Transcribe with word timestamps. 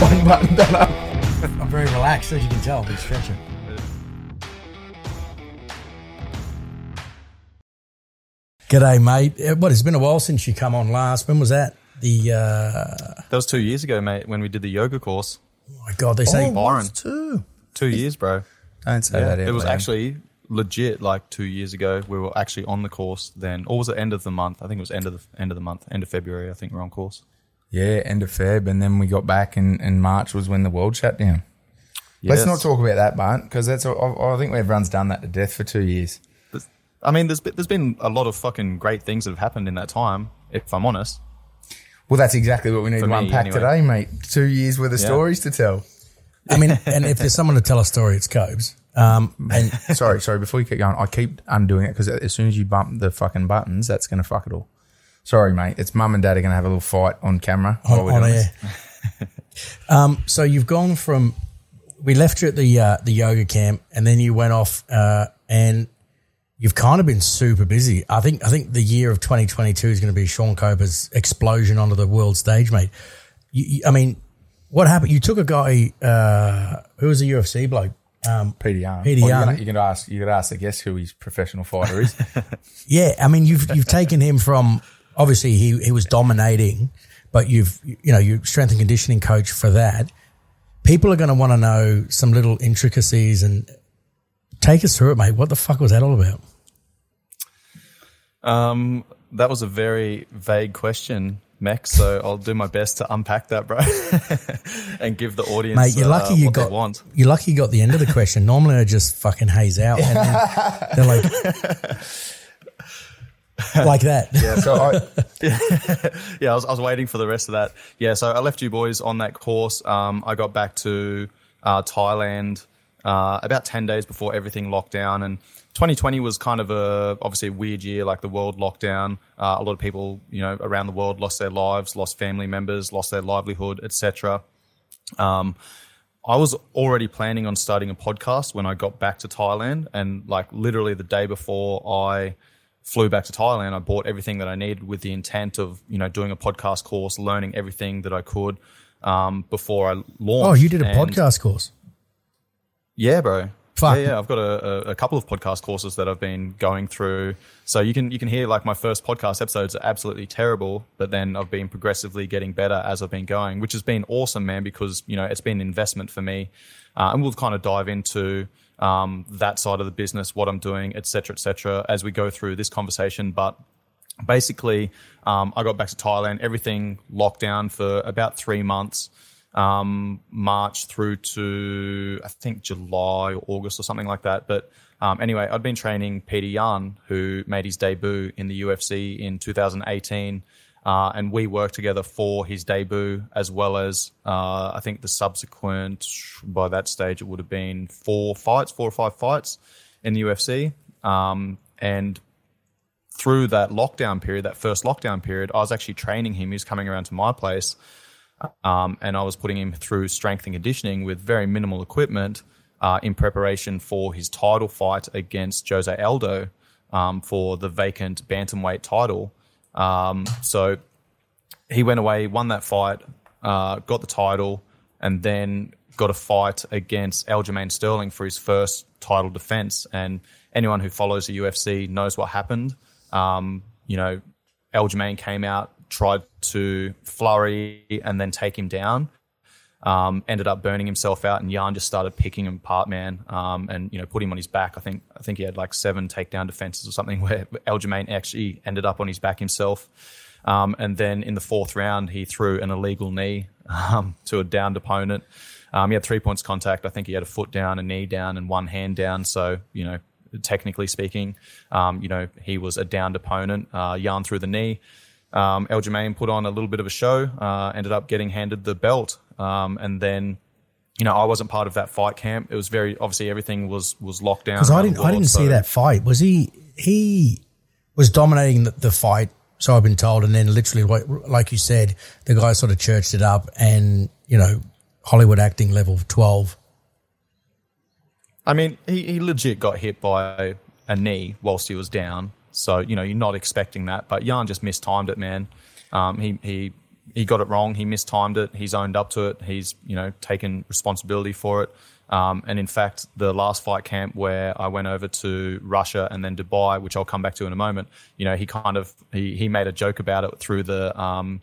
One 0.00 0.24
button 0.24 0.54
done 0.56 0.74
up. 0.74 0.90
I'm 1.60 1.68
very 1.68 1.84
relaxed, 1.86 2.32
as 2.32 2.42
you 2.42 2.48
can 2.48 2.60
tell. 2.60 2.80
I've 2.80 2.86
been 2.88 2.96
stretching. 2.96 3.36
G'day, 8.68 9.02
mate. 9.02 9.40
Uh, 9.40 9.56
What? 9.56 9.72
It's 9.72 9.82
been 9.82 9.94
a 9.94 9.98
while 9.98 10.20
since 10.20 10.46
you 10.46 10.54
come 10.54 10.74
on 10.74 10.90
last. 10.92 11.26
When 11.28 11.40
was 11.40 11.48
that? 11.48 11.76
The 12.00 12.32
uh, 12.32 13.22
That 13.28 13.36
was 13.36 13.46
two 13.46 13.58
years 13.60 13.84
ago, 13.84 14.00
mate, 14.00 14.28
when 14.28 14.40
we 14.40 14.48
did 14.48 14.62
the 14.62 14.70
yoga 14.70 14.98
course. 15.00 15.38
oh 15.70 15.74
my 15.86 15.92
god, 15.96 16.16
they 16.16 16.24
say 16.24 16.48
Oh, 16.48 16.52
Byron. 16.52 16.86
Two. 16.94 17.44
Two 17.74 17.88
years, 17.88 18.16
bro. 18.16 18.42
Don't 18.86 19.02
say 19.02 19.20
Yeah, 19.20 19.34
that. 19.36 19.40
it 19.48 19.52
was 19.52 19.64
Liam. 19.64 19.68
actually 19.70 20.16
legit 20.48 21.02
like 21.02 21.28
two 21.30 21.44
years 21.44 21.74
ago. 21.74 22.00
We 22.08 22.18
were 22.18 22.36
actually 22.38 22.64
on 22.66 22.82
the 22.82 22.88
course 22.88 23.30
then, 23.36 23.64
or 23.66 23.78
was 23.78 23.88
it 23.88 23.98
end 23.98 24.12
of 24.12 24.22
the 24.22 24.30
month? 24.30 24.62
I 24.62 24.68
think 24.68 24.78
it 24.78 24.80
was 24.82 24.90
end 24.90 25.06
of 25.06 25.12
the 25.14 25.40
end 25.42 25.50
of 25.50 25.56
the 25.56 25.60
month, 25.60 25.86
end 25.90 26.02
of 26.02 26.08
February. 26.08 26.50
I 26.50 26.54
think 26.54 26.72
we're 26.72 26.80
on 26.82 26.90
course. 26.90 27.22
Yeah, 27.70 28.02
end 28.04 28.22
of 28.22 28.30
Feb, 28.30 28.66
and 28.66 28.82
then 28.82 28.98
we 28.98 29.06
got 29.06 29.26
back, 29.26 29.56
and, 29.56 29.80
and 29.80 30.02
March 30.02 30.34
was 30.34 30.48
when 30.48 30.64
the 30.64 30.70
world 30.70 30.96
shut 30.96 31.18
down. 31.18 31.44
Let's 32.22 32.44
not 32.44 32.60
talk 32.60 32.78
about 32.80 32.96
that, 32.96 33.16
Bart, 33.16 33.44
because 33.44 33.66
that's. 33.66 33.86
I, 33.86 33.92
I 33.92 34.36
think 34.36 34.52
everyone's 34.52 34.88
done 34.90 35.08
that 35.08 35.22
to 35.22 35.28
death 35.28 35.54
for 35.54 35.64
two 35.64 35.80
years. 35.82 36.20
I 37.02 37.12
mean, 37.12 37.28
there's 37.28 37.40
been, 37.40 37.54
there's 37.56 37.66
been 37.66 37.96
a 38.00 38.10
lot 38.10 38.26
of 38.26 38.36
fucking 38.36 38.78
great 38.78 39.02
things 39.02 39.24
that 39.24 39.30
have 39.30 39.38
happened 39.38 39.68
in 39.68 39.74
that 39.76 39.88
time. 39.88 40.28
If 40.50 40.74
I'm 40.74 40.84
honest, 40.84 41.18
Well, 42.10 42.18
that's 42.18 42.34
exactly 42.34 42.70
what 42.72 42.82
we 42.82 42.90
need 42.90 43.00
For 43.00 43.06
to 43.06 43.12
me, 43.12 43.16
unpack 43.26 43.46
anyway. 43.46 43.54
today, 43.60 43.80
mate. 43.80 44.08
Two 44.28 44.42
years 44.44 44.78
worth 44.78 44.92
of 44.92 45.00
Yeah. 45.00 45.06
stories 45.06 45.40
to 45.40 45.50
tell. 45.50 45.84
I 46.50 46.58
mean, 46.58 46.78
and 46.84 47.06
if 47.06 47.16
there's 47.18 47.32
someone 47.34 47.54
to 47.56 47.62
tell 47.62 47.78
a 47.78 47.84
story, 47.86 48.16
it's 48.16 48.26
Kobes. 48.26 48.74
Um, 48.96 49.34
and 49.50 49.70
sorry, 49.96 50.20
sorry. 50.20 50.40
Before 50.40 50.60
you 50.60 50.66
keep 50.66 50.78
going, 50.78 50.96
I 50.98 51.06
keep 51.06 51.40
undoing 51.46 51.86
it 51.86 51.92
because 51.92 52.08
as 52.08 52.34
soon 52.34 52.48
as 52.48 52.58
you 52.58 52.64
bump 52.66 52.98
the 53.00 53.10
fucking 53.10 53.46
buttons, 53.46 53.86
that's 53.86 54.06
going 54.06 54.18
to 54.18 54.24
fuck 54.28 54.46
it 54.46 54.52
all. 54.52 54.68
Sorry, 55.30 55.54
mate. 55.54 55.76
It's 55.78 55.94
mum 55.94 56.14
and 56.14 56.24
dad 56.24 56.36
are 56.38 56.40
going 56.40 56.50
to 56.50 56.56
have 56.56 56.64
a 56.64 56.66
little 56.66 56.80
fight 56.80 57.14
on 57.22 57.38
camera 57.38 57.80
on, 57.84 58.00
on 58.00 58.24
air. 58.24 58.52
um, 59.88 60.24
so 60.26 60.42
you've 60.42 60.66
gone 60.66 60.96
from 60.96 61.36
we 62.02 62.16
left 62.16 62.42
you 62.42 62.48
at 62.48 62.56
the 62.56 62.80
uh, 62.80 62.96
the 63.04 63.12
yoga 63.12 63.44
camp, 63.44 63.80
and 63.92 64.04
then 64.04 64.18
you 64.18 64.34
went 64.34 64.52
off, 64.52 64.82
uh, 64.90 65.26
and 65.48 65.86
you've 66.58 66.74
kind 66.74 66.98
of 66.98 67.06
been 67.06 67.20
super 67.20 67.64
busy. 67.64 68.04
I 68.08 68.20
think 68.20 68.44
I 68.44 68.48
think 68.48 68.72
the 68.72 68.82
year 68.82 69.12
of 69.12 69.20
2022 69.20 69.86
is 69.86 70.00
going 70.00 70.12
to 70.12 70.20
be 70.20 70.26
Shaun 70.26 70.56
Kober's 70.56 71.08
explosion 71.12 71.78
onto 71.78 71.94
the 71.94 72.08
world 72.08 72.36
stage, 72.36 72.72
mate. 72.72 72.90
You, 73.52 73.64
you, 73.68 73.82
I 73.86 73.92
mean, 73.92 74.20
what 74.68 74.88
happened? 74.88 75.12
You 75.12 75.20
took 75.20 75.38
a 75.38 75.44
guy 75.44 75.92
uh, 76.02 76.82
who 76.96 77.06
was 77.06 77.22
a 77.22 77.26
UFC 77.26 77.70
bloke. 77.70 77.92
Um. 78.28 78.52
Peter 78.54 78.80
Well, 79.22 79.42
You 79.42 79.46
can, 79.46 79.58
you 79.60 79.64
can 79.64 79.76
ask. 79.76 80.08
You 80.08 80.18
could 80.18 80.28
ask 80.28 80.50
the 80.50 80.56
guest 80.56 80.80
who 80.80 80.96
his 80.96 81.12
professional 81.12 81.62
fighter 81.62 82.00
is. 82.00 82.20
Yeah, 82.88 83.14
I 83.22 83.28
mean 83.28 83.46
you've 83.46 83.72
you've 83.76 83.86
taken 83.86 84.20
him 84.20 84.38
from 84.38 84.82
obviously 85.16 85.52
he 85.52 85.78
he 85.78 85.92
was 85.92 86.04
dominating, 86.04 86.90
but 87.32 87.48
you've 87.48 87.80
you 87.84 88.12
know 88.12 88.18
you 88.18 88.42
strength 88.44 88.70
and 88.70 88.78
conditioning 88.80 89.20
coach 89.20 89.50
for 89.50 89.70
that. 89.70 90.10
People 90.82 91.12
are 91.12 91.16
going 91.16 91.28
to 91.28 91.34
want 91.34 91.52
to 91.52 91.58
know 91.58 92.06
some 92.08 92.32
little 92.32 92.56
intricacies 92.60 93.42
and 93.42 93.68
take 94.60 94.82
us 94.84 94.96
through 94.96 95.12
it, 95.12 95.18
mate. 95.18 95.34
What 95.34 95.48
the 95.50 95.56
fuck 95.56 95.78
was 95.80 95.90
that 95.90 96.02
all 96.02 96.14
about? 96.14 96.40
um, 98.42 99.04
that 99.32 99.50
was 99.50 99.62
a 99.62 99.66
very 99.66 100.26
vague 100.32 100.72
question, 100.72 101.40
Mech. 101.60 101.86
So 101.86 102.20
I'll 102.24 102.38
do 102.38 102.54
my 102.54 102.66
best 102.66 102.98
to 102.98 103.12
unpack 103.12 103.48
that, 103.48 103.66
bro, 103.66 103.78
and 105.00 105.16
give 105.16 105.36
the 105.36 105.44
audience. 105.44 105.76
Mate, 105.78 105.96
you're 105.96 106.08
lucky 106.08 106.34
uh, 106.34 106.36
you 106.36 106.46
what 106.46 106.54
they 106.54 106.62
got 106.62 106.70
want. 106.70 107.02
you're 107.14 107.28
lucky 107.28 107.50
you 107.52 107.56
got 107.56 107.70
the 107.70 107.82
end 107.82 107.94
of 107.94 108.00
the 108.00 108.12
question. 108.12 108.46
Normally 108.46 108.76
I 108.76 108.84
just 108.84 109.16
fucking 109.16 109.48
haze 109.48 109.78
out 109.78 110.00
and 110.00 110.16
then 110.16 110.88
they're 110.96 111.06
like 111.06 112.00
like 113.76 114.02
that. 114.02 114.28
yeah. 114.32 114.56
So 114.56 114.74
I, 114.74 114.92
yeah, 116.40 116.52
I 116.52 116.54
was, 116.54 116.64
I 116.64 116.70
was 116.70 116.80
waiting 116.80 117.06
for 117.06 117.18
the 117.18 117.26
rest 117.26 117.48
of 117.48 117.52
that. 117.52 117.72
Yeah, 117.98 118.14
so 118.14 118.30
I 118.30 118.40
left 118.40 118.62
you 118.62 118.70
boys 118.70 119.00
on 119.00 119.18
that 119.18 119.34
course. 119.34 119.84
Um, 119.84 120.22
I 120.26 120.34
got 120.34 120.52
back 120.52 120.74
to 120.76 121.28
uh, 121.62 121.82
Thailand 121.82 122.66
uh, 123.04 123.40
about 123.42 123.64
10 123.64 123.86
days 123.86 124.06
before 124.06 124.34
everything 124.34 124.70
locked 124.70 124.92
down. 124.92 125.22
And 125.22 125.38
2020 125.74 126.20
was 126.20 126.38
kind 126.38 126.60
of 126.60 126.70
a, 126.70 127.16
obviously 127.22 127.48
a 127.48 127.52
weird 127.52 127.82
year, 127.82 128.04
like 128.04 128.20
the 128.20 128.28
world 128.28 128.58
lockdown. 128.58 129.18
Uh, 129.38 129.56
a 129.58 129.62
lot 129.62 129.72
of 129.72 129.78
people, 129.78 130.20
you 130.30 130.40
know, 130.40 130.56
around 130.60 130.86
the 130.86 130.92
world 130.92 131.20
lost 131.20 131.38
their 131.38 131.50
lives, 131.50 131.96
lost 131.96 132.18
family 132.18 132.46
members, 132.46 132.92
lost 132.92 133.10
their 133.10 133.22
livelihood, 133.22 133.80
etc. 133.82 134.42
Um, 135.18 135.56
I 136.26 136.36
was 136.36 136.54
already 136.74 137.08
planning 137.08 137.46
on 137.46 137.56
starting 137.56 137.88
a 137.88 137.94
podcast 137.94 138.54
when 138.54 138.66
I 138.66 138.74
got 138.74 138.98
back 138.98 139.20
to 139.20 139.28
Thailand, 139.28 139.86
and 139.94 140.28
like 140.28 140.52
literally 140.52 140.92
the 140.92 141.02
day 141.02 141.26
before 141.26 141.82
I 142.08 142.36
flew 142.82 143.08
back 143.08 143.24
to 143.24 143.32
Thailand, 143.32 143.72
I 143.72 143.78
bought 143.78 144.06
everything 144.06 144.38
that 144.38 144.48
I 144.48 144.54
needed 144.54 144.86
with 144.86 145.00
the 145.02 145.12
intent 145.12 145.58
of 145.58 145.80
you 145.88 145.98
know 145.98 146.08
doing 146.08 146.30
a 146.30 146.36
podcast 146.36 146.84
course, 146.84 147.18
learning 147.18 147.54
everything 147.54 148.02
that 148.02 148.12
I 148.12 148.22
could 148.22 148.56
um, 149.02 149.44
before 149.50 149.90
I 149.90 149.94
launched. 150.18 150.48
Oh, 150.50 150.52
you 150.54 150.68
did 150.68 150.82
a 150.82 150.86
And- 150.86 150.98
podcast 151.10 151.40
course. 151.40 151.72
yeah, 152.96 153.20
bro. 153.20 153.50
Fuck. 153.76 153.96
Yeah, 153.96 154.02
yeah. 154.08 154.18
I've 154.18 154.26
got 154.28 154.36
a, 154.36 154.88
a, 154.88 154.90
a 154.90 154.94
couple 154.94 155.16
of 155.16 155.26
podcast 155.26 155.62
courses 155.62 155.96
that 155.96 156.06
I've 156.06 156.20
been 156.20 156.54
going 156.58 156.86
through. 156.86 157.36
So 157.64 157.80
you 157.80 157.94
can 157.94 158.10
you 158.10 158.18
can 158.18 158.28
hear 158.28 158.46
like 158.46 158.66
my 158.66 158.74
first 158.74 159.04
podcast 159.06 159.40
episodes 159.40 159.74
are 159.74 159.80
absolutely 159.82 160.26
terrible, 160.26 160.84
but 160.98 161.10
then 161.10 161.34
I've 161.34 161.50
been 161.50 161.66
progressively 161.68 162.26
getting 162.26 162.52
better 162.52 162.82
as 162.84 163.00
I've 163.00 163.10
been 163.10 163.24
going, 163.24 163.58
which 163.58 163.72
has 163.72 163.82
been 163.82 164.04
awesome, 164.08 164.44
man. 164.44 164.64
Because 164.64 165.02
you 165.06 165.16
know 165.16 165.24
it's 165.24 165.40
been 165.40 165.60
an 165.62 165.66
investment 165.66 166.10
for 166.10 166.20
me, 166.20 166.50
uh, 166.94 167.10
and 167.14 167.22
we'll 167.22 167.32
kind 167.32 167.54
of 167.54 167.62
dive 167.62 167.88
into 167.88 168.48
um, 168.80 169.26
that 169.30 169.58
side 169.58 169.80
of 169.80 169.86
the 169.86 169.92
business, 169.92 170.34
what 170.34 170.48
I'm 170.48 170.58
doing, 170.58 170.96
etc., 170.96 171.06
cetera, 171.06 171.34
et 171.34 171.38
cetera, 171.38 171.86
as 171.88 172.02
we 172.02 172.10
go 172.10 172.30
through 172.30 172.56
this 172.56 172.68
conversation. 172.68 173.30
But 173.30 173.58
basically, 174.26 174.90
um, 175.24 175.52
I 175.56 175.62
got 175.62 175.76
back 175.76 175.88
to 175.88 175.96
Thailand. 175.96 176.40
Everything 176.40 176.98
locked 177.10 177.40
down 177.40 177.68
for 177.68 178.00
about 178.00 178.36
three 178.36 178.62
months, 178.62 179.10
um, 179.54 180.20
March 180.30 180.86
through 180.86 181.16
to 181.16 182.20
I 182.24 182.28
think 182.28 182.62
July 182.62 183.34
or 183.34 183.44
August 183.46 183.78
or 183.78 183.82
something 183.82 184.06
like 184.06 184.22
that. 184.22 184.46
But 184.46 184.70
um, 185.00 185.20
anyway, 185.20 185.48
I'd 185.50 185.62
been 185.62 185.74
training 185.74 186.22
Peter 186.22 186.46
Yan, 186.46 186.98
who 187.06 187.44
made 187.46 187.64
his 187.64 187.76
debut 187.76 188.32
in 188.36 188.48
the 188.48 188.62
UFC 188.62 189.18
in 189.18 189.38
2018. 189.38 190.42
Uh, 190.84 191.12
and 191.14 191.30
we 191.30 191.46
worked 191.46 191.74
together 191.74 192.02
for 192.02 192.46
his 192.46 192.64
debut, 192.64 193.22
as 193.36 193.50
well 193.50 193.76
as 193.76 194.12
uh, 194.24 194.72
I 194.74 194.80
think 194.82 195.02
the 195.02 195.08
subsequent. 195.08 196.06
By 196.42 196.68
that 196.68 196.88
stage, 196.88 197.20
it 197.20 197.24
would 197.24 197.38
have 197.38 197.50
been 197.50 197.86
four 197.86 198.34
fights, 198.34 198.72
four 198.72 198.88
or 198.88 198.92
five 198.92 199.16
fights 199.16 199.58
in 200.02 200.14
the 200.14 200.22
UFC. 200.22 200.72
Um, 201.02 201.58
and 201.78 202.18
through 203.12 203.48
that 203.48 203.70
lockdown 203.70 204.22
period, 204.22 204.46
that 204.46 204.56
first 204.56 204.84
lockdown 204.84 205.22
period, 205.22 205.50
I 205.54 205.58
was 205.58 205.70
actually 205.70 205.94
training 205.94 206.34
him. 206.34 206.48
He 206.50 206.54
was 206.54 206.64
coming 206.64 206.88
around 206.88 207.04
to 207.04 207.14
my 207.14 207.32
place, 207.32 207.76
um, 208.64 208.96
and 209.02 209.18
I 209.18 209.22
was 209.22 209.36
putting 209.36 209.58
him 209.58 209.72
through 209.72 210.08
strength 210.08 210.46
and 210.46 210.54
conditioning 210.54 211.04
with 211.04 211.20
very 211.20 211.46
minimal 211.46 211.82
equipment 211.82 212.42
uh, 212.80 213.00
in 213.02 213.14
preparation 213.14 213.78
for 213.78 214.14
his 214.14 214.30
title 214.30 214.68
fight 214.68 215.08
against 215.12 215.68
Jose 215.68 215.94
Aldo 215.94 216.48
um, 216.90 217.20
for 217.20 217.58
the 217.58 217.68
vacant 217.68 218.26
bantamweight 218.26 218.80
title. 218.80 219.34
Um, 219.74 220.26
so 220.42 220.78
he 221.68 221.82
went 221.82 222.00
away, 222.00 222.26
won 222.26 222.48
that 222.48 222.64
fight, 222.64 223.00
uh, 223.42 223.80
got 223.80 224.00
the 224.00 224.06
title, 224.06 224.62
and 225.00 225.22
then 225.22 225.72
got 225.96 226.10
a 226.10 226.14
fight 226.14 226.64
against 226.70 227.26
Aljamain 227.26 227.70
Sterling 227.70 228.10
for 228.10 228.24
his 228.24 228.38
first 228.38 228.86
title 229.00 229.30
defense. 229.30 229.86
And 229.92 230.20
anyone 230.52 230.80
who 230.80 230.90
follows 230.90 231.26
the 231.26 231.38
UFC 231.38 231.88
knows 231.88 232.16
what 232.16 232.28
happened. 232.30 232.74
Um, 233.12 233.62
you 233.86 233.96
know, 233.96 234.20
Aljamain 234.74 235.18
came 235.18 235.44
out, 235.44 235.72
tried 235.88 236.22
to 236.42 236.94
flurry 237.02 238.00
and 238.04 238.20
then 238.20 238.30
take 238.30 238.58
him 238.58 238.68
down. 238.68 239.08
Um, 239.82 240.22
ended 240.28 240.46
up 240.46 240.62
burning 240.62 240.86
himself 240.86 241.24
out, 241.24 241.40
and 241.40 241.50
Yan 241.50 241.72
just 241.72 241.86
started 241.86 242.14
picking 242.14 242.44
him 242.44 242.56
apart, 242.56 242.86
man. 242.88 243.24
Um, 243.28 243.68
and 243.70 243.90
you 243.92 243.98
know, 243.98 244.04
put 244.04 244.22
him 244.22 244.30
on 244.30 244.36
his 244.36 244.46
back. 244.46 244.74
I 244.76 244.80
think 244.80 245.02
I 245.16 245.22
think 245.22 245.38
he 245.38 245.44
had 245.44 245.56
like 245.56 245.72
seven 245.72 246.08
takedown 246.08 246.46
defenses 246.46 246.86
or 246.86 246.92
something, 246.92 247.20
where 247.26 247.46
Aljamain 247.66 248.10
actually 248.10 248.60
ended 248.66 248.84
up 248.84 249.00
on 249.00 249.08
his 249.08 249.18
back 249.18 249.38
himself. 249.38 249.88
Um, 250.44 250.74
and 250.78 250.96
then 250.96 251.22
in 251.22 251.34
the 251.34 251.40
fourth 251.40 251.76
round, 251.76 252.10
he 252.10 252.24
threw 252.24 252.60
an 252.60 252.70
illegal 252.70 253.10
knee 253.10 253.48
um, 253.66 254.16
to 254.26 254.40
a 254.40 254.44
downed 254.44 254.76
opponent. 254.76 255.24
Um, 255.72 255.90
he 255.90 255.94
had 255.94 256.02
three 256.02 256.20
points 256.20 256.42
contact. 256.42 256.84
I 256.84 256.88
think 256.88 257.06
he 257.06 257.12
had 257.12 257.22
a 257.22 257.26
foot 257.26 257.50
down, 257.50 257.78
a 257.78 257.82
knee 257.82 258.06
down, 258.06 258.36
and 258.36 258.48
one 258.48 258.66
hand 258.66 258.96
down. 258.96 259.24
So 259.24 259.60
you 259.72 259.84
know, 259.84 259.98
technically 260.42 260.86
speaking, 260.86 261.36
um, 261.72 262.02
you 262.02 262.08
know, 262.08 262.28
he 262.42 262.58
was 262.58 262.76
a 262.76 262.84
downed 262.84 263.16
opponent. 263.16 263.68
Uh, 263.72 263.96
Yan 264.00 264.24
threw 264.24 264.38
the 264.38 264.46
knee. 264.46 264.80
Um, 265.32 265.68
Aljamain 265.68 266.16
put 266.16 266.28
on 266.28 266.44
a 266.44 266.50
little 266.50 266.68
bit 266.68 266.80
of 266.80 266.86
a 266.86 266.90
show. 266.90 267.24
Uh, 267.38 267.72
ended 267.74 267.92
up 267.92 268.08
getting 268.08 268.30
handed 268.30 268.64
the 268.64 268.74
belt, 268.74 269.18
um, 269.40 269.78
and 269.78 270.00
then. 270.00 270.38
You 270.98 271.04
know, 271.04 271.14
I 271.14 271.24
wasn't 271.24 271.48
part 271.48 271.66
of 271.66 271.74
that 271.74 271.88
fight 271.88 272.16
camp. 272.16 272.48
It 272.52 272.56
was 272.56 272.68
very 272.68 272.94
obviously 272.98 273.30
everything 273.30 273.68
was 273.68 273.98
was 274.02 274.20
locked 274.20 274.44
down. 274.44 274.56
Because 274.56 274.70
I 274.70 274.82
didn't, 274.82 274.98
I 274.98 275.10
didn't 275.10 275.28
see 275.28 275.46
that 275.46 275.64
fight. 275.64 276.04
Was 276.04 276.18
he? 276.18 276.52
He 276.76 277.40
was 277.96 278.10
dominating 278.10 278.64
the, 278.64 278.72
the 278.72 278.90
fight, 278.90 279.30
so 279.56 279.74
I've 279.74 279.82
been 279.82 279.96
told. 279.96 280.24
And 280.24 280.34
then, 280.34 280.52
literally, 280.52 280.84
like, 280.84 281.04
like 281.26 281.52
you 281.52 281.58
said, 281.58 281.96
the 282.26 282.34
guy 282.34 282.52
sort 282.52 282.70
of 282.70 282.78
churched 282.78 283.14
it 283.14 283.22
up, 283.22 283.48
and 283.58 284.10
you 284.26 284.36
know, 284.36 284.60
Hollywood 285.02 285.38
acting 285.38 285.70
level 285.70 285.98
twelve. 286.06 286.58
I 288.46 288.52
mean, 288.52 288.76
he, 288.86 289.04
he 289.04 289.20
legit 289.20 289.58
got 289.58 289.78
hit 289.78 290.02
by 290.02 290.56
a 290.86 290.96
knee 290.96 291.36
whilst 291.40 291.68
he 291.68 291.74
was 291.74 291.88
down. 291.88 292.32
So, 292.50 292.80
you 292.80 292.94
know, 292.94 293.02
you're 293.02 293.16
not 293.16 293.34
expecting 293.34 293.86
that. 293.86 294.06
But 294.08 294.24
Yan 294.24 294.46
just 294.46 294.62
mistimed 294.62 295.08
it, 295.08 295.16
man. 295.16 295.48
Um, 295.92 296.18
he, 296.18 296.38
he 296.42 296.72
he 297.14 297.24
got 297.24 297.40
it 297.40 297.48
wrong. 297.48 297.74
He 297.74 297.84
mistimed 297.84 298.36
it. 298.36 298.54
He's 298.54 298.74
owned 298.74 298.96
up 298.96 299.10
to 299.10 299.28
it. 299.28 299.42
He's 299.42 299.74
you 299.86 299.96
know 299.96 300.12
taken 300.20 300.64
responsibility 300.68 301.32
for 301.32 301.62
it. 301.64 301.74
Um, 302.10 302.42
and 302.46 302.58
in 302.58 302.66
fact, 302.66 303.06
the 303.16 303.32
last 303.32 303.62
fight 303.62 303.84
camp 303.84 304.16
where 304.16 304.60
I 304.60 304.66
went 304.66 304.88
over 304.88 305.06
to 305.06 305.60
Russia 305.62 306.08
and 306.10 306.24
then 306.24 306.34
Dubai, 306.34 306.82
which 306.82 306.96
I'll 306.96 307.04
come 307.04 307.22
back 307.22 307.36
to 307.36 307.46
in 307.46 307.52
a 307.52 307.56
moment, 307.56 307.88
you 308.16 308.24
know, 308.24 308.36
he 308.36 308.46
kind 308.46 308.76
of 308.76 308.92
he 309.12 309.36
he 309.36 309.48
made 309.48 309.66
a 309.68 309.72
joke 309.72 310.00
about 310.00 310.24
it 310.24 310.38
through 310.40 310.64
the 310.64 310.98
um, 311.00 311.40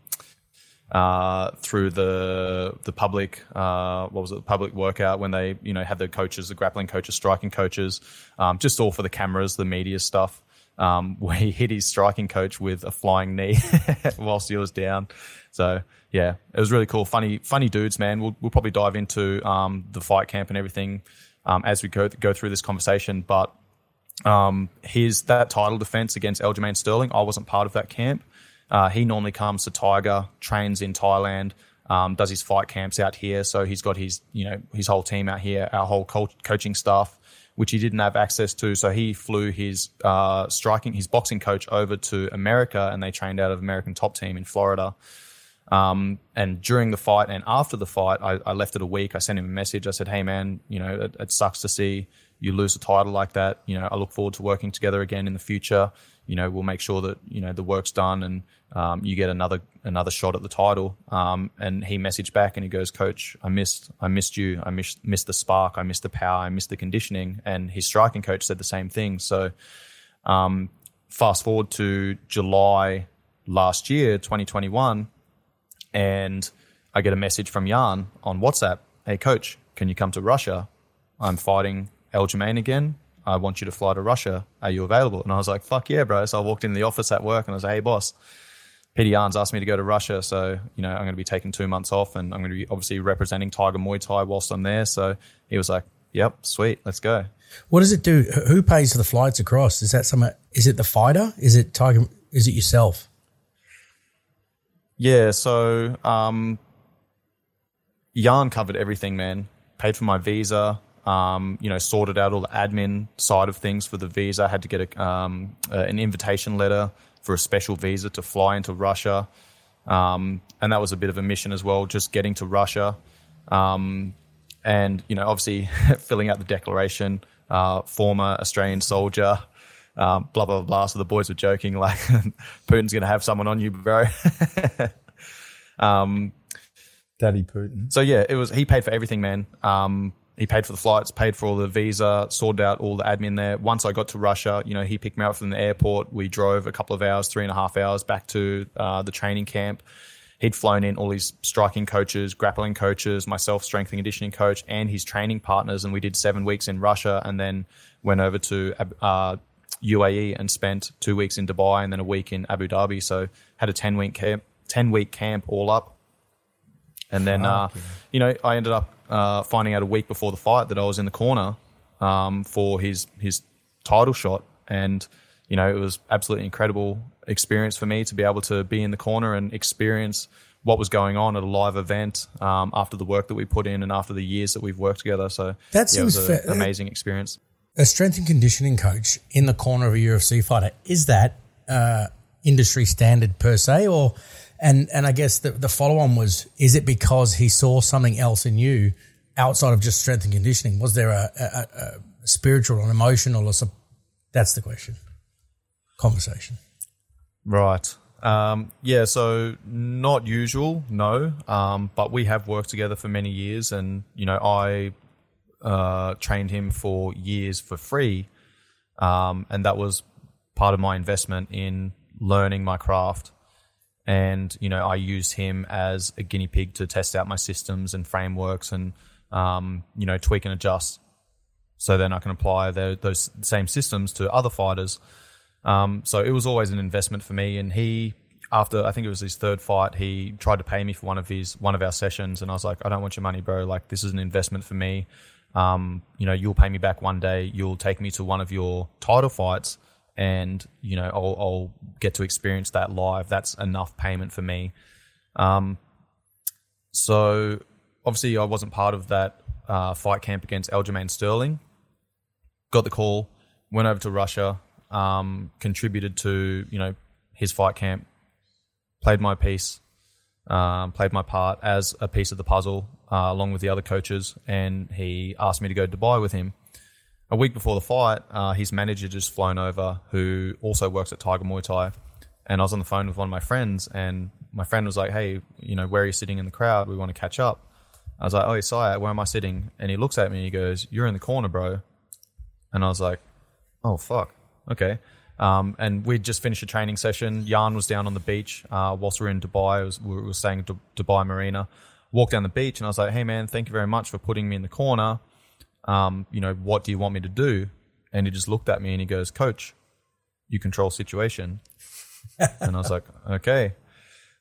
uh, 0.91 1.51
through 1.57 1.89
the 1.89 2.73
the 2.83 2.91
public 2.91 3.43
uh, 3.55 4.07
what 4.07 4.21
was 4.21 4.31
it 4.31 4.35
the 4.35 4.41
public 4.41 4.73
workout 4.73 5.19
when 5.19 5.31
they 5.31 5.57
you 5.61 5.73
know 5.73 5.83
had 5.83 5.99
the 5.99 6.07
coaches 6.07 6.47
the 6.47 6.55
grappling 6.55 6.87
coaches 6.87 7.13
striking 7.13 7.51
coaches 7.51 7.99
um, 8.39 8.57
just 8.57 8.79
all 8.79 8.91
for 8.91 9.03
the 9.03 9.09
cameras 9.09 9.57
the 9.57 9.65
media 9.65 9.99
stuff 9.99 10.41
um, 10.77 11.15
where 11.19 11.35
he 11.35 11.51
hit 11.51 11.71
his 11.71 11.85
striking 11.85 12.27
coach 12.27 12.59
with 12.59 12.83
a 12.83 12.91
flying 12.91 13.35
knee 13.35 13.57
whilst 14.17 14.49
he 14.49 14.57
was 14.57 14.71
down. 14.71 15.07
So 15.51 15.81
yeah 16.11 16.35
it 16.53 16.59
was 16.59 16.71
really 16.71 16.85
cool. 16.85 17.05
Funny 17.05 17.39
funny 17.43 17.69
dudes 17.69 17.99
man. 17.99 18.21
We'll, 18.21 18.35
we'll 18.41 18.51
probably 18.51 18.71
dive 18.71 18.95
into 18.95 19.45
um, 19.45 19.85
the 19.91 20.01
fight 20.01 20.27
camp 20.27 20.49
and 20.49 20.57
everything 20.57 21.01
um, 21.45 21.63
as 21.65 21.83
we 21.83 21.89
go 21.89 22.07
go 22.07 22.33
through 22.33 22.49
this 22.49 22.61
conversation. 22.61 23.21
But 23.21 23.53
um, 24.25 24.69
his 24.81 25.23
that 25.23 25.49
title 25.49 25.77
defense 25.77 26.15
against 26.15 26.41
Aljamain 26.41 26.75
Sterling 26.75 27.11
I 27.13 27.21
wasn't 27.21 27.47
part 27.47 27.67
of 27.67 27.73
that 27.73 27.89
camp. 27.89 28.23
Uh, 28.69 28.89
he 28.89 29.05
normally 29.05 29.31
comes 29.31 29.63
to 29.63 29.71
Tiger, 29.71 30.27
trains 30.39 30.81
in 30.81 30.93
Thailand, 30.93 31.51
um, 31.89 32.15
does 32.15 32.29
his 32.29 32.41
fight 32.41 32.67
camps 32.67 32.99
out 32.99 33.15
here. 33.15 33.43
So 33.43 33.63
he's 33.63 33.81
got 33.81 33.97
his, 33.97 34.21
you 34.33 34.45
know, 34.45 34.61
his 34.73 34.87
whole 34.87 35.03
team 35.03 35.29
out 35.29 35.39
here, 35.39 35.69
our 35.71 35.85
whole 35.85 36.05
co- 36.05 36.29
coaching 36.43 36.75
staff, 36.75 37.17
which 37.57 37.71
he 37.71 37.79
didn't 37.79 37.97
have 37.97 38.15
access 38.15 38.53
to. 38.53 38.75
So 38.75 38.91
he 38.91 39.13
flew 39.13 39.51
his 39.51 39.89
uh, 40.03 40.47
striking, 40.47 40.93
his 40.93 41.07
boxing 41.07 41.39
coach 41.39 41.67
over 41.69 41.97
to 41.97 42.29
America, 42.31 42.91
and 42.93 43.01
they 43.01 43.09
trained 43.09 43.39
out 43.39 43.51
of 43.51 43.57
American 43.57 43.95
Top 43.95 44.15
Team 44.15 44.37
in 44.37 44.43
Florida. 44.43 44.93
Um, 45.69 46.19
and 46.35 46.61
during 46.61 46.91
the 46.91 46.97
fight 46.97 47.31
and 47.31 47.43
after 47.47 47.75
the 47.75 47.87
fight, 47.87 48.19
I, 48.21 48.39
I, 48.45 48.53
left 48.53 48.75
it 48.75 48.83
a 48.83 48.85
week. 48.85 49.15
I 49.15 49.17
sent 49.17 49.39
him 49.39 49.45
a 49.45 49.49
message. 49.49 49.87
I 49.87 49.91
said, 49.91 50.07
"Hey, 50.07 50.21
man, 50.21 50.59
you 50.69 50.77
know, 50.77 51.01
it, 51.01 51.15
it 51.19 51.31
sucks 51.31 51.61
to 51.61 51.67
see 51.67 52.07
you 52.39 52.53
lose 52.53 52.75
a 52.75 52.79
title 52.79 53.11
like 53.11 53.33
that. 53.33 53.63
You 53.65 53.79
know, 53.79 53.87
I 53.91 53.95
look 53.95 54.11
forward 54.11 54.35
to 54.35 54.43
working 54.43 54.71
together 54.71 55.01
again 55.01 55.25
in 55.25 55.33
the 55.33 55.39
future. 55.39 55.91
You 56.27 56.35
know, 56.35 56.49
we'll 56.49 56.63
make 56.63 56.81
sure 56.81 57.01
that 57.01 57.17
you 57.27 57.41
know 57.41 57.53
the 57.53 57.63
work's 57.63 57.91
done 57.91 58.21
and 58.21 58.43
um, 58.73 59.03
you 59.03 59.15
get 59.15 59.29
another 59.29 59.61
another 59.83 60.11
shot 60.11 60.35
at 60.35 60.43
the 60.43 60.49
title. 60.49 60.97
Um, 61.09 61.51
and 61.59 61.83
he 61.83 61.97
messaged 61.97 62.33
back 62.33 62.57
and 62.57 62.63
he 62.63 62.69
goes, 62.69 62.91
Coach, 62.91 63.35
I 63.41 63.49
missed 63.49 63.89
I 63.99 64.07
missed 64.07 64.37
you. 64.37 64.61
I 64.63 64.69
missed 64.69 65.03
missed 65.05 65.27
the 65.27 65.33
spark. 65.33 65.77
I 65.77 65.83
missed 65.83 66.03
the 66.03 66.09
power. 66.09 66.43
I 66.43 66.49
missed 66.49 66.69
the 66.69 66.77
conditioning. 66.77 67.41
And 67.45 67.71
his 67.71 67.85
striking 67.85 68.21
coach 68.21 68.43
said 68.43 68.57
the 68.57 68.63
same 68.65 68.89
thing. 68.89 69.19
So, 69.19 69.51
um, 70.25 70.69
fast 71.09 71.43
forward 71.43 71.71
to 71.71 72.17
July 72.27 73.07
last 73.47 73.89
year, 73.89 74.17
2021, 74.17 75.07
and 75.93 76.51
I 76.93 77.01
get 77.01 77.13
a 77.13 77.17
message 77.17 77.49
from 77.49 77.65
Yan 77.65 78.07
on 78.23 78.41
WhatsApp. 78.41 78.79
Hey, 79.05 79.17
coach, 79.17 79.57
can 79.75 79.87
you 79.87 79.95
come 79.95 80.11
to 80.11 80.21
Russia? 80.21 80.67
I'm 81.19 81.37
fighting 81.37 81.89
Aljamain 82.13 82.57
again. 82.57 82.95
I 83.27 83.35
want 83.35 83.59
you 83.59 83.65
to 83.65 83.71
fly 83.71 83.93
to 83.93 84.01
Russia. 84.01 84.47
Are 84.61 84.71
you 84.71 84.85
available? 84.85 85.21
And 85.21 85.33
I 85.33 85.35
was 85.35 85.49
like, 85.49 85.61
fuck 85.61 85.89
yeah, 85.89 86.05
bro. 86.05 86.25
So 86.25 86.39
I 86.39 86.41
walked 86.41 86.63
in 86.63 86.71
the 86.71 86.83
office 86.83 87.11
at 87.11 87.23
work 87.23 87.45
and 87.45 87.53
I 87.53 87.57
was 87.57 87.63
like, 87.65 87.73
hey, 87.73 87.79
boss, 87.81 88.13
Peter 88.95 89.09
Yan's 89.09 89.35
asked 89.35 89.51
me 89.51 89.59
to 89.59 89.65
go 89.65 89.75
to 89.75 89.83
Russia. 89.83 90.23
So, 90.23 90.57
you 90.75 90.81
know, 90.81 90.89
I'm 90.89 90.99
going 91.03 91.09
to 91.09 91.17
be 91.17 91.25
taking 91.25 91.51
two 91.51 91.67
months 91.67 91.91
off 91.91 92.15
and 92.15 92.33
I'm 92.33 92.39
going 92.39 92.51
to 92.51 92.57
be 92.57 92.65
obviously 92.67 92.99
representing 92.99 93.51
Tiger 93.51 93.77
Muay 93.79 93.99
Thai 93.99 94.23
whilst 94.23 94.49
I'm 94.49 94.63
there. 94.63 94.85
So 94.85 95.17
he 95.49 95.57
was 95.57 95.67
like, 95.67 95.83
yep, 96.13 96.37
sweet, 96.43 96.79
let's 96.85 97.01
go. 97.01 97.25
What 97.67 97.81
does 97.81 97.91
it 97.91 98.01
do? 98.01 98.23
Who 98.47 98.63
pays 98.63 98.93
for 98.93 98.97
the 98.97 99.03
flights 99.03 99.39
across? 99.39 99.81
Is 99.81 99.91
that 99.91 100.05
something? 100.05 100.31
Is 100.53 100.65
it 100.65 100.77
the 100.77 100.85
fighter? 100.85 101.33
Is 101.37 101.57
it 101.57 101.73
Tiger? 101.73 102.05
Is 102.31 102.47
it 102.47 102.51
yourself? 102.51 103.09
Yeah. 104.97 105.31
So, 105.31 105.97
um, 106.03 106.59
Yan 108.13 108.49
covered 108.49 108.77
everything, 108.77 109.17
man. 109.17 109.49
Paid 109.77 109.97
for 109.97 110.05
my 110.05 110.17
visa, 110.17 110.79
um, 111.07 111.57
you 111.61 111.69
know, 111.69 111.77
sorted 111.77 112.17
out 112.17 112.33
all 112.33 112.41
the 112.41 112.49
admin 112.49 113.07
side 113.15 113.47
of 113.47 113.55
things 113.55 113.85
for 113.85 113.95
the 113.95 114.07
visa. 114.07 114.43
I 114.43 114.49
had 114.49 114.61
to 114.63 114.67
get 114.67 114.81
a, 114.81 115.01
um, 115.01 115.55
uh, 115.71 115.77
an 115.77 115.99
invitation 115.99 116.57
letter 116.57 116.91
for 117.21 117.33
a 117.33 117.37
special 117.37 117.77
visa 117.77 118.09
to 118.11 118.21
fly 118.21 118.57
into 118.57 118.73
Russia. 118.73 119.27
Um, 119.87 120.41
and 120.61 120.73
that 120.73 120.81
was 120.81 120.91
a 120.91 120.97
bit 120.97 121.09
of 121.09 121.17
a 121.17 121.21
mission 121.21 121.53
as 121.53 121.63
well, 121.63 121.85
just 121.85 122.11
getting 122.11 122.33
to 122.35 122.45
Russia. 122.45 122.97
Um, 123.47 124.15
and, 124.65 125.01
you 125.07 125.15
know, 125.15 125.25
obviously 125.25 125.69
filling 125.99 126.29
out 126.29 126.39
the 126.39 126.43
declaration, 126.43 127.23
uh, 127.49 127.83
former 127.83 128.35
Australian 128.41 128.81
soldier, 128.81 129.39
um, 129.95 130.27
blah, 130.33 130.45
blah, 130.45 130.61
blah. 130.61 130.87
So 130.87 130.99
the 130.99 131.05
boys 131.05 131.29
were 131.29 131.35
joking, 131.35 131.75
like, 131.79 131.99
Putin's 132.67 132.91
going 132.91 133.01
to 133.01 133.07
have 133.07 133.23
someone 133.23 133.47
on 133.47 133.61
you, 133.61 133.71
bro. 133.71 134.07
um, 135.79 136.33
Daddy 137.17 137.43
Putin. 137.43 137.93
So 137.93 138.01
yeah, 138.01 138.25
it 138.27 138.35
was, 138.35 138.49
he 138.49 138.65
paid 138.65 138.83
for 138.83 138.91
everything, 138.91 139.21
man. 139.21 139.47
Um, 139.63 140.11
he 140.37 140.45
paid 140.45 140.65
for 140.67 140.71
the 140.71 140.77
flights, 140.77 141.09
paid 141.09 141.35
for 141.35 141.47
all 141.47 141.55
the 141.55 141.67
visa, 141.67 142.27
sorted 142.29 142.61
out 142.61 142.79
all 142.79 142.95
the 142.95 143.03
admin 143.03 143.35
there. 143.35 143.57
Once 143.57 143.85
I 143.85 143.91
got 143.91 144.09
to 144.09 144.19
Russia, 144.19 144.61
you 144.65 144.75
know, 144.75 144.83
he 144.83 144.99
picked 144.99 145.17
me 145.17 145.25
up 145.25 145.35
from 145.35 145.49
the 145.49 145.59
airport. 145.59 146.13
We 146.13 146.27
drove 146.27 146.67
a 146.67 146.71
couple 146.71 146.95
of 146.95 147.01
hours, 147.01 147.27
three 147.27 147.43
and 147.43 147.51
a 147.51 147.55
half 147.55 147.75
hours 147.75 148.03
back 148.03 148.27
to 148.27 148.67
uh, 148.77 149.01
the 149.01 149.11
training 149.11 149.45
camp. 149.45 149.81
He'd 150.39 150.55
flown 150.55 150.83
in 150.83 150.97
all 150.97 151.09
his 151.09 151.33
striking 151.41 151.87
coaches, 151.87 152.35
grappling 152.35 152.75
coaches, 152.75 153.25
myself, 153.25 153.63
strength 153.63 153.91
and 153.91 153.97
conditioning 153.97 154.29
coach, 154.29 154.63
and 154.67 154.87
his 154.87 155.03
training 155.03 155.39
partners. 155.39 155.83
And 155.83 155.91
we 155.91 155.99
did 155.99 156.15
seven 156.15 156.45
weeks 156.45 156.67
in 156.67 156.79
Russia 156.79 157.19
and 157.25 157.39
then 157.39 157.65
went 158.03 158.21
over 158.21 158.37
to 158.37 158.75
uh, 159.01 159.37
UAE 159.83 160.35
and 160.37 160.51
spent 160.51 160.91
two 160.99 161.15
weeks 161.15 161.39
in 161.39 161.47
Dubai 161.47 161.83
and 161.83 161.91
then 161.91 161.99
a 161.99 162.03
week 162.03 162.31
in 162.31 162.45
Abu 162.47 162.67
Dhabi. 162.67 163.01
So 163.01 163.27
had 163.55 163.69
a 163.69 163.73
10 163.73 163.97
week 163.97 164.13
camp, 164.13 164.43
10 164.67 164.91
week 164.91 165.11
camp 165.11 165.45
all 165.47 165.71
up. 165.71 165.95
And 167.09 167.25
then, 167.25 167.43
uh, 167.43 167.69
you 168.11 168.19
know, 168.19 168.35
I 168.43 168.57
ended 168.57 168.73
up 168.73 168.93
uh, 169.09 169.43
finding 169.43 169.73
out 169.73 169.83
a 169.83 169.85
week 169.85 170.07
before 170.07 170.31
the 170.31 170.37
fight 170.37 170.69
that 170.69 170.77
I 170.77 170.83
was 170.83 170.99
in 170.99 171.05
the 171.05 171.11
corner 171.11 171.55
um, 172.01 172.43
for 172.43 172.79
his 172.79 173.07
his 173.19 173.41
title 173.83 174.13
shot, 174.13 174.43
and 174.67 175.07
you 175.47 175.55
know 175.55 175.69
it 175.69 175.79
was 175.79 175.99
absolutely 176.09 176.45
incredible 176.45 176.99
experience 177.27 177.75
for 177.75 177.85
me 177.85 178.03
to 178.05 178.15
be 178.15 178.23
able 178.23 178.41
to 178.41 178.63
be 178.63 178.81
in 178.81 178.91
the 178.91 178.97
corner 178.97 179.33
and 179.35 179.53
experience 179.53 180.27
what 180.63 180.77
was 180.77 180.89
going 180.89 181.15
on 181.15 181.37
at 181.37 181.43
a 181.43 181.45
live 181.45 181.77
event 181.77 182.27
um, 182.41 182.71
after 182.73 182.97
the 182.97 183.05
work 183.05 183.27
that 183.29 183.35
we 183.35 183.45
put 183.45 183.67
in 183.67 183.83
and 183.83 183.91
after 183.91 184.13
the 184.13 184.23
years 184.23 184.53
that 184.53 184.61
we've 184.61 184.79
worked 184.79 184.99
together. 184.99 185.29
So 185.29 185.55
that 185.71 185.79
yeah, 185.79 185.85
seems 185.85 186.17
an 186.17 186.41
amazing 186.49 186.87
experience. 186.87 187.39
A 187.77 187.85
strength 187.85 188.17
and 188.17 188.27
conditioning 188.27 188.75
coach 188.75 189.19
in 189.31 189.45
the 189.45 189.53
corner 189.53 189.87
of 189.87 189.93
a 189.93 189.97
UFC 189.97 190.43
fighter 190.43 190.71
is 190.83 191.05
that 191.05 191.37
uh, 191.69 192.07
industry 192.43 192.85
standard 192.85 193.39
per 193.39 193.55
se, 193.55 193.87
or 193.87 194.15
and 194.59 194.89
and 194.93 195.05
I 195.05 195.11
guess 195.11 195.39
the, 195.39 195.51
the 195.51 195.69
follow 195.69 195.99
on 195.99 196.15
was 196.15 196.47
is 196.57 196.75
it 196.75 196.85
because 196.85 197.35
he 197.35 197.49
saw 197.49 197.81
something 197.81 198.17
else 198.17 198.45
in 198.45 198.57
you 198.57 198.93
outside 199.37 199.73
of 199.73 199.79
just 199.79 200.01
strength 200.01 200.23
and 200.23 200.33
conditioning? 200.33 200.79
Was 200.79 200.95
there 200.95 201.09
a, 201.09 201.29
a, 201.39 201.67
a 202.23 202.27
spiritual 202.27 202.79
or 202.79 202.89
emotional 202.89 203.45
or 203.45 203.53
some? 203.53 203.71
That's 204.33 204.53
the 204.53 204.61
question. 204.61 204.95
Conversation. 205.99 206.57
Right. 207.45 207.95
Um, 208.21 208.71
yeah. 208.81 209.05
So 209.05 209.55
not 209.65 210.27
usual, 210.27 210.83
no. 210.89 211.33
Um, 211.47 211.91
but 211.95 212.11
we 212.11 212.25
have 212.25 212.47
worked 212.47 212.69
together 212.69 212.95
for 212.95 213.07
many 213.07 213.29
years, 213.29 213.71
and 213.71 214.03
you 214.15 214.25
know 214.25 214.37
I 214.37 214.93
uh, 215.61 216.15
trained 216.15 216.51
him 216.51 216.71
for 216.71 217.13
years 217.13 217.59
for 217.59 217.77
free, 217.77 218.27
um, 218.99 219.45
and 219.49 219.65
that 219.65 219.77
was 219.77 220.03
part 220.55 220.73
of 220.73 220.79
my 220.79 220.95
investment 220.95 221.49
in 221.51 221.93
learning 222.19 222.63
my 222.63 222.77
craft 222.77 223.31
and 224.07 224.57
you 224.59 224.69
know 224.69 224.87
I 224.87 224.95
used 224.95 225.33
him 225.33 225.67
as 225.69 226.11
a 226.17 226.23
guinea 226.23 226.47
pig 226.47 226.73
to 226.75 226.87
test 226.87 227.15
out 227.15 227.27
my 227.27 227.35
systems 227.35 227.93
and 227.93 228.07
frameworks 228.07 228.71
and 228.71 228.93
um, 229.31 229.83
you 229.95 230.05
know 230.07 230.17
tweak 230.17 230.45
and 230.45 230.53
adjust 230.53 230.99
so 231.77 231.97
then 231.97 232.11
I 232.11 232.19
can 232.19 232.31
apply 232.31 232.71
the, 232.71 232.97
those 232.99 233.29
same 233.41 233.67
systems 233.67 234.13
to 234.13 234.31
other 234.31 234.49
fighters. 234.49 234.99
Um, 235.63 236.01
so 236.05 236.23
it 236.23 236.31
was 236.31 236.45
always 236.45 236.71
an 236.71 236.79
investment 236.79 237.23
for 237.23 237.33
me. 237.33 237.57
And 237.57 237.71
he, 237.71 238.13
after 238.51 238.83
I 238.83 238.91
think 238.91 239.05
it 239.05 239.09
was 239.09 239.19
his 239.19 239.35
third 239.35 239.61
fight, 239.61 239.95
he 239.95 240.33
tried 240.39 240.57
to 240.57 240.63
pay 240.63 240.83
me 240.83 240.93
for 240.93 241.05
one 241.05 241.17
of 241.17 241.27
his 241.27 241.59
one 241.59 241.75
of 241.75 241.81
our 241.81 241.91
sessions, 241.91 242.41
and 242.41 242.49
I 242.49 242.53
was 242.53 242.63
like, 242.63 242.79
I 242.83 242.89
don't 242.89 243.01
want 243.01 243.15
your 243.15 243.21
money, 243.21 243.41
bro. 243.41 243.65
Like 243.65 243.89
this 243.89 244.03
is 244.03 244.11
an 244.11 244.19
investment 244.19 244.63
for 244.63 244.73
me. 244.73 245.07
Um, 245.53 246.01
you 246.17 246.25
know, 246.25 246.33
you'll 246.33 246.55
pay 246.55 246.69
me 246.69 246.77
back 246.77 247.01
one 247.01 247.19
day. 247.19 247.51
You'll 247.53 247.77
take 247.77 248.01
me 248.01 248.11
to 248.11 248.23
one 248.23 248.41
of 248.41 248.51
your 248.51 248.87
title 248.99 249.29
fights 249.29 249.77
and 250.17 250.65
you 250.81 250.95
know 250.95 251.09
I'll, 251.13 251.35
I'll, 251.39 251.73
get 251.99 252.15
to 252.15 252.23
experience 252.23 252.71
that 252.71 252.91
live. 252.91 253.27
That's 253.27 253.55
enough 253.55 253.97
payment 253.97 254.31
for 254.31 254.41
me. 254.41 254.71
Um, 255.35 255.79
so 256.91 257.59
obviously 258.05 258.37
I 258.37 258.43
wasn't 258.43 258.71
part 258.71 258.93
of 258.93 259.07
that 259.07 259.41
uh, 259.67 259.93
fight 259.95 260.21
camp 260.21 260.43
against 260.43 260.69
Aljamain 260.69 261.09
Sterling. 261.09 261.59
Got 262.71 262.83
the 262.83 262.91
call, 262.91 263.29
went 263.71 263.87
over 263.87 263.99
to 264.01 264.11
Russia, 264.11 264.59
um, 264.91 265.51
contributed 265.59 266.17
to 266.17 266.67
you 266.69 266.79
know 266.79 266.95
his 267.33 267.51
fight 267.51 267.75
camp, 267.75 268.05
played 269.01 269.21
my 269.21 269.35
piece, 269.35 269.79
um, 270.47 270.91
played 270.91 271.13
my 271.13 271.21
part 271.21 271.59
as 271.63 271.95
a 271.99 272.07
piece 272.07 272.31
of 272.31 272.37
the 272.37 272.43
puzzle 272.43 272.89
uh, 273.11 273.29
along 273.29 273.53
with 273.53 273.61
the 273.61 273.69
other 273.69 273.81
coaches, 273.81 274.35
and 274.47 274.91
he 274.91 275.35
asked 275.39 275.61
me 275.61 275.67
to 275.67 275.73
go 275.73 275.85
to 275.85 275.97
Dubai 275.97 276.21
with 276.21 276.31
him 276.31 276.53
a 277.29 277.35
week 277.35 277.53
before 277.53 277.75
the 277.75 277.81
fight, 277.81 278.21
uh, 278.31 278.53
his 278.53 278.71
manager 278.71 279.07
just 279.07 279.33
flown 279.33 279.57
over, 279.57 279.99
who 280.11 280.55
also 280.61 280.89
works 280.89 281.11
at 281.11 281.19
Tiger 281.19 281.43
Muay 281.43 281.61
Thai, 281.61 281.91
and 282.45 282.61
I 282.61 282.63
was 282.63 282.73
on 282.73 282.79
the 282.79 282.85
phone 282.85 283.07
with 283.07 283.17
one 283.17 283.27
of 283.27 283.31
my 283.31 283.39
friends, 283.39 283.87
and 283.93 284.31
my 284.53 284.63
friend 284.63 284.85
was 284.85 284.95
like, 284.95 285.11
"Hey, 285.11 285.41
you 285.59 285.75
know, 285.75 285.87
where 285.87 286.03
are 286.03 286.05
you 286.05 286.11
sitting 286.11 286.37
in 286.37 286.45
the 286.45 286.51
crowd? 286.51 286.87
We 286.87 286.95
want 286.95 287.13
to 287.13 287.19
catch 287.19 287.39
up." 287.39 287.59
I 288.19 288.23
was 288.23 288.33
like, 288.33 288.45
"Oh, 288.45 288.59
Syat, 288.59 289.01
where 289.01 289.09
am 289.09 289.19
I 289.19 289.25
sitting?" 289.25 289.71
And 289.77 289.91
he 289.91 289.97
looks 289.97 290.17
at 290.17 290.31
me 290.31 290.37
and 290.37 290.45
he 290.45 290.51
goes, 290.51 290.87
"You're 290.89 291.07
in 291.07 291.13
the 291.13 291.19
corner, 291.19 291.49
bro." 291.49 291.81
And 292.71 292.83
I 292.83 292.87
was 292.87 293.01
like, 293.01 293.19
"Oh 293.83 293.97
fuck, 293.97 294.33
okay." 294.71 294.99
Um, 295.39 295.75
and 295.77 296.05
we'd 296.05 296.23
just 296.23 296.41
finished 296.41 296.63
a 296.63 296.65
training 296.65 296.97
session. 296.97 297.45
Yan 297.45 297.75
was 297.75 297.85
down 297.85 298.07
on 298.07 298.13
the 298.13 298.19
beach 298.19 298.65
uh, 298.71 298.95
whilst 298.99 299.19
we 299.19 299.25
were 299.25 299.29
in 299.29 299.39
Dubai. 299.39 299.85
Was, 299.85 300.01
we 300.01 300.15
were 300.15 300.33
staying 300.33 300.59
at 300.59 300.65
Dubai 300.95 301.25
Marina. 301.25 301.67
Walked 302.11 302.31
down 302.31 302.43
the 302.43 302.49
beach 302.49 302.79
and 302.79 302.85
I 302.85 302.89
was 302.89 302.97
like, 302.97 303.11
"Hey 303.11 303.23
man, 303.23 303.47
thank 303.47 303.67
you 303.67 303.73
very 303.73 303.85
much 303.85 304.09
for 304.09 304.17
putting 304.17 304.47
me 304.47 304.55
in 304.55 304.61
the 304.61 304.69
corner. 304.69 305.19
Um, 305.87 306.25
you 306.31 306.41
know, 306.41 306.53
what 306.53 306.83
do 306.83 306.91
you 306.91 306.97
want 306.97 307.13
me 307.13 307.19
to 307.21 307.29
do?" 307.29 307.69
And 308.13 308.27
he 308.27 308.31
just 308.31 308.47
looked 308.47 308.69
at 308.69 308.81
me 308.81 308.91
and 308.93 308.99
he 308.99 309.05
goes, 309.05 309.31
"Coach, 309.31 309.73
you 310.49 310.59
control 310.59 310.89
situation." 310.89 311.61
and 312.61 312.75
I 312.75 312.79
was 312.79 312.91
like, 312.91 313.03
"Okay." 313.29 313.73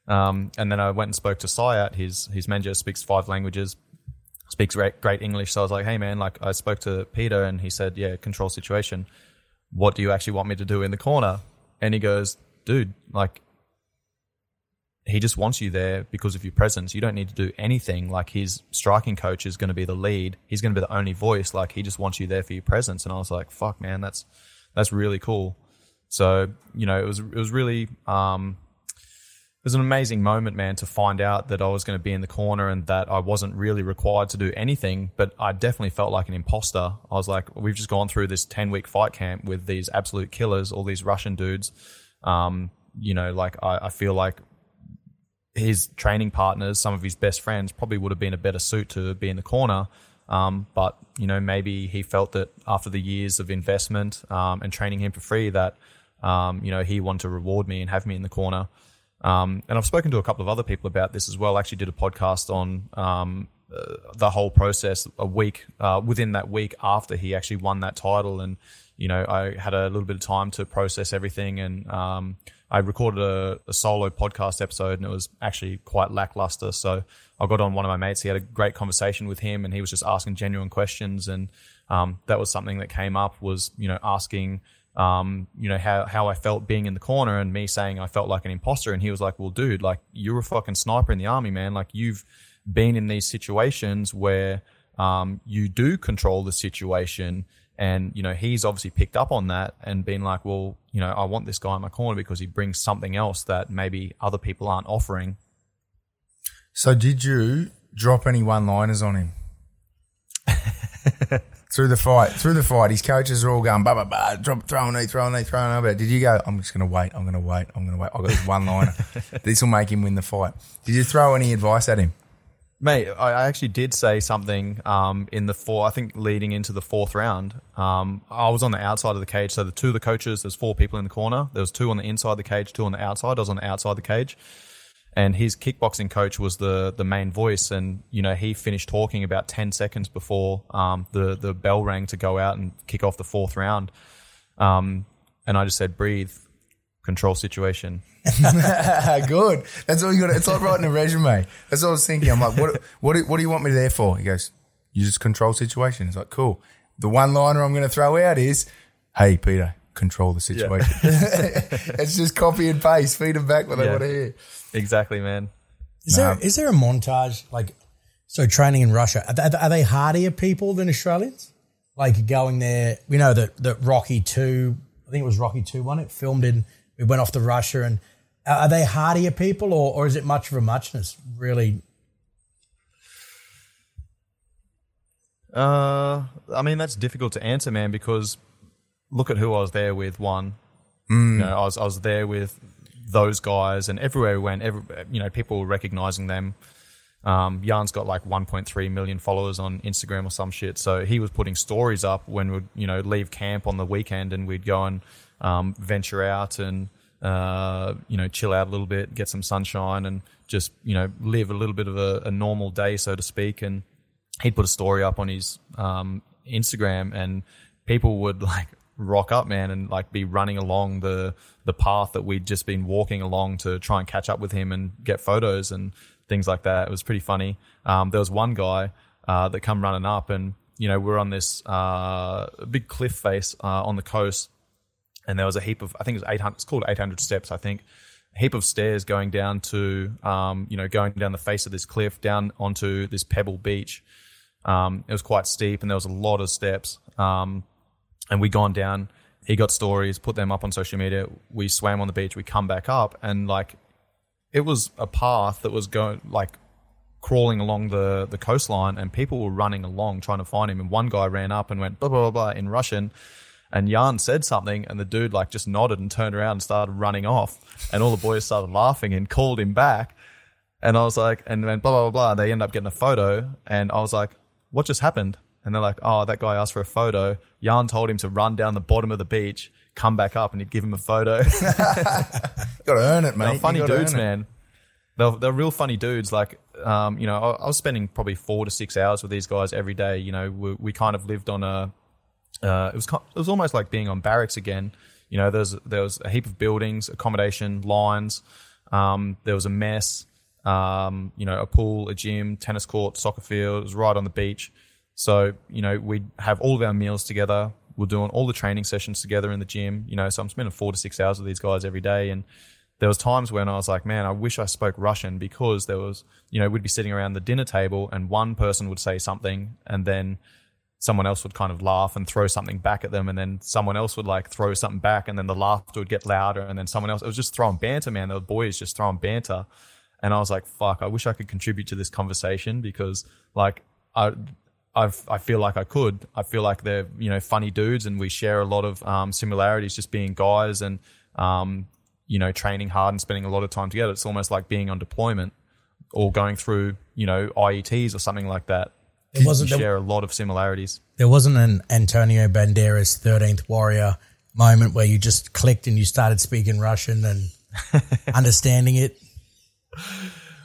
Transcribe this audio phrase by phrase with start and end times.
[0.08, 1.94] Um, and then I went and spoke to Syat.
[1.94, 3.76] His his manager speaks five languages,
[4.48, 5.52] speaks great, great English.
[5.52, 8.16] So I was like, "Hey man, like I spoke to Peter and he said, yeah,
[8.16, 9.06] control situation."
[9.72, 11.40] what do you actually want me to do in the corner?
[11.80, 13.40] And he goes, dude, like,
[15.06, 16.94] he just wants you there because of your presence.
[16.94, 18.10] You don't need to do anything.
[18.10, 20.36] Like his striking coach is going to be the lead.
[20.46, 21.54] He's going to be the only voice.
[21.54, 23.04] Like he just wants you there for your presence.
[23.04, 24.24] And I was like, fuck, man, that's
[24.74, 25.56] that's really cool.
[26.08, 28.56] So you know, it was it was really um,
[28.94, 32.12] it was an amazing moment, man, to find out that I was going to be
[32.12, 35.90] in the corner and that I wasn't really required to do anything, but I definitely
[35.90, 36.94] felt like an imposter.
[37.10, 40.32] I was like, we've just gone through this 10 week fight camp with these absolute
[40.32, 41.70] killers, all these Russian dudes.
[42.24, 44.40] Um, you know, like I, I feel like
[45.56, 48.90] his training partners, some of his best friends, probably would have been a better suit
[48.90, 49.88] to be in the corner.
[50.28, 54.72] Um, but you know, maybe he felt that after the years of investment um, and
[54.72, 55.76] training him for free, that
[56.22, 58.68] um, you know he wanted to reward me and have me in the corner.
[59.22, 61.56] Um, and I've spoken to a couple of other people about this as well.
[61.56, 66.32] I actually did a podcast on um, uh, the whole process a week uh, within
[66.32, 68.56] that week after he actually won that title, and
[68.96, 72.36] you know I had a little bit of time to process everything, and um,
[72.70, 76.72] I recorded a, a, solo podcast episode, and it was actually quite lackluster.
[76.72, 77.04] So
[77.38, 78.22] I got on one of my mates.
[78.22, 81.48] He had a great conversation with him, and he was just asking genuine questions, and
[81.88, 84.60] um, that was something that came up was you know asking
[84.96, 88.06] um, you know, how, how I felt being in the corner and me saying I
[88.06, 88.92] felt like an imposter.
[88.92, 91.74] And he was like, well, dude, like you're a fucking sniper in the army, man.
[91.74, 92.24] Like you've
[92.70, 94.62] been in these situations where,
[94.98, 97.44] um, you do control the situation.
[97.78, 101.10] And, you know, he's obviously picked up on that and been like, well, you know,
[101.10, 104.38] I want this guy in my corner because he brings something else that maybe other
[104.38, 105.36] people aren't offering.
[106.72, 109.32] So did you drop any one liners on him?
[111.72, 114.66] through the fight, through the fight, his coaches are all going, bah, bah, bah, drop,
[114.66, 115.94] throw a knee, throw a knee, throw a knee.
[115.94, 118.02] Did you go, I'm just going to wait, I'm going to wait, I'm going to
[118.02, 118.10] wait.
[118.14, 118.94] I've got this one liner.
[119.42, 120.54] this will make him win the fight.
[120.84, 122.14] Did you throw any advice at him?
[122.78, 125.86] Mate, I actually did say something um, in the four.
[125.86, 129.26] I think leading into the fourth round, um, I was on the outside of the
[129.26, 129.52] cage.
[129.52, 131.48] So the two of the coaches, there's four people in the corner.
[131.54, 133.38] There was two on the inside of the cage, two on the outside.
[133.38, 134.36] I was on the outside of the cage,
[135.14, 137.70] and his kickboxing coach was the the main voice.
[137.70, 142.04] And you know, he finished talking about ten seconds before um, the the bell rang
[142.08, 143.90] to go out and kick off the fourth round.
[144.58, 145.06] Um,
[145.46, 146.32] and I just said, "Breathe,
[147.02, 148.02] control situation."
[149.28, 149.64] Good.
[149.86, 150.30] That's all you got.
[150.30, 151.46] It's like writing a resume.
[151.70, 152.30] That's what I was thinking.
[152.30, 154.18] I'm like, what what do, what do you want me there for?
[154.18, 154.50] He goes,
[154.92, 156.60] "You just control situation." It's like, cool.
[156.98, 158.66] The one liner I'm going to throw out is,
[159.16, 160.94] "Hey, Peter." Control the situation.
[161.02, 161.10] Yeah.
[161.98, 163.84] it's just copy and paste, feed them back what yeah.
[163.84, 164.34] they want to hear.
[164.74, 165.48] Exactly, man.
[166.04, 167.74] Is there is there a montage like
[168.26, 169.24] so training in Russia?
[169.26, 171.52] Are, are they hardier people than Australians?
[171.96, 174.76] Like going there, we know that that Rocky two,
[175.08, 175.98] I think it was Rocky two one.
[175.98, 176.64] It filmed in.
[176.98, 178.00] We went off to Russia, and
[178.46, 181.16] are they hardier people, or or is it much of a muchness?
[181.36, 181.82] Really,
[185.56, 186.24] Uh,
[186.54, 188.36] I mean, that's difficult to answer, man, because
[189.10, 190.20] look at who I was there with.
[190.20, 190.54] One,
[191.10, 191.32] mm.
[191.32, 192.60] you know, I was I was there with
[193.08, 196.54] those guys, and everywhere we went, every, you know, people were recognizing them.
[197.24, 200.78] Um, Yan's got like 1.3 million followers on Instagram or some shit.
[200.78, 204.32] So he was putting stories up when we'd, you know, leave camp on the weekend
[204.32, 205.00] and we'd go and
[205.40, 206.88] um, venture out and,
[207.26, 211.10] uh, you know, chill out a little bit, get some sunshine and just, you know,
[211.20, 213.62] live a little bit of a, a normal day, so to speak.
[213.62, 213.82] And
[214.42, 217.42] he'd put a story up on his um, Instagram and
[217.84, 222.22] people would like rock up, man, and like be running along the the path that
[222.22, 225.72] we'd just been walking along to try and catch up with him and get photos
[225.72, 225.92] and
[226.28, 226.86] things like that.
[226.86, 227.58] It was pretty funny.
[227.84, 228.92] Um, there was one guy
[229.26, 233.56] uh, that come running up, and you know we're on this uh, big cliff face
[233.64, 234.50] uh, on the coast,
[235.26, 236.56] and there was a heap of I think it was eight hundred.
[236.56, 237.84] It's called eight hundred steps, I think.
[238.36, 241.72] A heap of stairs going down to um, you know going down the face of
[241.72, 244.02] this cliff down onto this pebble beach.
[244.64, 246.98] Um, it was quite steep, and there was a lot of steps.
[247.18, 247.64] Um,
[248.30, 249.08] and we gone down.
[249.44, 251.26] He got stories, put them up on social media.
[251.50, 252.34] We swam on the beach.
[252.34, 253.76] We come back up, and like
[254.52, 256.58] it was a path that was going like
[257.20, 260.80] crawling along the the coastline, and people were running along trying to find him.
[260.80, 263.12] And one guy ran up and went blah blah blah, blah in Russian,
[263.72, 266.92] And Yan said something, and the dude like just nodded and turned around and started
[266.92, 267.58] running off.
[267.92, 270.16] And all the boys started laughing and called him back.
[270.82, 272.34] And I was like, and then blah, blah, blah, blah.
[272.34, 273.50] They end up getting a photo.
[273.66, 274.30] And I was like,
[274.70, 275.36] what just happened?
[275.64, 277.38] And they're like, oh, that guy asked for a photo.
[277.60, 280.60] Yan told him to run down the bottom of the beach, come back up, and
[280.60, 281.42] he'd give him a photo.
[281.60, 282.30] Got
[282.84, 283.46] to earn it, mate.
[283.46, 284.46] They're funny dudes, man.
[285.16, 286.30] They're, they're real funny dudes.
[286.30, 289.48] Like, um, you know, I, I was spending probably four to six hours with these
[289.48, 290.18] guys every day.
[290.18, 291.92] You know, we, we kind of lived on a.
[292.62, 294.92] Uh, it was it was almost like being on barracks again.
[295.28, 298.42] You know, there's there was a heap of buildings, accommodation, lines.
[298.92, 300.26] Um, there was a mess.
[300.64, 303.78] Um, you know, a pool, a gym, tennis court, soccer field.
[303.78, 304.72] It was right on the beach.
[305.14, 307.72] So you know, we'd have all of our meals together.
[307.96, 310.04] We're doing all the training sessions together in the gym.
[310.08, 312.44] You know, so I'm spending four to six hours with these guys every day, and
[312.98, 315.98] there was times when I was like, man, I wish I spoke Russian because there
[315.98, 319.18] was, you know, we'd be sitting around the dinner table and one person would say
[319.18, 320.38] something and then
[320.98, 323.96] someone else would kind of laugh and throw something back at them and then someone
[323.96, 326.86] else would like throw something back and then the laughter would get louder and then
[326.86, 329.66] someone else it was just throwing banter man the boys just throwing banter
[330.22, 333.24] and I was like fuck I wish I could contribute to this conversation because
[333.54, 333.82] like
[334.14, 334.32] I
[334.96, 336.26] I've, I feel like I could.
[336.34, 339.30] I feel like they're you know funny dudes, and we share a lot of um,
[339.30, 340.98] similarities, just being guys and
[341.36, 341.86] um,
[342.26, 344.12] you know training hard and spending a lot of time together.
[344.12, 345.52] It's almost like being on deployment
[346.14, 348.92] or going through you know IETs or something like that.
[349.40, 351.00] It wasn't the- share a lot of similarities.
[351.16, 354.16] There wasn't an Antonio Banderas 13th Warrior
[354.54, 357.50] moment where you just clicked and you started speaking Russian and
[358.34, 359.18] understanding it.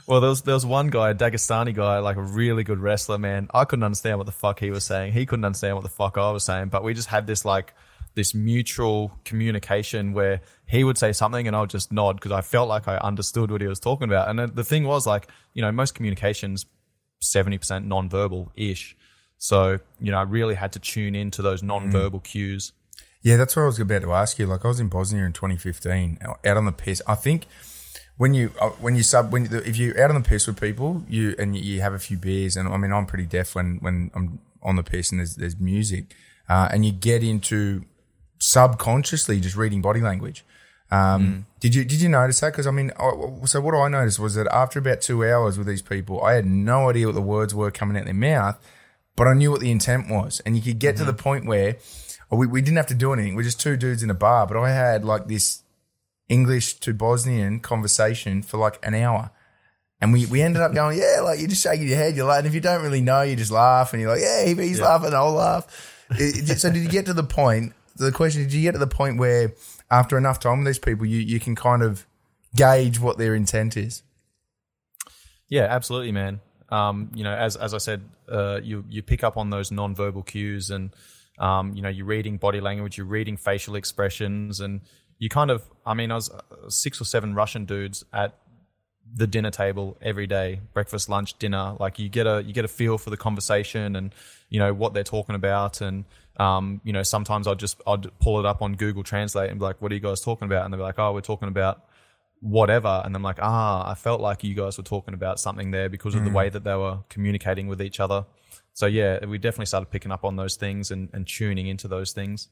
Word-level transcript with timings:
Well, 0.06 0.20
there 0.20 0.30
was 0.30 0.42
there 0.42 0.54
was 0.54 0.66
one 0.66 0.88
guy, 0.88 1.10
a 1.10 1.14
Dagestani 1.14 1.74
guy, 1.74 1.98
like 2.00 2.16
a 2.16 2.22
really 2.22 2.64
good 2.64 2.80
wrestler, 2.80 3.18
man. 3.18 3.48
I 3.54 3.64
couldn't 3.64 3.84
understand 3.84 4.18
what 4.18 4.26
the 4.26 4.32
fuck 4.32 4.58
he 4.58 4.70
was 4.70 4.84
saying. 4.84 5.12
He 5.12 5.26
couldn't 5.26 5.44
understand 5.44 5.76
what 5.76 5.84
the 5.84 5.90
fuck 5.90 6.18
I 6.18 6.30
was 6.32 6.44
saying. 6.44 6.68
But 6.68 6.82
we 6.82 6.92
just 6.92 7.08
had 7.08 7.26
this 7.26 7.44
like 7.44 7.74
this 8.14 8.34
mutual 8.34 9.12
communication 9.24 10.12
where 10.12 10.40
he 10.66 10.84
would 10.84 10.98
say 10.98 11.12
something 11.12 11.46
and 11.46 11.56
I 11.56 11.60
would 11.60 11.70
just 11.70 11.92
nod 11.92 12.14
because 12.16 12.32
I 12.32 12.42
felt 12.42 12.68
like 12.68 12.88
I 12.88 12.98
understood 12.98 13.50
what 13.50 13.60
he 13.60 13.66
was 13.66 13.80
talking 13.80 14.08
about. 14.08 14.28
And 14.28 14.54
the 14.54 14.64
thing 14.64 14.84
was 14.84 15.06
like, 15.06 15.28
you 15.54 15.62
know, 15.62 15.72
most 15.72 15.94
communications 15.94 16.66
seventy 17.22 17.58
percent 17.58 17.86
non-verbal 17.86 18.52
ish. 18.56 18.96
So 19.38 19.80
you 20.00 20.12
know, 20.12 20.18
I 20.18 20.22
really 20.22 20.54
had 20.54 20.72
to 20.72 20.78
tune 20.78 21.14
into 21.14 21.42
those 21.42 21.62
non-verbal 21.62 22.20
cues. 22.20 22.72
Yeah, 23.22 23.36
that's 23.36 23.54
what 23.54 23.62
I 23.62 23.66
was 23.66 23.78
about 23.78 24.02
to 24.02 24.12
ask 24.12 24.38
you. 24.38 24.46
Like, 24.46 24.64
I 24.64 24.68
was 24.68 24.80
in 24.80 24.88
Bosnia 24.88 25.24
in 25.24 25.32
2015, 25.32 26.18
out 26.44 26.56
on 26.56 26.64
the 26.64 26.72
piss. 26.72 27.00
I 27.06 27.14
think 27.14 27.46
when 28.16 28.34
you 28.34 28.52
uh, 28.60 28.70
when 28.70 28.96
you 28.96 29.02
sub 29.02 29.32
when 29.32 29.46
you, 29.46 29.58
if 29.58 29.76
you're 29.76 30.00
out 30.02 30.10
on 30.10 30.20
the 30.20 30.28
piss 30.28 30.46
with 30.46 30.60
people, 30.60 31.04
you 31.08 31.34
and 31.38 31.56
you 31.56 31.80
have 31.80 31.94
a 31.94 31.98
few 31.98 32.16
beers, 32.16 32.56
and 32.56 32.68
I 32.68 32.76
mean, 32.76 32.92
I'm 32.92 33.06
pretty 33.06 33.26
deaf 33.26 33.54
when 33.54 33.78
when 33.80 34.10
I'm 34.14 34.40
on 34.62 34.76
the 34.76 34.82
piss 34.82 35.10
and 35.10 35.20
there's 35.20 35.36
there's 35.36 35.58
music, 35.58 36.14
uh, 36.48 36.68
and 36.72 36.84
you 36.84 36.92
get 36.92 37.22
into 37.22 37.84
subconsciously 38.38 39.40
just 39.40 39.56
reading 39.56 39.80
body 39.80 40.00
language. 40.00 40.44
Um, 40.92 41.46
Did 41.60 41.74
you 41.74 41.84
did 41.84 42.00
you 42.02 42.08
notice 42.10 42.40
that? 42.40 42.52
Because 42.52 42.66
I 42.66 42.70
mean, 42.70 42.90
I, 42.98 43.10
so 43.46 43.60
what 43.60 43.74
I 43.74 43.88
noticed 43.88 44.18
was 44.18 44.34
that 44.34 44.46
after 44.52 44.78
about 44.78 45.00
two 45.00 45.24
hours 45.24 45.56
with 45.56 45.66
these 45.66 45.80
people, 45.80 46.22
I 46.22 46.34
had 46.34 46.44
no 46.44 46.90
idea 46.90 47.06
what 47.06 47.14
the 47.14 47.22
words 47.22 47.54
were 47.54 47.70
coming 47.70 47.96
out 47.96 48.04
their 48.04 48.12
mouth, 48.14 48.58
but 49.16 49.26
I 49.26 49.32
knew 49.34 49.50
what 49.50 49.60
the 49.60 49.70
intent 49.70 50.10
was, 50.10 50.40
and 50.44 50.54
you 50.54 50.60
could 50.62 50.78
get 50.78 50.96
to 50.98 51.04
the 51.04 51.14
point 51.14 51.46
where 51.46 51.76
oh, 52.30 52.36
we, 52.36 52.46
we 52.46 52.60
didn't 52.60 52.76
have 52.76 52.88
to 52.88 52.94
do 52.94 53.12
anything. 53.12 53.34
We're 53.36 53.42
just 53.42 53.60
two 53.60 53.76
dudes 53.76 54.02
in 54.02 54.10
a 54.10 54.14
bar, 54.14 54.46
but 54.46 54.56
I 54.58 54.70
had 54.70 55.02
like 55.04 55.28
this 55.28 55.62
English 56.28 56.74
to 56.80 56.92
Bosnian 56.92 57.60
conversation 57.60 58.42
for 58.42 58.58
like 58.58 58.78
an 58.86 58.94
hour. 58.94 59.30
And 60.00 60.12
we, 60.12 60.26
we 60.26 60.42
ended 60.42 60.60
up 60.62 60.74
going, 60.80 60.98
yeah, 60.98 61.20
like 61.22 61.38
you're 61.38 61.48
just 61.48 61.62
shaking 61.62 61.88
your 61.88 61.96
head. 61.96 62.16
You're 62.16 62.26
like, 62.26 62.38
and 62.40 62.46
if 62.48 62.54
you 62.54 62.60
don't 62.60 62.82
really 62.82 63.00
know, 63.02 63.22
you 63.22 63.36
just 63.36 63.50
laugh 63.52 63.92
and 63.92 64.02
you're 64.02 64.10
like, 64.10 64.20
yeah, 64.22 64.44
he- 64.44 64.54
he's 64.54 64.80
laughing, 64.80 65.14
I'll 65.14 65.32
laugh. 65.32 65.66
So 66.58 66.70
did 66.70 66.82
you 66.82 66.88
get 66.88 67.06
to 67.06 67.14
the 67.14 67.22
point? 67.24 67.72
The 67.96 68.10
question, 68.12 68.42
did 68.42 68.52
you 68.52 68.62
get 68.62 68.72
to 68.72 68.78
the 68.78 68.86
point 68.86 69.18
where 69.18 69.52
after 69.92 70.16
enough 70.16 70.40
time 70.40 70.58
with 70.58 70.66
these 70.66 70.78
people, 70.78 71.06
you, 71.06 71.20
you 71.20 71.38
can 71.38 71.54
kind 71.54 71.82
of 71.82 72.06
gauge 72.56 72.98
what 72.98 73.18
their 73.18 73.34
intent 73.34 73.76
is? 73.76 74.02
Yeah, 75.48 75.66
absolutely, 75.68 76.12
man. 76.12 76.40
Um, 76.70 77.10
you 77.14 77.22
know, 77.22 77.34
as 77.34 77.56
as 77.56 77.74
I 77.74 77.78
said, 77.78 78.00
uh, 78.28 78.60
you 78.62 78.84
you 78.88 79.02
pick 79.02 79.22
up 79.22 79.36
on 79.36 79.50
those 79.50 79.70
non-verbal 79.70 80.22
cues, 80.22 80.70
and 80.70 80.90
um, 81.38 81.74
you 81.74 81.82
know, 81.82 81.90
you're 81.90 82.06
reading 82.06 82.38
body 82.38 82.60
language, 82.60 82.96
you're 82.96 83.06
reading 83.06 83.36
facial 83.36 83.74
expressions, 83.74 84.60
and 84.60 84.80
you 85.18 85.28
kind 85.28 85.50
of. 85.50 85.62
I 85.84 85.92
mean, 85.92 86.10
I 86.10 86.14
was 86.14 86.30
uh, 86.30 86.40
six 86.70 86.98
or 86.98 87.04
seven 87.04 87.34
Russian 87.34 87.66
dudes 87.66 88.02
at 88.14 88.38
the 89.14 89.26
dinner 89.26 89.50
table 89.50 89.98
every 90.00 90.26
day, 90.26 90.60
breakfast, 90.72 91.10
lunch, 91.10 91.38
dinner. 91.38 91.76
Like 91.78 91.98
you 91.98 92.08
get 92.08 92.26
a 92.26 92.42
you 92.42 92.54
get 92.54 92.64
a 92.64 92.68
feel 92.68 92.96
for 92.96 93.10
the 93.10 93.18
conversation 93.18 93.94
and 93.94 94.14
you 94.48 94.58
know 94.58 94.72
what 94.72 94.94
they're 94.94 95.04
talking 95.04 95.34
about, 95.34 95.82
and 95.82 96.06
um, 96.38 96.80
you 96.84 96.92
know 96.92 97.02
sometimes 97.02 97.46
I'd 97.46 97.58
just 97.58 97.80
I'd 97.86 98.06
pull 98.18 98.38
it 98.40 98.46
up 98.46 98.62
on 98.62 98.74
Google 98.74 99.02
Translate 99.02 99.50
and 99.50 99.58
be 99.58 99.64
like, 99.64 99.80
"What 99.80 99.92
are 99.92 99.94
you 99.94 100.00
guys 100.00 100.20
talking 100.20 100.46
about?" 100.46 100.64
And 100.64 100.72
they're 100.72 100.80
like, 100.80 100.98
"Oh, 100.98 101.12
we're 101.12 101.20
talking 101.20 101.48
about." 101.48 101.84
whatever 102.44 103.00
and 103.04 103.14
I'm 103.14 103.22
like 103.22 103.38
ah 103.40 103.88
I 103.88 103.94
felt 103.94 104.20
like 104.20 104.42
you 104.42 104.52
guys 104.52 104.76
were 104.76 104.82
talking 104.82 105.14
about 105.14 105.38
something 105.38 105.70
there 105.70 105.88
because 105.88 106.16
of 106.16 106.24
the 106.24 106.30
way 106.32 106.48
that 106.48 106.64
they 106.64 106.74
were 106.74 106.98
communicating 107.08 107.68
with 107.68 107.80
each 107.80 108.00
other 108.00 108.26
so 108.72 108.86
yeah 108.86 109.24
we 109.24 109.38
definitely 109.38 109.66
started 109.66 109.92
picking 109.92 110.10
up 110.10 110.24
on 110.24 110.34
those 110.34 110.56
things 110.56 110.90
and, 110.90 111.08
and 111.12 111.28
tuning 111.28 111.68
into 111.68 111.86
those 111.86 112.10
things 112.10 112.48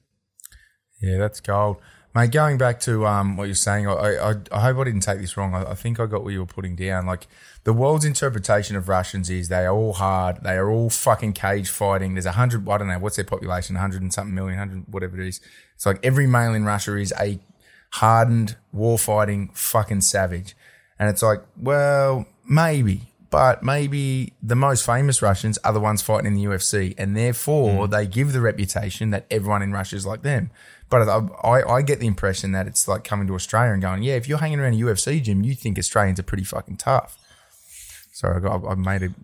Yeah, 1.01 1.19
that's 1.19 1.40
gold. 1.40 1.79
Mate, 2.12 2.33
going 2.33 2.59
back 2.59 2.81
to 2.81 3.07
um, 3.07 3.37
what 3.37 3.44
you're 3.44 3.55
saying, 3.55 3.87
I, 3.87 3.92
I, 3.92 4.35
I 4.51 4.61
hope 4.61 4.79
I 4.79 4.85
didn't 4.85 5.03
take 5.03 5.20
this 5.20 5.37
wrong. 5.37 5.55
I, 5.55 5.70
I 5.70 5.75
think 5.75 6.01
I 6.01 6.07
got 6.07 6.25
what 6.25 6.33
you 6.33 6.40
were 6.40 6.46
putting 6.46 6.75
down. 6.75 7.07
Like, 7.07 7.29
the 7.62 7.73
world's 7.73 8.05
interpretation 8.05 8.75
of 8.75 8.88
Russians 8.88 9.31
is 9.31 9.49
they 9.49 9.64
are 9.64 9.75
all 9.75 9.92
hard. 9.92 10.42
They 10.42 10.57
are 10.57 10.68
all 10.68 10.90
fucking 10.90 11.35
cage 11.35 11.68
fighting. 11.68 12.14
There's 12.14 12.27
a 12.27 12.33
hundred, 12.33 12.68
I 12.68 12.79
don't 12.79 12.88
know, 12.88 12.99
what's 12.99 13.14
their 13.14 13.25
population? 13.25 13.77
Hundred 13.77 14.03
and 14.03 14.12
something 14.12 14.35
million, 14.35 14.59
hundred, 14.59 14.85
whatever 14.88 15.20
it 15.20 15.29
is. 15.29 15.40
It's 15.77 15.87
like 15.87 16.01
every 16.03 16.27
male 16.27 16.53
in 16.55 16.64
Russia 16.64 16.96
is 16.96 17.14
a 17.20 17.38
hardened, 17.92 18.57
war 18.73 18.99
fighting 18.99 19.51
fucking 19.55 20.01
savage. 20.01 20.57
And 20.99 21.09
it's 21.09 21.23
like, 21.23 21.42
well, 21.57 22.27
maybe, 22.49 23.12
but 23.31 23.62
maybe 23.62 24.33
the 24.42 24.57
most 24.57 24.85
famous 24.85 25.23
Russians 25.23 25.59
are 25.59 25.73
the 25.73 25.81
ones 25.81 26.03
fighting 26.03 26.27
in 26.27 26.35
the 26.35 26.44
UFC, 26.44 26.94
and 26.99 27.16
therefore 27.16 27.87
they 27.87 28.07
give 28.07 28.33
the 28.33 28.40
reputation 28.40 29.11
that 29.11 29.27
everyone 29.31 29.62
in 29.62 29.73
Russia 29.73 29.96
is 29.96 30.05
like 30.05 30.23
them. 30.23 30.51
But 30.90 31.09
I, 31.09 31.62
I, 31.62 31.83
get 31.83 32.00
the 32.00 32.09
impression 32.09 32.50
that 32.53 32.66
it's 32.66 32.88
like 32.88 33.05
coming 33.05 33.29
to 33.29 33.35
Australia 33.35 33.72
and 33.72 33.81
going, 33.81 34.03
yeah, 34.03 34.16
if 34.16 34.29
you're 34.29 34.38
hanging 34.38 34.59
around 34.59 34.74
a 34.74 34.76
UFC 34.76 35.22
gym, 35.22 35.44
you 35.44 35.55
think 35.55 35.79
Australians 35.79 36.18
are 36.18 36.24
pretty 36.24 36.42
fucking 36.42 36.79
tough. 36.79 37.16
Sorry, 38.12 38.37
I, 38.37 38.40
got, 38.40 38.66
I 38.66 38.74
made 38.74 39.05
a 39.05 39.14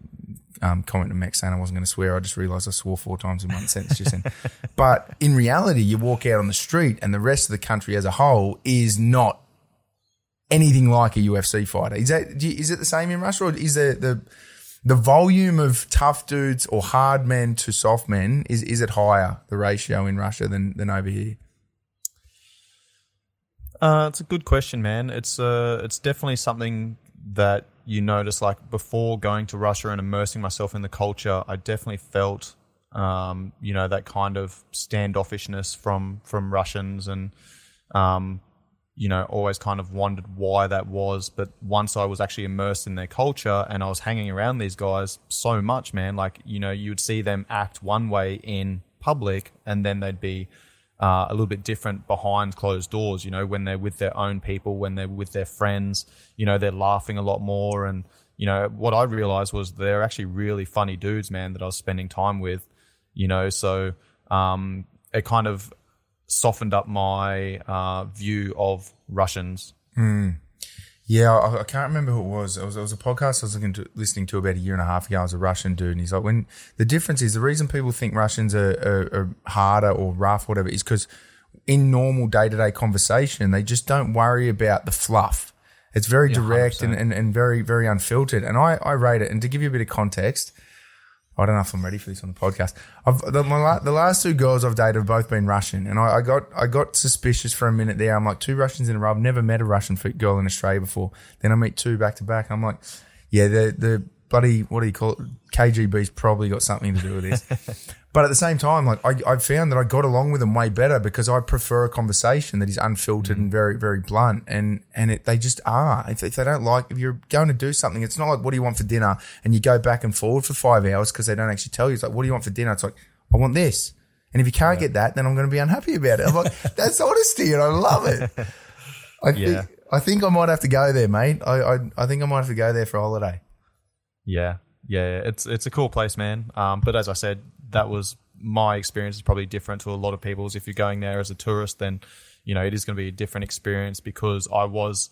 um, 0.63 0.83
comment 0.85 1.11
to 1.11 1.15
Max 1.15 1.41
saying 1.41 1.53
I 1.53 1.59
wasn't 1.59 1.77
going 1.77 1.85
to 1.85 1.91
swear. 1.91 2.17
I 2.17 2.21
just 2.21 2.37
realised 2.37 2.69
I 2.69 2.71
swore 2.71 2.97
four 2.97 3.19
times 3.19 3.45
in 3.45 3.53
one 3.53 3.67
sentence 3.67 3.99
just 3.99 4.13
then. 4.13 4.25
But 4.77 5.11
in 5.21 5.35
reality, 5.35 5.81
you 5.83 5.99
walk 5.99 6.25
out 6.27 6.39
on 6.39 6.47
the 6.47 6.55
street 6.55 6.99
and 7.03 7.13
the 7.13 7.21
rest 7.21 7.49
of 7.49 7.53
the 7.53 7.67
country 7.67 7.97
as 7.97 8.05
a 8.05 8.13
whole 8.13 8.61
is 8.65 8.99
not 8.99 9.41
anything 10.51 10.89
like 10.91 11.17
a 11.17 11.21
UFC 11.21 11.67
fighter. 11.67 11.97
Is 11.97 12.09
that 12.09 12.41
you- 12.43 12.57
is 12.57 12.71
it 12.71 12.79
the 12.79 12.85
same 12.85 13.11
in 13.11 13.21
Russia, 13.21 13.45
or 13.45 13.57
is 13.57 13.75
there 13.75 13.95
the 13.95 14.23
the 14.85 14.95
volume 14.95 15.59
of 15.59 15.91
tough 15.91 16.27
dudes 16.29 16.65
or 16.67 16.81
hard 16.81 17.27
men 17.27 17.57
to 17.57 17.73
soft 17.73 18.09
men 18.09 18.45
is 18.49 18.63
is 18.63 18.81
it 18.81 18.91
higher 18.91 19.39
the 19.49 19.57
ratio 19.57 20.07
in 20.07 20.17
Russia 20.17 20.47
than 20.47 20.77
than 20.77 20.91
over 20.91 21.09
here? 21.09 21.37
Uh, 23.81 24.07
it's 24.09 24.21
a 24.21 24.25
good 24.25 24.45
question, 24.45 24.83
man. 24.83 25.11
It's 25.11 25.39
uh, 25.39 25.81
it's 25.85 25.99
definitely 25.99 26.37
something 26.37 26.97
that 27.33 27.67
you 27.85 28.01
notice. 28.01 28.41
Like 28.41 28.71
before 28.71 29.19
going 29.19 29.47
to 29.47 29.59
Russia 29.59 29.91
and 29.91 29.99
immersing 30.01 30.41
myself 30.41 30.75
in 30.75 30.83
the 30.83 30.89
culture, 30.89 31.45
I 31.47 31.57
definitely 31.57 31.99
felt, 31.99 32.55
um, 32.93 33.53
you 33.61 33.75
know, 33.75 33.89
that 33.89 34.05
kind 34.05 34.37
of 34.37 34.65
standoffishness 34.73 35.77
from 35.77 36.21
from 36.25 36.53
Russians, 36.53 37.09
and 37.09 37.33
um, 37.95 38.41
you 38.95 39.09
know, 39.09 39.25
always 39.25 39.59
kind 39.59 39.79
of 39.79 39.93
wondered 39.93 40.37
why 40.37 40.67
that 40.67 40.87
was. 40.87 41.29
But 41.29 41.51
once 41.61 41.97
I 41.97 42.05
was 42.05 42.21
actually 42.21 42.45
immersed 42.45 42.87
in 42.87 42.95
their 42.95 43.07
culture 43.07 43.67
and 43.69 43.83
I 43.83 43.89
was 43.89 44.01
hanging 44.01 44.31
around 44.31 44.59
these 44.59 44.75
guys 44.75 45.19
so 45.29 45.61
much, 45.61 45.93
man, 45.93 46.17
like 46.17 46.41
you 46.45 46.59
know, 46.61 46.71
you 46.71 46.91
would 46.91 47.01
see 47.01 47.21
them 47.21 47.45
act 47.51 47.83
one 47.83 48.09
way 48.09 48.35
in 48.43 48.83
public, 49.01 49.53
and 49.67 49.85
then 49.85 50.01
they'd 50.01 50.21
be 50.21 50.49
uh, 51.01 51.27
a 51.29 51.33
little 51.33 51.47
bit 51.47 51.63
different 51.63 52.07
behind 52.07 52.57
closed 52.57 52.91
doors. 52.91 53.25
You 53.25 53.31
know, 53.31 53.47
when 53.47 53.65
they're 53.65 53.79
with 53.79 53.99
their 53.99 54.17
own 54.17 54.41
people, 54.41 54.79
when 54.79 54.95
they're 54.95 55.09
with 55.09 55.33
their 55.33 55.45
friends, 55.45 56.07
you 56.37 56.47
know, 56.47 56.59
they're 56.59 56.73
laughing 56.73 57.19
a 57.19 57.23
lot 57.23 57.41
more. 57.41 57.87
And, 57.87 58.05
you 58.37 58.47
know, 58.47 58.69
what 58.69 58.95
I 58.95 59.03
realized 59.05 59.53
was 59.53 59.73
they're 59.73 60.03
actually 60.03 60.27
really 60.27 60.65
funny 60.65 60.97
dudes, 60.97 61.31
man, 61.31 61.53
that 61.53 61.63
I 61.63 61.67
was 61.67 61.77
spending 61.77 62.09
time 62.09 62.41
with, 62.41 62.67
you 63.15 63.29
know, 63.29 63.51
so 63.51 63.93
um, 64.31 64.87
it 65.13 65.25
kind 65.25 65.47
of 65.47 65.73
softened 66.27 66.75
up 66.75 66.89
my 66.89 67.59
uh, 67.59 68.05
view 68.05 68.55
of 68.57 68.93
Russians. 69.09 69.75
Yeah, 71.09 71.37
I, 71.37 71.61
I 71.61 71.65
can't 71.65 71.89
remember 71.89 72.11
who 72.11 72.21
it 72.21 72.29
was. 72.29 72.57
It 72.57 72.65
was, 72.65 72.77
it 72.77 72.81
was 72.81 72.93
a 72.93 72.97
podcast 72.97 73.43
I 73.43 73.47
was 73.47 73.55
looking 73.55 73.73
to, 73.75 73.87
listening 73.95 74.27
to 74.27 74.39
about 74.39 74.57
a 74.57 74.59
year 74.59 74.75
and 74.75 74.83
a 74.83 74.87
half 74.87 75.07
ago. 75.07 75.21
It 75.21 75.23
was 75.23 75.33
a 75.35 75.39
Russian 75.39 75.77
dude, 75.77 75.93
and 75.93 76.01
he's 76.01 76.13
like, 76.13 76.25
"When 76.25 76.47
the 76.79 76.85
difference 76.85 77.23
is 77.23 77.35
the 77.35 77.41
reason 77.41 77.69
people 77.69 77.93
think 77.93 78.15
Russians 78.15 78.55
are, 78.55 78.73
are, 78.73 79.19
are 79.19 79.31
harder 79.47 79.91
or 79.91 80.13
rough, 80.13 80.45
or 80.45 80.47
whatever, 80.49 80.69
is 80.69 80.83
because 80.83 81.07
in 81.67 81.91
normal 81.93 82.27
day 82.27 82.49
to 82.49 82.57
day 82.57 82.73
conversation, 82.73 83.53
they 83.53 83.63
just 83.63 83.87
don't 83.87 84.15
worry 84.15 84.49
about 84.49 84.85
the 84.85 84.91
fluff. 84.91 85.53
It's 85.95 86.09
very 86.09 86.31
direct 86.31 86.83
and, 86.83 86.93
and, 86.93 87.13
and 87.13 87.33
very 87.33 87.63
very 87.63 87.87
unfiltered. 87.87 88.43
And 88.43 88.59
I 88.59 88.79
I 88.83 88.93
rate 88.93 89.23
it. 89.23 89.31
And 89.31 89.41
to 89.43 89.49
give 89.49 89.63
you 89.63 89.69
a 89.69 89.71
bit 89.71 89.81
of 89.81 89.89
context, 89.89 90.53
I 91.39 91.45
don't 91.45 91.55
know 91.55 91.61
if 91.61 91.75
I'm 91.75 91.85
ready 91.85 91.99
for 91.99 92.11
this 92.11 92.23
on 92.23 92.33
the 92.33 92.39
podcast. 92.39 92.75
The, 93.31 93.43
my, 93.43 93.79
the 93.79 93.93
last 93.93 94.23
two 94.23 94.33
girls 94.33 94.65
I've 94.65 94.75
dated 94.75 94.97
have 94.97 95.07
both 95.07 95.29
been 95.29 95.47
Russian, 95.47 95.87
and 95.87 95.99
I, 95.99 96.17
I 96.17 96.21
got 96.23 96.45
I 96.57 96.67
got 96.67 96.97
suspicious 96.97 97.53
for 97.53 97.69
a 97.69 97.73
minute 97.73 97.99
there. 97.99 98.17
I'm 98.17 98.25
like 98.25 98.41
two 98.41 98.57
Russians 98.57 98.89
in 98.89 98.97
a 98.97 98.99
row. 98.99 99.11
I've 99.11 99.19
never 99.19 99.43
met 99.43 99.61
a 99.61 99.65
Russian 99.65 99.97
girl 100.17 100.39
in 100.39 100.47
Australia 100.47 100.81
before. 100.81 101.11
Then 101.41 101.53
I 101.53 101.55
meet 101.55 101.77
two 101.77 101.99
back 101.99 102.17
to 102.17 102.25
back. 102.25 102.51
I'm 102.51 102.63
like, 102.63 102.79
yeah, 103.31 103.49
the 103.49 103.75
the 103.77 104.03
bloody 104.29 104.63
what 104.63 104.81
do 104.81 104.87
you 104.87 104.93
call 104.93 105.13
it? 105.13 105.19
KGB's 105.53 106.11
probably 106.11 106.49
got 106.49 106.63
something 106.63 106.95
to 106.95 107.01
do 107.01 107.15
with 107.15 107.25
this. 107.25 107.95
but 108.17 108.25
at 108.25 108.29
the 108.29 108.35
same 108.35 108.57
time, 108.57 108.87
like 108.87 109.05
I, 109.05 109.37
found 109.37 109.71
that 109.71 109.77
I 109.77 109.85
got 109.85 110.07
along 110.07 110.31
with 110.33 110.41
them 110.41 110.55
way 110.55 110.71
better 110.71 110.99
because 110.99 111.29
I 111.29 111.39
prefer 111.41 111.85
a 111.85 111.91
conversation 111.91 112.61
that 112.61 112.69
is 112.71 112.79
unfiltered 112.79 113.37
and 113.37 113.53
very 113.53 113.77
very 113.79 114.01
blunt, 114.01 114.45
and 114.47 114.83
and 114.95 115.11
it, 115.11 115.27
they 115.27 115.37
just 115.37 115.61
are. 115.67 116.03
If, 116.09 116.23
if 116.23 116.37
they 116.37 116.45
don't 116.45 116.63
like, 116.63 116.87
if 116.89 116.97
you're 116.97 117.21
going 117.29 117.49
to 117.49 117.53
do 117.53 117.75
something, 117.75 118.03
it's 118.03 118.17
not 118.17 118.29
like 118.31 118.43
what 118.43 118.53
do 118.53 118.57
you 118.57 118.63
want 118.63 118.79
for 118.79 118.85
dinner, 118.85 119.19
and 119.45 119.53
you 119.53 119.61
go 119.61 119.79
back 119.79 120.03
and 120.03 120.17
forward 120.17 120.47
for 120.47 120.55
five 120.55 120.87
hours 120.87 121.13
because 121.13 121.27
they 121.27 121.35
don't 121.35 121.51
actually 121.51 121.73
tell 121.73 121.91
you. 121.91 121.95
It's 121.95 122.03
like 122.03 122.13
what 122.13 122.23
do 122.23 122.27
you 122.27 122.33
want 122.33 122.45
for 122.45 122.49
dinner? 122.49 122.73
It's 122.73 122.83
like 122.83 122.95
I 123.35 123.37
want 123.37 123.53
this. 123.53 123.93
And 124.33 124.41
if 124.41 124.47
you 124.47 124.53
can't 124.53 124.81
get 124.81 124.95
that, 124.95 125.15
then 125.15 125.27
I'm 125.27 125.35
going 125.35 125.47
to 125.47 125.51
be 125.51 125.59
unhappy 125.59 125.97
about 125.97 126.21
it. 126.21 126.27
I'm 126.27 126.35
like, 126.35 126.59
that's 126.75 126.99
honesty, 126.99 127.53
and 127.53 127.61
I 127.63 127.67
love 127.67 128.07
it. 128.07 128.31
I 129.23 129.29
Yeah. 129.31 129.63
think 129.63 129.79
I 129.93 130.01
think 130.01 130.25
I 130.25 130.31
might 130.31 130.49
have 130.49 130.61
to 130.61 130.69
go 130.69 130.91
there, 130.91 131.07
mate. 131.09 131.43
I, 131.47 131.61
I 131.61 131.79
I 131.99 132.07
think 132.07 132.23
I 132.23 132.27
might 132.27 132.39
have 132.39 132.49
to 132.49 132.55
go 132.55 132.73
there 132.73 132.87
for 132.87 132.97
a 132.97 133.01
holiday. 133.03 133.43
Yeah, 134.25 134.57
yeah, 134.89 135.19
it's 135.19 135.45
it's 135.45 135.67
a 135.67 135.71
cool 135.71 135.91
place, 135.91 136.17
man. 136.17 136.51
Um, 136.55 136.81
but 136.81 136.97
as 136.97 137.09
I 137.09 137.13
said, 137.13 137.43
that 137.71 137.89
was 137.89 138.17
my 138.39 138.77
experience 138.77 139.17
is 139.17 139.23
probably 139.23 139.47
different 139.47 139.81
to 139.83 139.91
a 139.91 139.97
lot 139.97 140.15
of 140.15 140.21
people's. 140.21 140.57
If 140.57 140.67
you're 140.67 140.75
going 140.75 141.01
there 141.01 141.21
as 141.21 141.31
a 141.31 141.35
tourist, 141.35 141.79
then 141.79 142.01
you 142.45 142.55
know 142.55 142.65
it 142.65 142.75
is 142.75 142.85
going 142.85 142.97
to 142.97 143.03
be 143.03 143.09
a 143.09 143.13
different 143.13 143.45
experience 143.45 144.01
because 144.01 144.49
I 144.53 144.65
was 144.65 145.11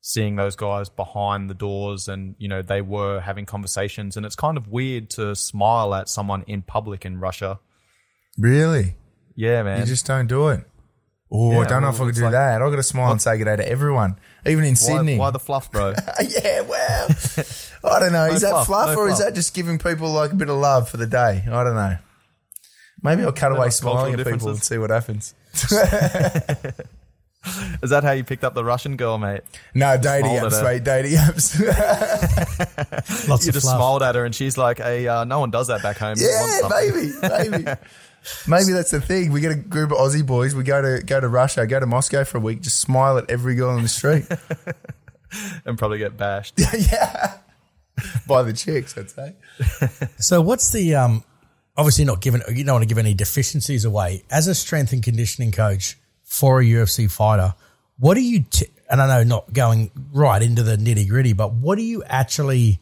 seeing 0.00 0.36
those 0.36 0.54
guys 0.54 0.88
behind 0.88 1.48
the 1.48 1.54
doors, 1.54 2.08
and 2.08 2.34
you 2.38 2.48
know 2.48 2.62
they 2.62 2.82
were 2.82 3.20
having 3.20 3.46
conversations, 3.46 4.16
and 4.16 4.26
it's 4.26 4.36
kind 4.36 4.56
of 4.56 4.68
weird 4.68 5.10
to 5.10 5.34
smile 5.34 5.94
at 5.94 6.08
someone 6.08 6.44
in 6.46 6.62
public 6.62 7.04
in 7.04 7.18
Russia. 7.18 7.58
Really? 8.38 8.96
Yeah, 9.36 9.62
man. 9.62 9.80
You 9.80 9.86
just 9.86 10.06
don't 10.06 10.26
do 10.26 10.48
it. 10.48 10.64
Oh, 11.36 11.60
I 11.60 11.66
don't 11.66 11.82
know 11.82 11.88
if 11.88 11.96
I 11.96 11.98
could 11.98 12.08
it's 12.10 12.18
do 12.18 12.24
like- 12.24 12.32
that. 12.32 12.62
I 12.62 12.70
got 12.70 12.76
to 12.76 12.82
smile 12.84 13.10
and 13.10 13.20
say 13.20 13.36
good 13.38 13.46
day 13.46 13.56
to 13.56 13.68
everyone, 13.68 14.14
even 14.46 14.62
in 14.62 14.70
why, 14.70 14.74
Sydney. 14.76 15.18
why 15.18 15.30
the 15.32 15.40
fluff, 15.40 15.68
bro? 15.72 15.92
yeah, 16.28 16.60
well, 16.60 17.08
I 17.84 17.98
don't 17.98 18.12
know. 18.12 18.26
is 18.26 18.42
that 18.42 18.50
fluff, 18.50 18.66
fluff, 18.66 18.94
no 18.94 19.00
or 19.02 19.08
is 19.08 19.16
fluff. 19.16 19.30
that 19.30 19.34
just 19.34 19.52
giving 19.52 19.80
people 19.80 20.12
like 20.12 20.30
a 20.30 20.36
bit 20.36 20.48
of 20.48 20.58
love 20.58 20.88
for 20.88 20.96
the 20.96 21.08
day? 21.08 21.42
I 21.46 21.64
don't 21.64 21.74
know. 21.74 21.96
Maybe 23.02 23.24
I'll 23.24 23.32
cut 23.32 23.50
away 23.50 23.70
smiling 23.70 24.12
at 24.14 24.18
cultural 24.18 24.36
people 24.36 24.50
and 24.50 24.62
see 24.62 24.78
what 24.78 24.90
happens. 24.90 25.34
is 27.82 27.90
that 27.90 28.02
how 28.04 28.12
you 28.12 28.24
picked 28.24 28.44
up 28.44 28.54
the 28.54 28.64
Russian 28.64 28.96
girl, 28.96 29.18
mate? 29.18 29.42
No, 29.74 29.98
dating 29.98 30.38
Smiled 30.38 30.52
at 30.52 30.52
apps, 30.52 30.58
her. 30.58 30.64
mate. 30.64 30.84
Dating 30.84 31.12
apps. 31.18 31.58
Lots 33.28 33.44
You 33.44 33.50
of 33.50 33.54
just 33.54 33.66
fluff. 33.66 33.76
smiled 33.76 34.02
at 34.02 34.14
her, 34.14 34.24
and 34.24 34.34
she's 34.34 34.56
like, 34.56 34.78
"Hey, 34.78 35.06
uh, 35.06 35.24
no 35.24 35.40
one 35.40 35.50
does 35.50 35.66
that 35.66 35.82
back 35.82 35.98
home." 35.98 36.14
You 36.16 36.26
want 36.28 36.50
yeah, 36.50 36.60
something." 36.60 36.94
maybe, 37.50 37.58
maybe. 37.64 37.72
Maybe 38.46 38.72
that's 38.72 38.90
the 38.90 39.00
thing. 39.00 39.32
We 39.32 39.40
get 39.40 39.52
a 39.52 39.56
group 39.56 39.92
of 39.92 39.98
Aussie 39.98 40.24
boys. 40.24 40.54
We 40.54 40.64
go 40.64 40.80
to 40.80 41.04
go 41.04 41.20
to 41.20 41.28
Russia, 41.28 41.66
go 41.66 41.80
to 41.80 41.86
Moscow 41.86 42.24
for 42.24 42.38
a 42.38 42.40
week. 42.40 42.62
Just 42.62 42.80
smile 42.80 43.18
at 43.18 43.30
every 43.30 43.54
girl 43.54 43.70
on 43.70 43.82
the 43.82 43.88
street. 43.88 44.26
and 45.64 45.78
probably 45.78 45.98
get 45.98 46.16
bashed. 46.16 46.54
yeah, 46.58 47.38
by 48.26 48.42
the 48.42 48.52
chicks, 48.52 48.96
I'd 48.96 49.10
say. 49.10 49.34
So 50.18 50.40
what's 50.40 50.72
the 50.72 50.94
um? 50.94 51.24
Obviously, 51.76 52.04
not 52.04 52.20
giving 52.20 52.40
you 52.48 52.64
don't 52.64 52.74
want 52.74 52.82
to 52.82 52.88
give 52.88 52.98
any 52.98 53.14
deficiencies 53.14 53.84
away. 53.84 54.22
As 54.30 54.46
a 54.46 54.54
strength 54.54 54.92
and 54.92 55.02
conditioning 55.02 55.52
coach 55.52 55.96
for 56.22 56.60
a 56.60 56.64
UFC 56.64 57.10
fighter, 57.10 57.54
what 57.98 58.14
do 58.14 58.20
you? 58.20 58.42
T- 58.42 58.66
and 58.90 59.00
I 59.00 59.06
know 59.06 59.24
not 59.24 59.52
going 59.52 59.90
right 60.12 60.42
into 60.42 60.62
the 60.62 60.76
nitty 60.76 61.08
gritty, 61.08 61.32
but 61.32 61.52
what 61.52 61.78
are 61.78 61.82
you 61.82 62.04
actually 62.04 62.80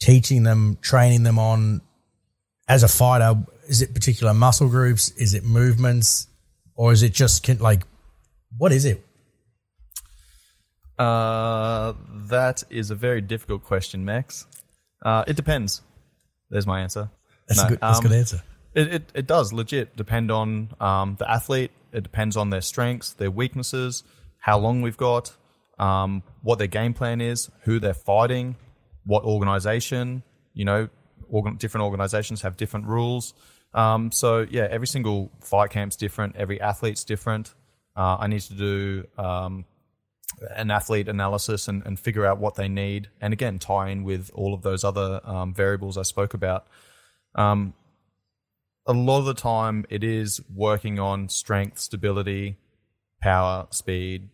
teaching 0.00 0.42
them, 0.42 0.78
training 0.80 1.22
them 1.22 1.38
on 1.38 1.80
as 2.68 2.82
a 2.82 2.88
fighter? 2.88 3.34
Is 3.70 3.82
it 3.82 3.94
particular 3.94 4.34
muscle 4.34 4.68
groups? 4.68 5.10
Is 5.12 5.32
it 5.32 5.44
movements, 5.44 6.26
or 6.74 6.92
is 6.92 7.04
it 7.04 7.14
just 7.14 7.46
con- 7.46 7.58
like 7.58 7.84
what 8.58 8.72
is 8.72 8.84
it? 8.84 9.06
Uh, 10.98 11.94
that 12.28 12.64
is 12.68 12.90
a 12.90 12.96
very 12.96 13.20
difficult 13.20 13.62
question, 13.64 14.04
Max. 14.04 14.44
Uh, 15.04 15.22
it 15.28 15.36
depends. 15.36 15.82
There's 16.50 16.66
my 16.66 16.80
answer. 16.80 17.10
That's 17.46 17.60
No, 17.60 17.66
a 17.66 17.68
good. 17.70 17.78
That's 17.80 17.98
a 17.98 18.02
um, 18.02 18.08
good 18.08 18.16
answer. 18.18 18.42
It, 18.74 18.94
it, 18.94 19.12
it 19.14 19.26
does 19.28 19.52
legit 19.52 19.96
depend 19.96 20.32
on 20.32 20.70
um, 20.80 21.14
the 21.16 21.30
athlete. 21.30 21.70
It 21.92 22.02
depends 22.02 22.36
on 22.36 22.50
their 22.50 22.60
strengths, 22.60 23.12
their 23.12 23.30
weaknesses, 23.30 24.02
how 24.38 24.58
long 24.58 24.82
we've 24.82 24.96
got, 24.96 25.32
um, 25.78 26.22
what 26.42 26.58
their 26.58 26.66
game 26.66 26.92
plan 26.92 27.20
is, 27.20 27.50
who 27.62 27.78
they're 27.78 27.94
fighting, 27.94 28.56
what 29.06 29.22
organization. 29.24 30.24
You 30.54 30.64
know, 30.64 30.88
organ- 31.28 31.56
different 31.56 31.84
organizations 31.84 32.42
have 32.42 32.56
different 32.56 32.86
rules. 32.86 33.32
Um, 33.72 34.10
so 34.10 34.46
yeah, 34.50 34.66
every 34.70 34.86
single 34.86 35.30
fight 35.40 35.70
camp's 35.70 35.96
different. 35.96 36.36
Every 36.36 36.60
athlete's 36.60 37.04
different. 37.04 37.54
Uh, 37.96 38.16
I 38.20 38.26
need 38.26 38.40
to 38.42 38.54
do 38.54 39.06
um, 39.18 39.64
an 40.56 40.70
athlete 40.70 41.08
analysis 41.08 41.68
and, 41.68 41.84
and 41.84 41.98
figure 41.98 42.24
out 42.24 42.38
what 42.38 42.54
they 42.54 42.68
need, 42.68 43.08
and 43.20 43.32
again 43.32 43.58
tie 43.58 43.90
in 43.90 44.04
with 44.04 44.30
all 44.34 44.54
of 44.54 44.62
those 44.62 44.84
other 44.84 45.20
um, 45.24 45.54
variables 45.54 45.98
I 45.98 46.02
spoke 46.02 46.34
about. 46.34 46.66
Um, 47.34 47.74
a 48.86 48.92
lot 48.92 49.18
of 49.18 49.26
the 49.26 49.34
time, 49.34 49.84
it 49.88 50.02
is 50.02 50.40
working 50.52 50.98
on 50.98 51.28
strength, 51.28 51.78
stability, 51.78 52.56
power, 53.20 53.66
speed, 53.70 54.30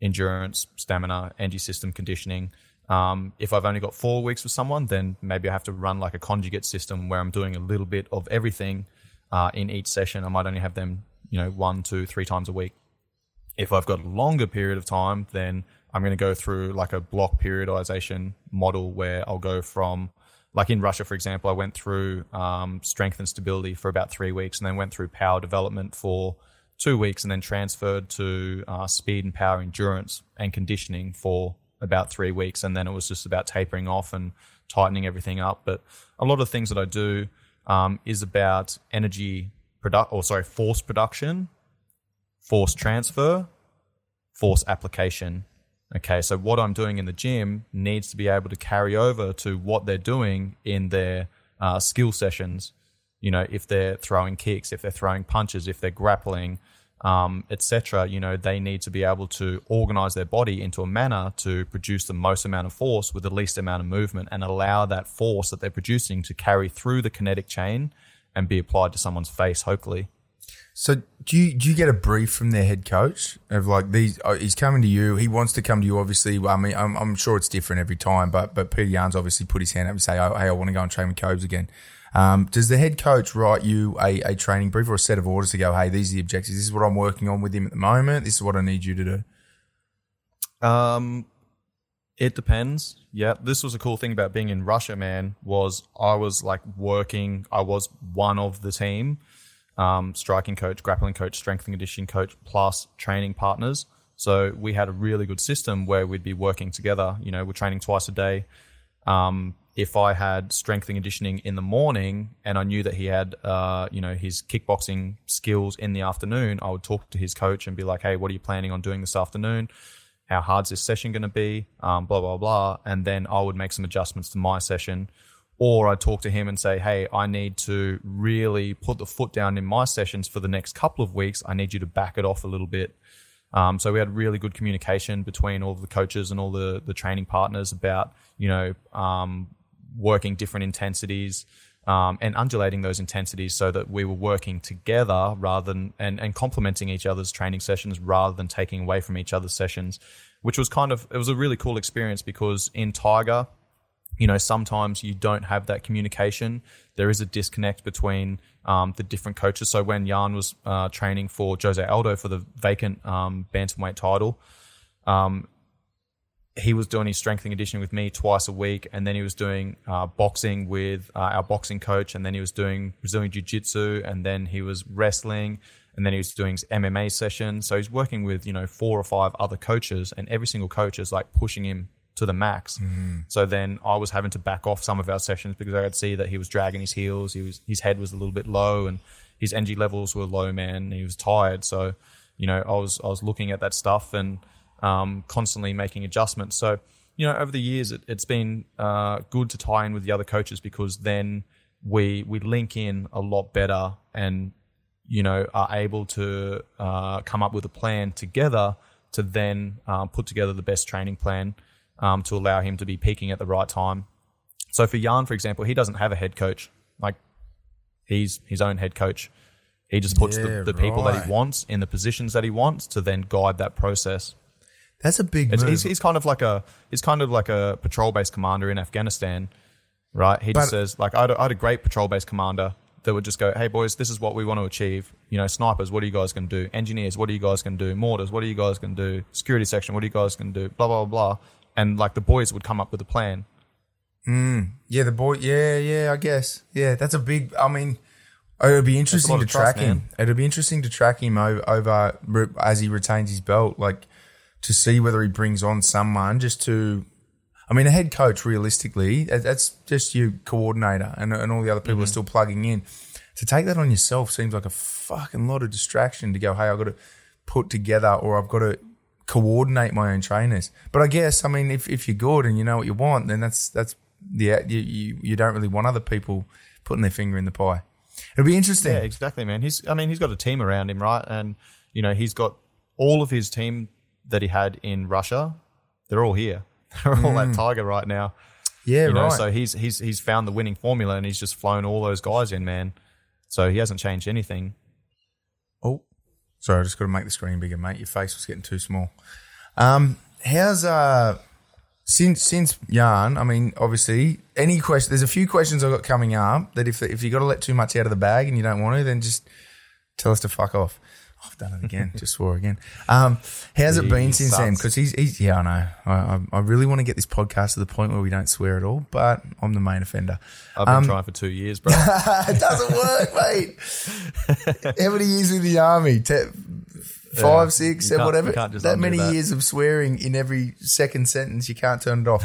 endurance, 0.00 0.66
stamina, 0.76 1.32
energy 1.38 1.58
system 1.58 1.92
conditioning. 1.92 2.52
Um, 2.88 3.32
if 3.38 3.52
I've 3.52 3.64
only 3.64 3.80
got 3.80 3.94
four 3.94 4.22
weeks 4.22 4.42
with 4.44 4.52
someone, 4.52 4.86
then 4.86 5.16
maybe 5.20 5.48
I 5.48 5.52
have 5.52 5.64
to 5.64 5.72
run 5.72 5.98
like 5.98 6.14
a 6.14 6.18
conjugate 6.18 6.64
system 6.64 7.08
where 7.08 7.20
I'm 7.20 7.30
doing 7.30 7.54
a 7.54 7.58
little 7.58 7.86
bit 7.86 8.06
of 8.10 8.26
everything 8.30 8.86
uh, 9.30 9.50
in 9.52 9.68
each 9.68 9.88
session. 9.88 10.24
I 10.24 10.28
might 10.28 10.46
only 10.46 10.60
have 10.60 10.74
them, 10.74 11.04
you 11.30 11.38
know, 11.38 11.50
one, 11.50 11.82
two, 11.82 12.06
three 12.06 12.24
times 12.24 12.48
a 12.48 12.52
week 12.52 12.72
if 13.58 13.72
I've 13.72 13.84
got 13.84 14.00
a 14.00 14.08
longer 14.08 14.46
period 14.46 14.78
of 14.78 14.84
time, 14.84 15.26
then 15.32 15.64
I'm 15.92 16.02
going 16.02 16.12
to 16.12 16.16
go 16.16 16.32
through 16.32 16.72
like 16.72 16.92
a 16.92 17.00
block 17.00 17.42
periodization 17.42 18.34
model 18.52 18.92
where 18.92 19.28
I'll 19.28 19.38
go 19.38 19.60
from, 19.60 20.10
like 20.54 20.70
in 20.70 20.80
Russia, 20.80 21.04
for 21.04 21.14
example, 21.14 21.50
I 21.50 21.54
went 21.54 21.74
through 21.74 22.24
um, 22.32 22.80
strength 22.84 23.18
and 23.18 23.28
stability 23.28 23.74
for 23.74 23.88
about 23.88 24.10
three 24.10 24.32
weeks 24.32 24.60
and 24.60 24.66
then 24.66 24.76
went 24.76 24.94
through 24.94 25.08
power 25.08 25.40
development 25.40 25.94
for 25.94 26.36
two 26.78 26.96
weeks 26.96 27.24
and 27.24 27.32
then 27.32 27.40
transferred 27.40 28.08
to 28.10 28.64
uh, 28.68 28.86
speed 28.86 29.24
and 29.24 29.34
power 29.34 29.60
endurance 29.60 30.22
and 30.36 30.52
conditioning 30.52 31.12
for 31.12 31.56
about 31.80 32.10
three 32.10 32.30
weeks. 32.30 32.64
And 32.64 32.76
then 32.76 32.86
it 32.86 32.92
was 32.92 33.08
just 33.08 33.26
about 33.26 33.46
tapering 33.46 33.88
off 33.88 34.12
and 34.12 34.32
tightening 34.68 35.06
everything 35.06 35.40
up. 35.40 35.62
But 35.64 35.82
a 36.18 36.24
lot 36.24 36.40
of 36.40 36.48
things 36.48 36.68
that 36.68 36.78
I 36.78 36.84
do 36.84 37.28
um, 37.66 38.00
is 38.04 38.22
about 38.22 38.78
energy 38.92 39.50
product 39.80 40.12
or 40.12 40.22
sorry, 40.22 40.44
force 40.44 40.82
production 40.82 41.48
force 42.48 42.74
transfer, 42.74 43.46
force 44.32 44.64
application. 44.66 45.44
Okay, 45.96 46.22
so 46.22 46.36
what 46.38 46.58
I'm 46.58 46.72
doing 46.72 46.98
in 46.98 47.04
the 47.04 47.12
gym 47.12 47.64
needs 47.72 48.10
to 48.10 48.16
be 48.16 48.28
able 48.28 48.48
to 48.50 48.56
carry 48.56 48.96
over 48.96 49.32
to 49.34 49.58
what 49.58 49.86
they're 49.86 49.98
doing 49.98 50.56
in 50.64 50.88
their 50.88 51.28
uh, 51.60 51.78
skill 51.78 52.12
sessions. 52.12 52.72
You 53.20 53.30
know, 53.30 53.46
if 53.50 53.66
they're 53.66 53.96
throwing 53.96 54.36
kicks, 54.36 54.72
if 54.72 54.80
they're 54.80 54.90
throwing 54.90 55.24
punches, 55.24 55.68
if 55.68 55.80
they're 55.80 55.90
grappling, 55.90 56.58
um, 57.02 57.44
etc. 57.50 58.06
You 58.06 58.20
know, 58.20 58.36
they 58.36 58.60
need 58.60 58.82
to 58.82 58.90
be 58.90 59.04
able 59.04 59.28
to 59.28 59.62
organize 59.66 60.14
their 60.14 60.24
body 60.24 60.62
into 60.62 60.82
a 60.82 60.86
manner 60.86 61.32
to 61.38 61.64
produce 61.66 62.04
the 62.04 62.14
most 62.14 62.44
amount 62.44 62.66
of 62.66 62.72
force 62.72 63.14
with 63.14 63.22
the 63.22 63.32
least 63.32 63.58
amount 63.58 63.80
of 63.80 63.86
movement, 63.86 64.28
and 64.32 64.42
allow 64.42 64.86
that 64.86 65.06
force 65.06 65.50
that 65.50 65.60
they're 65.60 65.70
producing 65.70 66.22
to 66.24 66.34
carry 66.34 66.68
through 66.68 67.02
the 67.02 67.10
kinetic 67.10 67.46
chain 67.46 67.92
and 68.34 68.48
be 68.48 68.58
applied 68.58 68.92
to 68.92 68.98
someone's 68.98 69.28
face, 69.28 69.62
hopefully. 69.62 70.08
So 70.74 71.02
do 71.24 71.36
you 71.36 71.54
do 71.54 71.68
you 71.68 71.74
get 71.74 71.88
a 71.88 71.92
brief 71.92 72.30
from 72.30 72.52
their 72.52 72.64
head 72.64 72.84
coach 72.84 73.36
of 73.50 73.66
like 73.66 73.90
these? 73.90 74.20
Oh, 74.24 74.34
he's 74.34 74.54
coming 74.54 74.80
to 74.82 74.86
you. 74.86 75.16
He 75.16 75.26
wants 75.26 75.52
to 75.54 75.62
come 75.62 75.80
to 75.80 75.86
you. 75.86 75.98
Obviously, 75.98 76.38
I 76.46 76.56
mean, 76.56 76.72
I'm, 76.72 76.96
I'm 76.96 77.16
sure 77.16 77.36
it's 77.36 77.48
different 77.48 77.80
every 77.80 77.96
time. 77.96 78.30
But 78.30 78.54
but 78.54 78.70
Peter 78.70 78.88
Yan's 78.88 79.16
obviously 79.16 79.44
put 79.44 79.60
his 79.60 79.72
hand 79.72 79.88
up 79.88 79.92
and 79.92 80.02
say, 80.02 80.18
oh, 80.20 80.34
"Hey, 80.34 80.46
I 80.46 80.52
want 80.52 80.68
to 80.68 80.72
go 80.72 80.80
and 80.80 80.88
train 80.88 81.08
with 81.08 81.16
Kobes 81.16 81.42
again." 81.42 81.68
Um, 82.14 82.46
does 82.50 82.68
the 82.68 82.78
head 82.78 83.00
coach 83.00 83.34
write 83.34 83.64
you 83.64 83.96
a, 84.00 84.20
a 84.22 84.34
training 84.34 84.70
brief 84.70 84.88
or 84.88 84.94
a 84.94 84.98
set 84.98 85.18
of 85.18 85.26
orders 85.26 85.50
to 85.50 85.58
go, 85.58 85.74
hey, 85.74 85.88
these 85.88 86.10
are 86.10 86.14
the 86.14 86.20
objectives. 86.20 86.56
This 86.56 86.64
is 86.64 86.72
what 86.72 86.82
I'm 86.82 86.94
working 86.94 87.28
on 87.28 87.40
with 87.40 87.52
him 87.52 87.66
at 87.66 87.72
the 87.72 87.78
moment. 87.78 88.24
This 88.24 88.34
is 88.34 88.42
what 88.42 88.56
I 88.56 88.62
need 88.62 88.84
you 88.84 88.94
to 88.94 89.04
do. 89.04 90.66
Um, 90.66 91.26
it 92.16 92.34
depends. 92.34 92.96
Yeah, 93.12 93.34
this 93.40 93.62
was 93.62 93.74
a 93.74 93.78
cool 93.78 93.96
thing 93.96 94.12
about 94.12 94.32
being 94.32 94.48
in 94.48 94.64
Russia, 94.64 94.96
man. 94.96 95.36
Was 95.42 95.84
I 95.98 96.14
was 96.14 96.42
like 96.42 96.60
working. 96.76 97.46
I 97.52 97.60
was 97.60 97.88
one 98.12 98.38
of 98.38 98.62
the 98.62 98.72
team, 98.72 99.18
um, 99.76 100.14
striking 100.14 100.56
coach, 100.56 100.82
grappling 100.82 101.14
coach, 101.14 101.36
strength 101.36 101.66
and 101.66 101.72
conditioning 101.72 102.08
coach, 102.08 102.36
plus 102.44 102.88
training 102.96 103.34
partners. 103.34 103.86
So 104.16 104.52
we 104.58 104.72
had 104.72 104.88
a 104.88 104.92
really 104.92 105.26
good 105.26 105.40
system 105.40 105.86
where 105.86 106.06
we'd 106.06 106.24
be 106.24 106.32
working 106.32 106.72
together. 106.72 107.16
You 107.20 107.30
know, 107.30 107.44
we're 107.44 107.52
training 107.52 107.80
twice 107.80 108.08
a 108.08 108.12
day. 108.12 108.46
Um, 109.08 109.54
if 109.74 109.96
I 109.96 110.12
had 110.12 110.52
strength 110.52 110.88
and 110.88 110.96
conditioning 110.96 111.38
in 111.38 111.54
the 111.54 111.62
morning 111.62 112.30
and 112.44 112.58
I 112.58 112.64
knew 112.64 112.82
that 112.82 112.94
he 112.94 113.06
had, 113.06 113.36
uh, 113.44 113.88
you 113.92 114.00
know, 114.00 114.14
his 114.14 114.42
kickboxing 114.42 115.16
skills 115.26 115.76
in 115.76 115.92
the 115.92 116.00
afternoon, 116.02 116.58
I 116.60 116.70
would 116.70 116.82
talk 116.82 117.08
to 117.10 117.18
his 117.18 117.32
coach 117.32 117.66
and 117.66 117.76
be 117.76 117.84
like, 117.84 118.02
"Hey, 118.02 118.16
what 118.16 118.28
are 118.30 118.34
you 118.34 118.40
planning 118.40 118.72
on 118.72 118.80
doing 118.80 119.00
this 119.00 119.16
afternoon? 119.16 119.68
How 120.26 120.40
hard's 120.42 120.70
this 120.70 120.82
session 120.82 121.12
going 121.12 121.22
to 121.22 121.28
be? 121.28 121.68
Um, 121.80 122.06
blah 122.06 122.20
blah 122.20 122.36
blah." 122.36 122.78
And 122.84 123.04
then 123.04 123.26
I 123.28 123.40
would 123.40 123.56
make 123.56 123.72
some 123.72 123.84
adjustments 123.84 124.28
to 124.30 124.38
my 124.38 124.58
session, 124.58 125.10
or 125.58 125.88
I'd 125.88 126.00
talk 126.00 126.22
to 126.22 126.30
him 126.30 126.48
and 126.48 126.58
say, 126.58 126.78
"Hey, 126.80 127.06
I 127.12 127.28
need 127.28 127.56
to 127.68 128.00
really 128.02 128.74
put 128.74 128.98
the 128.98 129.06
foot 129.06 129.32
down 129.32 129.56
in 129.56 129.64
my 129.64 129.84
sessions 129.84 130.26
for 130.28 130.40
the 130.40 130.48
next 130.48 130.74
couple 130.74 131.04
of 131.04 131.14
weeks. 131.14 131.42
I 131.46 131.54
need 131.54 131.72
you 131.72 131.80
to 131.80 131.86
back 131.86 132.18
it 132.18 132.24
off 132.24 132.42
a 132.44 132.48
little 132.48 132.66
bit." 132.66 132.97
Um, 133.52 133.78
so 133.78 133.92
we 133.92 133.98
had 133.98 134.14
really 134.14 134.38
good 134.38 134.54
communication 134.54 135.22
between 135.22 135.62
all 135.62 135.74
the 135.74 135.86
coaches 135.86 136.30
and 136.30 136.38
all 136.38 136.50
the 136.50 136.82
the 136.84 136.94
training 136.94 137.26
partners 137.26 137.72
about 137.72 138.12
you 138.36 138.48
know 138.48 138.74
um, 138.92 139.48
working 139.96 140.34
different 140.36 140.64
intensities 140.64 141.46
um, 141.88 142.18
and 142.20 142.36
undulating 142.36 142.82
those 142.82 143.00
intensities 143.00 143.54
so 143.54 143.70
that 143.70 143.90
we 143.90 144.04
were 144.04 144.14
working 144.14 144.60
together 144.60 145.34
rather 145.38 145.72
than 145.72 145.94
and, 145.98 146.20
and 146.20 146.34
complementing 146.34 146.90
each 146.90 147.06
other's 147.06 147.32
training 147.32 147.60
sessions 147.60 147.98
rather 147.98 148.36
than 148.36 148.46
taking 148.46 148.82
away 148.82 149.00
from 149.00 149.16
each 149.16 149.32
other's 149.32 149.54
sessions, 149.54 149.98
which 150.42 150.58
was 150.58 150.68
kind 150.68 150.92
of 150.92 151.06
it 151.10 151.16
was 151.16 151.28
a 151.28 151.34
really 151.34 151.56
cool 151.56 151.78
experience 151.78 152.20
because 152.20 152.70
in 152.74 152.92
Tiger, 152.92 153.46
you 154.18 154.26
know, 154.26 154.36
sometimes 154.36 155.02
you 155.02 155.14
don't 155.14 155.44
have 155.44 155.66
that 155.66 155.84
communication. 155.84 156.62
There 156.96 157.08
is 157.08 157.20
a 157.20 157.26
disconnect 157.26 157.84
between 157.84 158.40
um, 158.64 158.92
the 158.96 159.04
different 159.04 159.36
coaches. 159.36 159.70
So 159.70 159.82
when 159.82 160.06
Yan 160.06 160.34
was 160.34 160.54
uh, 160.66 160.88
training 160.88 161.28
for 161.28 161.56
Jose 161.60 161.82
Aldo 161.82 162.16
for 162.16 162.28
the 162.28 162.44
vacant 162.56 163.04
um, 163.06 163.46
bantamweight 163.54 163.94
title, 163.94 164.38
um, 165.06 165.48
he 166.58 166.74
was 166.74 166.88
doing 166.88 167.06
his 167.06 167.16
strength 167.16 167.44
and 167.44 167.52
conditioning 167.52 167.80
with 167.80 167.92
me 167.92 168.10
twice 168.10 168.48
a 168.48 168.52
week, 168.52 168.88
and 168.92 169.06
then 169.06 169.14
he 169.14 169.22
was 169.22 169.34
doing 169.34 169.76
uh, 169.86 170.06
boxing 170.06 170.68
with 170.68 171.08
uh, 171.14 171.20
our 171.20 171.42
boxing 171.44 171.78
coach, 171.78 172.16
and 172.16 172.26
then 172.26 172.34
he 172.34 172.40
was 172.40 172.50
doing 172.50 172.94
Brazilian 173.00 173.30
Jiu 173.30 173.42
Jitsu, 173.42 174.02
and 174.04 174.26
then 174.26 174.46
he 174.46 174.60
was 174.60 174.84
wrestling, 174.88 175.60
and 175.94 176.04
then 176.04 176.12
he 176.12 176.18
was 176.18 176.34
doing 176.34 176.52
his 176.54 176.64
MMA 176.70 177.12
sessions. 177.12 177.68
So 177.68 177.76
he's 177.76 177.90
working 177.90 178.24
with 178.24 178.44
you 178.44 178.52
know 178.52 178.66
four 178.66 178.98
or 178.98 179.04
five 179.04 179.36
other 179.38 179.56
coaches, 179.56 180.12
and 180.16 180.28
every 180.28 180.48
single 180.48 180.68
coach 180.68 180.98
is 180.98 181.12
like 181.12 181.32
pushing 181.32 181.64
him 181.64 181.90
to 182.18 182.26
the 182.26 182.32
max. 182.32 182.78
Mm-hmm. 182.78 183.20
So 183.28 183.46
then 183.46 183.78
I 183.84 183.96
was 183.96 184.10
having 184.10 184.30
to 184.32 184.38
back 184.38 184.66
off 184.66 184.82
some 184.82 185.00
of 185.00 185.08
our 185.08 185.18
sessions 185.18 185.56
because 185.58 185.74
I 185.74 185.82
could 185.82 185.94
see 185.94 186.14
that 186.14 186.28
he 186.28 186.38
was 186.38 186.48
dragging 186.48 186.80
his 186.80 186.92
heels, 186.92 187.32
he 187.32 187.42
was 187.42 187.60
his 187.66 187.80
head 187.80 187.98
was 187.98 188.12
a 188.12 188.16
little 188.16 188.32
bit 188.32 188.46
low, 188.46 188.86
and 188.86 188.98
his 189.38 189.52
energy 189.52 189.74
levels 189.74 190.14
were 190.14 190.24
low. 190.24 190.52
Man, 190.52 190.92
he 190.92 191.02
was 191.02 191.16
tired, 191.16 191.64
so 191.64 191.94
you 192.36 192.46
know 192.46 192.62
I 192.66 192.72
was 192.72 193.00
I 193.02 193.08
was 193.08 193.22
looking 193.22 193.50
at 193.50 193.60
that 193.60 193.74
stuff 193.74 194.14
and 194.14 194.38
um, 194.82 195.24
constantly 195.28 195.72
making 195.72 196.04
adjustments. 196.04 196.56
So, 196.56 196.78
you 197.16 197.26
know, 197.26 197.36
over 197.36 197.50
the 197.50 197.60
years, 197.60 197.92
it, 197.92 198.02
has 198.08 198.24
been 198.24 198.64
uh, 198.78 199.20
good 199.30 199.50
to 199.50 199.58
tie 199.58 199.86
in 199.86 199.92
with 199.92 200.04
the 200.04 200.12
other 200.12 200.24
coaches 200.24 200.60
because 200.60 200.98
then 200.98 201.44
we 201.86 202.24
we 202.26 202.40
link 202.40 202.76
in 202.76 203.06
a 203.12 203.20
lot 203.20 203.52
better 203.52 203.92
and 204.12 204.52
you 205.06 205.22
know 205.22 205.46
are 205.54 205.68
able 205.72 206.04
to 206.04 206.62
uh, 206.78 207.20
come 207.20 207.42
up 207.42 207.54
with 207.54 207.64
a 207.64 207.68
plan 207.68 208.12
together 208.12 208.76
to 209.12 209.22
then 209.22 209.78
uh, 209.86 210.04
put 210.06 210.26
together 210.26 210.52
the 210.52 210.62
best 210.62 210.88
training 210.88 211.16
plan 211.16 211.54
um, 211.98 212.22
to 212.24 212.36
allow 212.36 212.60
him 212.60 212.76
to 212.76 212.86
be 212.86 212.96
peaking 212.96 213.30
at 213.30 213.38
the 213.38 213.46
right 213.46 213.68
time. 213.68 214.06
So 214.70 214.86
for 214.86 214.96
Yan, 214.96 215.26
for 215.26 215.34
example, 215.34 215.64
he 215.64 215.74
doesn't 215.74 215.94
have 215.94 216.12
a 216.12 216.16
head 216.16 216.36
coach. 216.36 216.70
Like 217.00 217.16
he's 218.04 218.40
his 218.46 218.60
own 218.60 218.78
head 218.78 218.94
coach. 218.94 219.30
He 219.88 220.00
just 220.00 220.18
puts 220.18 220.36
Yeah, 220.36 220.44
the, 220.44 220.64
the 220.64 220.74
people 220.74 221.02
that 221.04 221.24
he 221.24 221.30
wants 221.30 221.64
in 221.68 221.80
the 221.80 221.86
positions 221.86 222.34
that 222.34 222.44
he 222.44 222.50
wants 222.50 222.86
to 222.88 223.00
then 223.00 223.24
guide 223.28 223.58
that 223.58 223.74
process. 223.74 224.34
That's 225.02 225.18
a 225.20 225.24
big 225.24 225.52
he's, 225.68 225.82
he's 225.82 226.00
kind 226.00 226.16
of 226.16 226.26
like 226.26 226.42
a 226.42 226.64
he's 226.90 227.00
kind 227.00 227.22
of 227.22 227.30
like 227.30 227.48
a 227.48 227.78
patrol 227.80 228.12
base 228.12 228.30
commander 228.30 228.70
in 228.70 228.78
Afghanistan, 228.78 229.48
right? 230.12 230.42
He 230.42 230.52
just 230.52 230.70
says 230.70 230.98
like 230.98 231.14
I 231.14 231.22
had, 231.22 231.30
a, 231.30 231.38
I 231.38 231.42
had 231.44 231.52
a 231.52 231.54
great 231.54 231.82
patrol 231.82 232.08
base 232.08 232.24
commander 232.24 232.74
that 233.04 233.14
would 233.14 233.24
just 233.24 233.38
go, 233.38 233.52
hey 233.56 233.68
boys, 233.68 233.94
this 233.94 234.10
is 234.10 234.20
what 234.20 234.34
we 234.34 234.44
want 234.44 234.58
to 234.58 234.64
achieve. 234.64 235.12
You 235.30 235.38
know, 235.38 235.46
snipers, 235.46 235.92
what 235.92 236.02
are 236.02 236.06
you 236.06 236.12
guys 236.12 236.32
going 236.32 236.48
to 236.48 236.64
do? 236.64 236.70
Engineers, 236.72 237.16
what 237.16 237.30
are 237.30 237.32
you 237.32 237.38
guys 237.38 237.62
going 237.62 237.78
to 237.78 237.84
do? 237.84 237.94
Mortars, 237.94 238.32
what 238.32 238.42
are 238.42 238.46
you 238.46 238.54
guys 238.54 238.78
going 238.78 238.96
to 238.96 239.02
do? 239.20 239.24
Security 239.30 239.64
section, 239.64 239.94
what 239.94 240.02
are 240.02 240.06
you 240.06 240.12
guys 240.12 240.34
going 240.34 240.52
to 240.52 240.60
do? 240.62 240.68
Blah 240.70 240.88
blah 240.88 241.04
blah. 241.04 241.38
And 241.78 241.96
like 241.96 242.14
the 242.14 242.20
boys 242.20 242.52
would 242.52 242.64
come 242.64 242.80
up 242.80 242.90
with 242.90 243.00
a 243.00 243.04
plan. 243.04 243.44
Mm. 244.26 244.72
yeah, 244.88 245.04
the 245.04 245.12
boy. 245.12 245.34
Yeah, 245.34 245.78
yeah. 245.78 246.12
I 246.12 246.16
guess. 246.16 246.62
Yeah, 246.74 246.96
that's 246.96 247.14
a 247.14 247.20
big. 247.20 247.54
I 247.54 247.68
mean, 247.68 247.98
it 248.60 248.66
would 248.66 248.84
be 248.84 248.98
interesting 248.98 249.36
to 249.36 249.44
of 249.44 249.48
trust, 249.48 249.76
track 249.76 249.86
him. 249.86 250.08
It'd 250.18 250.36
be 250.36 250.44
interesting 250.44 250.82
to 250.82 250.90
track 250.90 251.22
him 251.22 251.38
over, 251.38 251.62
over 251.70 252.50
as 252.60 252.80
he 252.80 252.88
retains 252.88 253.30
his 253.30 253.40
belt, 253.40 253.78
like 253.78 254.08
to 254.62 254.74
see 254.74 254.98
whether 254.98 255.22
he 255.22 255.28
brings 255.28 255.62
on 255.62 255.80
someone 255.80 256.40
just 256.40 256.60
to. 256.62 257.04
I 257.70 257.74
mean, 257.74 257.86
a 257.86 257.92
head 257.92 258.10
coach, 258.10 258.44
realistically, 258.44 259.24
that's 259.24 259.68
just 259.86 260.14
your 260.14 260.32
coordinator, 260.46 261.14
and, 261.16 261.32
and 261.32 261.52
all 261.52 261.62
the 261.62 261.70
other 261.70 261.80
people 261.80 262.00
are 262.00 262.04
mm-hmm. 262.04 262.06
still 262.06 262.24
plugging 262.24 262.64
in. 262.64 262.82
To 263.36 263.46
take 263.46 263.66
that 263.66 263.76
on 263.76 263.90
yourself 263.90 264.32
seems 264.32 264.52
like 264.52 264.66
a 264.66 264.70
fucking 264.70 265.46
lot 265.46 265.62
of 265.62 265.70
distraction. 265.70 266.32
To 266.32 266.40
go, 266.40 266.54
hey, 266.54 266.70
I've 266.70 266.78
got 266.78 266.84
to 266.84 266.94
put 267.46 267.70
together, 267.70 268.14
or 268.14 268.36
I've 268.36 268.48
got 268.48 268.60
to 268.60 268.78
coordinate 269.28 269.92
my 269.92 270.12
own 270.12 270.20
trainers. 270.20 270.72
But 270.90 271.02
I 271.02 271.06
guess, 271.06 271.44
I 271.44 271.48
mean, 271.48 271.70
if, 271.70 271.88
if 271.88 272.08
you're 272.08 272.16
good 272.16 272.46
and 272.46 272.58
you 272.58 272.64
know 272.64 272.78
what 272.78 272.86
you 272.86 272.94
want, 272.94 273.28
then 273.28 273.38
that's 273.38 273.68
that's 273.68 273.94
yeah, 274.32 274.60
you, 274.66 274.80
you 274.80 275.18
you 275.22 275.36
don't 275.36 275.54
really 275.54 275.68
want 275.68 275.86
other 275.86 276.00
people 276.00 276.46
putting 276.82 277.02
their 277.02 277.10
finger 277.12 277.38
in 277.38 277.44
the 277.44 277.52
pie. 277.52 277.82
It'll 278.32 278.46
be 278.46 278.56
interesting. 278.56 278.92
Yeah, 278.92 279.00
exactly, 279.00 279.44
man. 279.44 279.62
He's 279.62 279.86
I 279.86 279.94
mean, 279.94 280.08
he's 280.08 280.18
got 280.18 280.32
a 280.32 280.36
team 280.36 280.60
around 280.60 280.90
him, 280.90 281.00
right? 281.00 281.24
And 281.28 281.54
you 281.92 282.02
know, 282.02 282.14
he's 282.14 282.34
got 282.34 282.56
all 282.96 283.22
of 283.22 283.30
his 283.30 283.48
team 283.48 283.88
that 284.26 284.42
he 284.42 284.48
had 284.48 284.80
in 284.82 285.06
Russia. 285.06 285.54
They're 286.08 286.24
all 286.24 286.34
here. 286.34 286.64
They're 287.04 287.14
all 287.14 287.38
at 287.38 287.48
mm. 287.48 287.54
Tiger 287.54 287.84
right 287.84 288.08
now. 288.08 288.34
Yeah, 288.84 289.08
you 289.08 289.12
know, 289.12 289.24
right. 289.24 289.32
so 289.32 289.52
he's 289.52 289.74
he's 289.74 289.98
he's 289.98 290.20
found 290.20 290.48
the 290.48 290.52
winning 290.52 290.74
formula 290.74 291.16
and 291.16 291.26
he's 291.26 291.38
just 291.38 291.54
flown 291.54 291.84
all 291.84 292.02
those 292.02 292.22
guys 292.22 292.50
in, 292.50 292.64
man. 292.64 292.94
So 293.48 293.70
he 293.70 293.78
hasn't 293.78 294.00
changed 294.00 294.26
anything. 294.26 294.74
Sorry, 296.60 296.80
I 296.80 296.82
just 296.82 296.98
got 296.98 297.04
to 297.04 297.10
make 297.10 297.24
the 297.24 297.30
screen 297.30 297.60
bigger, 297.60 297.78
mate. 297.78 297.98
Your 297.98 298.06
face 298.06 298.34
was 298.34 298.46
getting 298.46 298.62
too 298.62 298.78
small. 298.78 299.10
Um, 299.76 300.16
how's 300.44 300.84
uh 300.84 301.38
since 302.04 302.42
since 302.42 302.78
Yan? 302.88 303.36
I 303.36 303.44
mean, 303.44 303.72
obviously, 303.76 304.40
any 304.56 304.80
question. 304.80 305.10
There's 305.10 305.22
a 305.22 305.28
few 305.28 305.46
questions 305.46 305.84
I've 305.84 305.92
got 305.92 306.02
coming 306.02 306.34
up 306.34 306.74
that 306.74 306.88
if 306.88 307.02
if 307.02 307.22
you 307.22 307.30
got 307.30 307.40
to 307.40 307.44
let 307.44 307.60
too 307.60 307.74
much 307.74 307.94
out 307.96 308.06
of 308.06 308.10
the 308.10 308.16
bag 308.16 308.48
and 308.48 308.56
you 308.56 308.62
don't 308.62 308.82
want 308.82 308.96
to, 308.98 309.04
then 309.04 309.20
just 309.20 309.48
tell 310.16 310.32
us 310.32 310.40
to 310.40 310.48
fuck 310.48 310.74
off. 310.74 310.98
I've 311.44 311.56
done 311.56 311.72
it 311.74 311.84
again. 311.84 312.12
just 312.16 312.32
swore 312.34 312.56
again. 312.56 312.78
Um, 313.08 313.38
how's 313.76 313.96
it 313.96 314.08
been 314.08 314.32
since 314.32 314.56
then? 314.56 314.74
Because 314.74 314.94
he's, 314.94 315.12
he's 315.12 315.40
yeah, 315.40 315.58
I 315.58 315.62
know. 315.62 315.88
I, 316.06 316.12
I, 316.12 316.40
I 316.54 316.58
really 316.60 316.84
want 316.86 316.98
to 316.98 317.04
get 317.04 317.16
this 317.16 317.26
podcast 317.26 317.74
to 317.74 317.80
the 317.80 317.86
point 317.86 318.12
where 318.12 318.20
we 318.20 318.28
don't 318.30 318.48
swear 318.48 318.76
at 318.76 318.82
all, 318.82 319.06
but 319.10 319.42
I'm 319.62 319.72
the 319.74 319.80
main 319.80 320.02
offender. 320.02 320.38
I've 320.76 320.86
been 320.86 320.94
Um, 320.96 321.04
trying 321.04 321.22
for 321.24 321.30
two 321.30 321.48
years, 321.48 321.80
bro. 321.80 321.92
it 321.96 322.58
doesn't 322.60 322.96
work, 322.96 323.34
mate. 323.34 323.76
How 325.00 325.10
many 325.12 325.24
years 325.26 325.52
in 325.52 325.62
the 325.62 325.78
army? 325.78 326.20
Te- 326.20 326.44
five, 327.42 327.72
six, 327.72 328.10
you 328.10 328.18
whatever. 328.18 328.48
you 328.48 328.54
can't 328.54 328.72
just 328.72 328.82
that 328.84 328.98
many 328.98 329.18
that. 329.18 329.32
years 329.32 329.50
of 329.52 329.62
swearing 329.64 330.18
in 330.18 330.34
every 330.34 330.74
second 330.78 331.28
sentence, 331.28 331.68
you 331.68 331.74
can't 331.74 332.00
turn 332.00 332.20
it 332.20 332.28
off. 332.28 332.42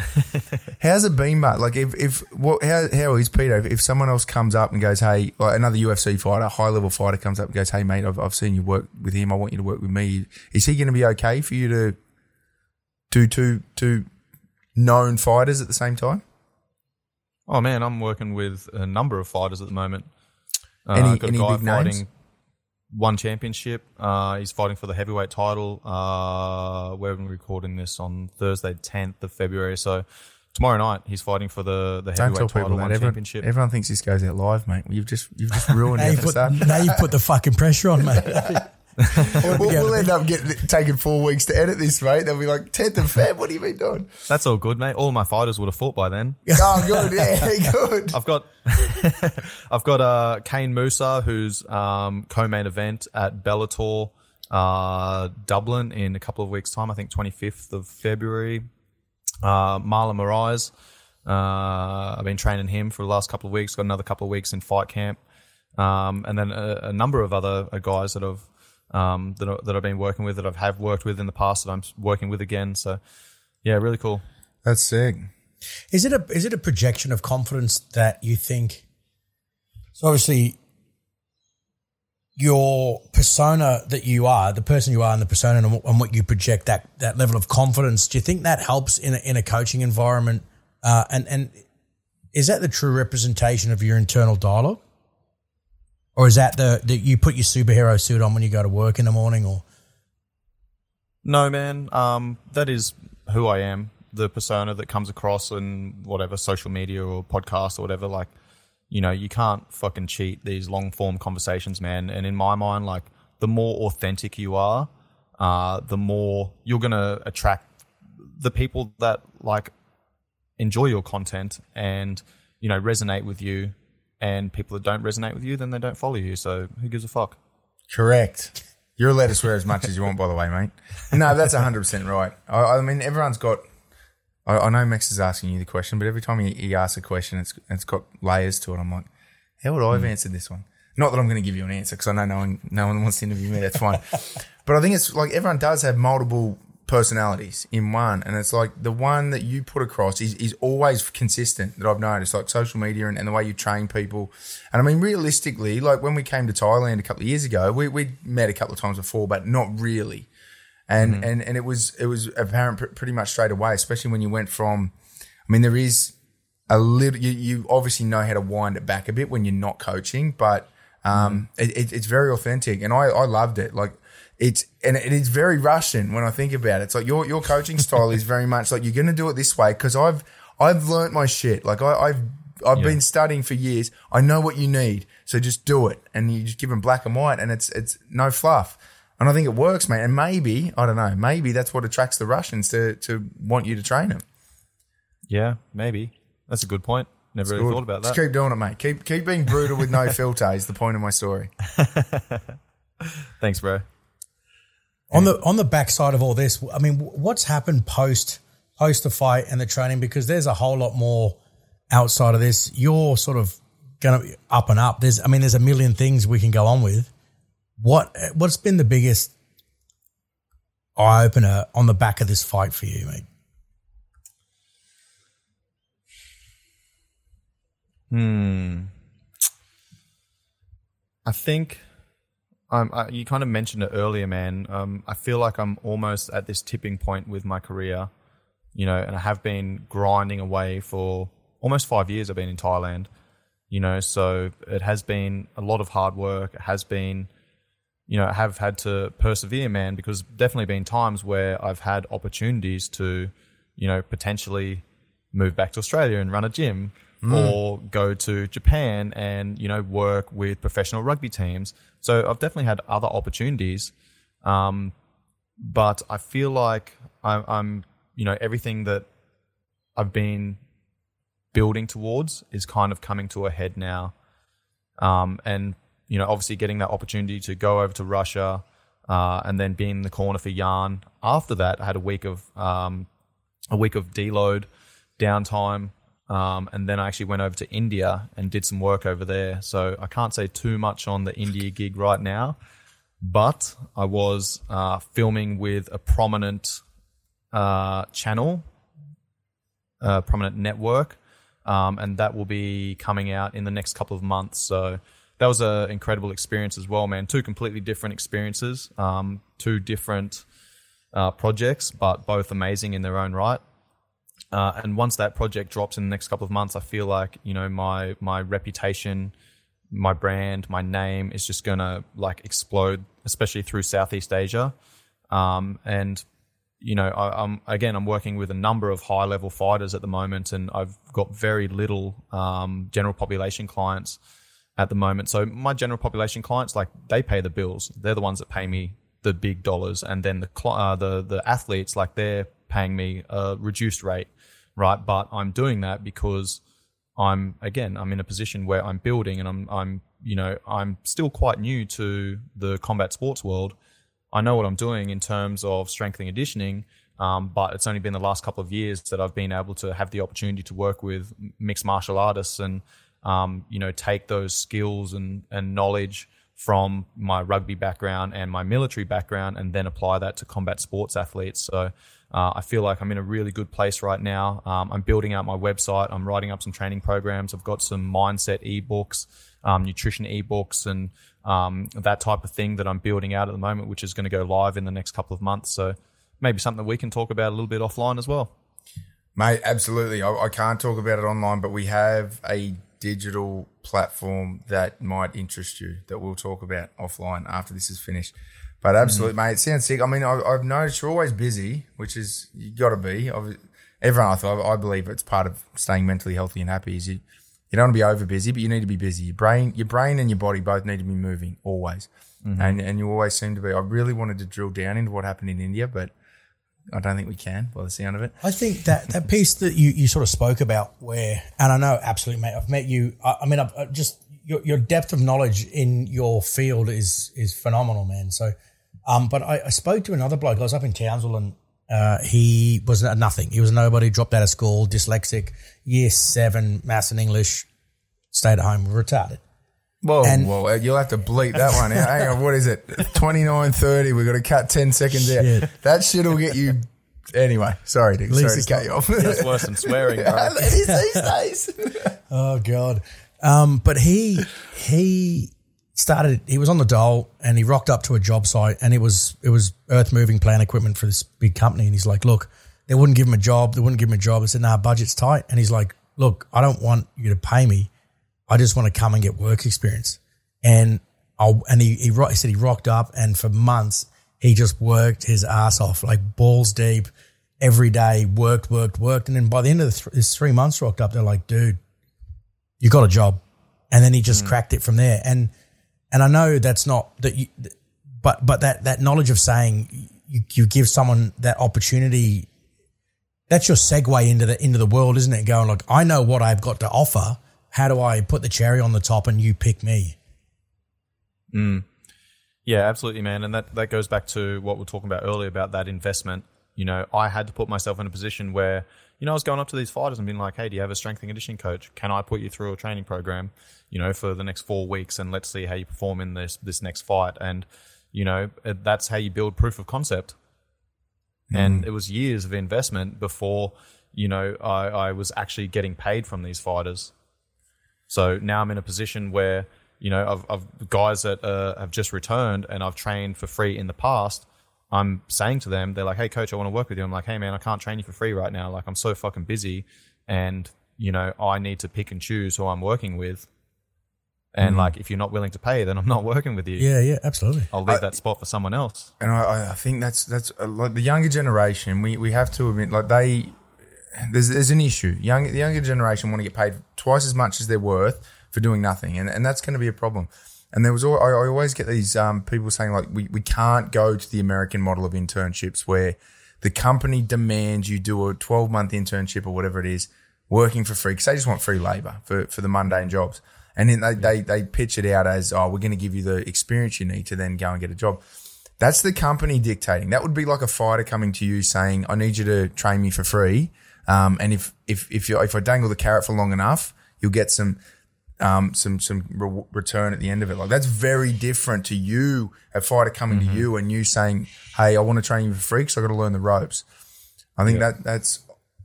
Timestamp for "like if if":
1.59-2.19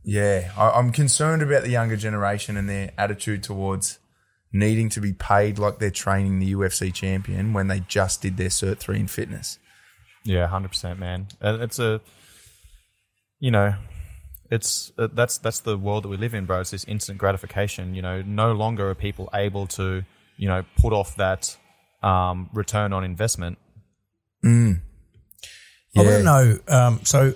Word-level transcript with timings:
yeah. 0.05 0.53
I, 0.57 0.79
am 0.79 0.93
concerned 0.93 1.43
about 1.43 1.63
the 1.63 1.71
younger 1.71 1.97
generation 1.97 2.57
and 2.57 2.69
their 2.69 2.93
attitude 2.97 3.43
towards 3.43 3.98
needing 4.53 4.89
to 4.91 5.01
be 5.01 5.13
paid 5.13 5.59
like 5.59 5.79
they're 5.79 5.91
training 5.91 6.39
the 6.39 6.53
UFC 6.55 6.93
champion 6.93 7.53
when 7.53 7.69
they 7.69 7.81
just 7.81 8.23
did 8.23 8.37
their 8.37 8.49
cert 8.49 8.79
three 8.79 8.99
in 8.99 9.07
fitness. 9.07 9.59
Yeah, 10.25 10.47
hundred 10.47 10.69
percent, 10.69 10.99
man. 10.99 11.29
It's 11.41 11.79
a 11.79 12.01
you 13.41 13.51
know 13.51 13.75
it's 14.51 14.93
uh, 14.99 15.09
that's 15.13 15.39
that's 15.39 15.61
the 15.61 15.77
world 15.77 16.05
that 16.05 16.09
we 16.09 16.17
live 16.17 16.35
in, 16.35 16.47
bro. 16.47 16.61
It's 16.61 16.71
this 16.71 16.85
instant 16.85 17.19
gratification. 17.19 17.95
You 17.95 18.03
know, 18.03 18.23
no 18.23 18.53
longer 18.53 18.89
are 18.91 18.95
people 18.95 19.29
able 19.35 19.67
to, 19.69 20.05
you 20.37 20.49
know, 20.49 20.65
put 20.79 20.93
off 20.93 21.17
that 21.17 21.57
um, 22.03 22.49
return 22.53 22.93
on 22.93 23.05
investment. 23.05 23.59
Mm. 24.45 24.81
Yeah. 25.93 26.03
I 26.03 26.05
want 26.05 26.17
to 26.17 26.23
know. 26.23 26.59
Um, 26.69 27.01
so, 27.05 27.35